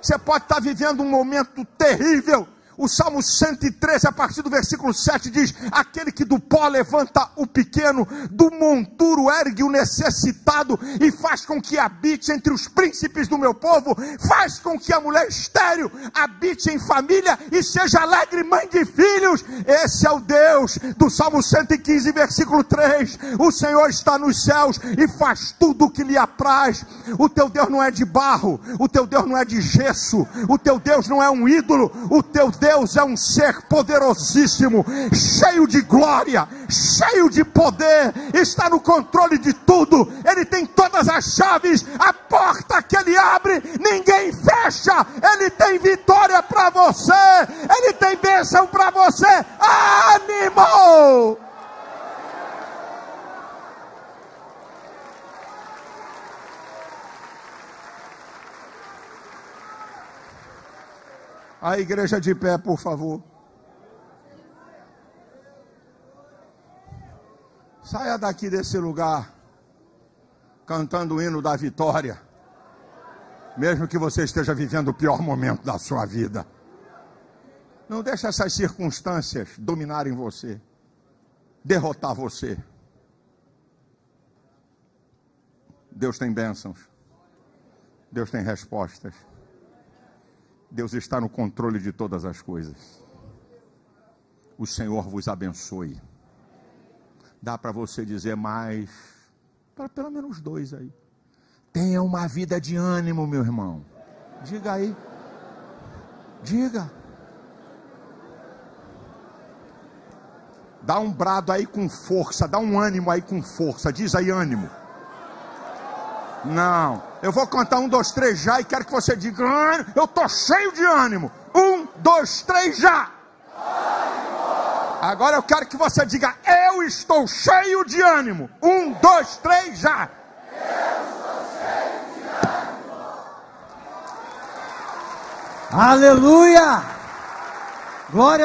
Você 0.00 0.16
pode 0.18 0.44
estar 0.44 0.60
vivendo 0.60 1.02
um 1.02 1.08
momento 1.08 1.64
terrível 1.76 2.46
o 2.76 2.88
Salmo 2.88 3.22
113, 3.22 4.06
a 4.06 4.12
partir 4.12 4.42
do 4.42 4.50
versículo 4.50 4.92
7, 4.92 5.30
diz: 5.30 5.54
Aquele 5.70 6.12
que 6.12 6.24
do 6.24 6.38
pó 6.38 6.68
levanta 6.68 7.30
o 7.36 7.46
pequeno, 7.46 8.06
do 8.30 8.50
monturo 8.50 9.30
ergue 9.30 9.62
o 9.62 9.70
necessitado, 9.70 10.78
e 11.00 11.10
faz 11.10 11.44
com 11.44 11.60
que 11.60 11.78
habite 11.78 12.30
entre 12.32 12.52
os 12.52 12.68
príncipes 12.68 13.28
do 13.28 13.38
meu 13.38 13.54
povo, 13.54 13.96
faz 14.28 14.58
com 14.58 14.78
que 14.78 14.92
a 14.92 15.00
mulher 15.00 15.26
estéril 15.28 15.90
habite 16.14 16.70
em 16.70 16.78
família 16.78 17.38
e 17.50 17.62
seja 17.62 18.00
alegre 18.00 18.42
mãe 18.42 18.68
de 18.68 18.84
filhos. 18.84 19.44
Esse 19.66 20.06
é 20.06 20.10
o 20.10 20.20
Deus 20.20 20.78
do 20.96 21.08
Salmo 21.08 21.42
115, 21.42 22.12
versículo 22.12 22.62
3. 22.62 23.18
O 23.38 23.50
Senhor 23.50 23.88
está 23.88 24.18
nos 24.18 24.44
céus 24.44 24.78
e 24.98 25.08
faz 25.08 25.54
tudo 25.58 25.86
o 25.86 25.90
que 25.90 26.04
lhe 26.04 26.16
apraz. 26.16 26.84
O 27.18 27.28
teu 27.28 27.48
Deus 27.48 27.68
não 27.68 27.82
é 27.82 27.90
de 27.90 28.04
barro, 28.04 28.60
o 28.78 28.88
teu 28.88 29.06
Deus 29.06 29.26
não 29.26 29.36
é 29.36 29.44
de 29.44 29.60
gesso, 29.60 30.26
o 30.48 30.58
teu 30.58 30.78
Deus 30.78 31.08
não 31.08 31.22
é 31.22 31.30
um 31.30 31.48
ídolo, 31.48 31.90
o 32.10 32.22
teu 32.22 32.50
Deus 32.50 32.65
Deus 32.66 32.96
é 32.96 33.04
um 33.04 33.16
ser 33.16 33.62
poderosíssimo, 33.62 34.84
cheio 35.14 35.68
de 35.68 35.82
glória, 35.82 36.48
cheio 36.68 37.30
de 37.30 37.44
poder, 37.44 38.12
está 38.34 38.68
no 38.68 38.80
controle 38.80 39.38
de 39.38 39.52
tudo, 39.52 40.12
Ele 40.24 40.44
tem 40.44 40.66
todas 40.66 41.08
as 41.08 41.36
chaves, 41.36 41.86
a 41.96 42.12
porta 42.12 42.82
que 42.82 42.96
Ele 42.96 43.16
abre, 43.16 43.62
ninguém 43.78 44.32
fecha, 44.32 45.06
Ele 45.32 45.48
tem 45.50 45.78
vitória 45.78 46.42
para 46.42 46.70
você, 46.70 47.12
Ele 47.78 47.92
tem 47.92 48.16
bênção 48.16 48.66
para 48.66 48.90
você, 48.90 49.44
ânimo! 50.16 51.45
A 61.66 61.80
igreja 61.80 62.20
de 62.20 62.32
pé, 62.32 62.56
por 62.56 62.78
favor. 62.78 63.20
Saia 67.82 68.16
daqui 68.16 68.48
desse 68.48 68.78
lugar 68.78 69.34
cantando 70.64 71.16
o 71.16 71.20
hino 71.20 71.42
da 71.42 71.56
vitória, 71.56 72.22
mesmo 73.56 73.88
que 73.88 73.98
você 73.98 74.22
esteja 74.22 74.54
vivendo 74.54 74.88
o 74.90 74.94
pior 74.94 75.20
momento 75.20 75.64
da 75.64 75.76
sua 75.76 76.06
vida. 76.06 76.46
Não 77.88 78.00
deixe 78.00 78.28
essas 78.28 78.52
circunstâncias 78.52 79.58
dominarem 79.58 80.14
você, 80.14 80.60
derrotar 81.64 82.14
você. 82.14 82.56
Deus 85.90 86.16
tem 86.16 86.32
bênçãos. 86.32 86.88
Deus 88.12 88.30
tem 88.30 88.44
respostas. 88.44 89.16
Deus 90.70 90.92
está 90.94 91.20
no 91.20 91.28
controle 91.28 91.78
de 91.78 91.92
todas 91.92 92.24
as 92.24 92.42
coisas. 92.42 93.02
O 94.58 94.66
Senhor 94.66 95.08
vos 95.08 95.28
abençoe. 95.28 96.00
Dá 97.40 97.56
para 97.56 97.72
você 97.72 98.04
dizer 98.04 98.34
mais, 98.34 98.90
para 99.74 99.88
pelo 99.88 100.10
menos 100.10 100.40
dois 100.40 100.72
aí. 100.72 100.92
Tenha 101.72 102.02
uma 102.02 102.26
vida 102.26 102.60
de 102.60 102.74
ânimo, 102.74 103.26
meu 103.26 103.42
irmão. 103.42 103.84
Diga 104.42 104.72
aí. 104.72 104.96
Diga. 106.42 106.90
Dá 110.82 110.98
um 110.98 111.12
brado 111.12 111.52
aí 111.52 111.66
com 111.66 111.88
força, 111.88 112.46
dá 112.46 112.58
um 112.58 112.78
ânimo 112.80 113.10
aí 113.10 113.20
com 113.20 113.42
força. 113.42 113.92
Diz 113.92 114.14
aí 114.14 114.30
ânimo. 114.30 114.70
Não. 116.46 117.02
Eu 117.22 117.32
vou 117.32 117.46
contar 117.46 117.78
um, 117.78 117.88
dois, 117.88 118.12
três 118.12 118.38
já 118.40 118.60
e 118.60 118.64
quero 118.64 118.84
que 118.84 118.92
você 118.92 119.16
diga: 119.16 119.44
eu 119.94 120.04
estou 120.04 120.28
cheio 120.28 120.72
de 120.72 120.84
ânimo. 120.84 121.30
Um, 121.54 121.86
dois, 121.96 122.42
três 122.42 122.78
já. 122.78 123.10
Agora 125.00 125.36
eu 125.36 125.42
quero 125.42 125.66
que 125.66 125.76
você 125.76 126.04
diga: 126.06 126.34
eu 126.46 126.82
estou 126.82 127.26
cheio 127.26 127.84
de 127.84 128.00
ânimo. 128.00 128.50
Um, 128.62 128.92
dois, 128.92 129.36
três 129.38 129.78
já. 129.78 130.08
Aleluia! 135.72 136.82
Glória 138.08 138.44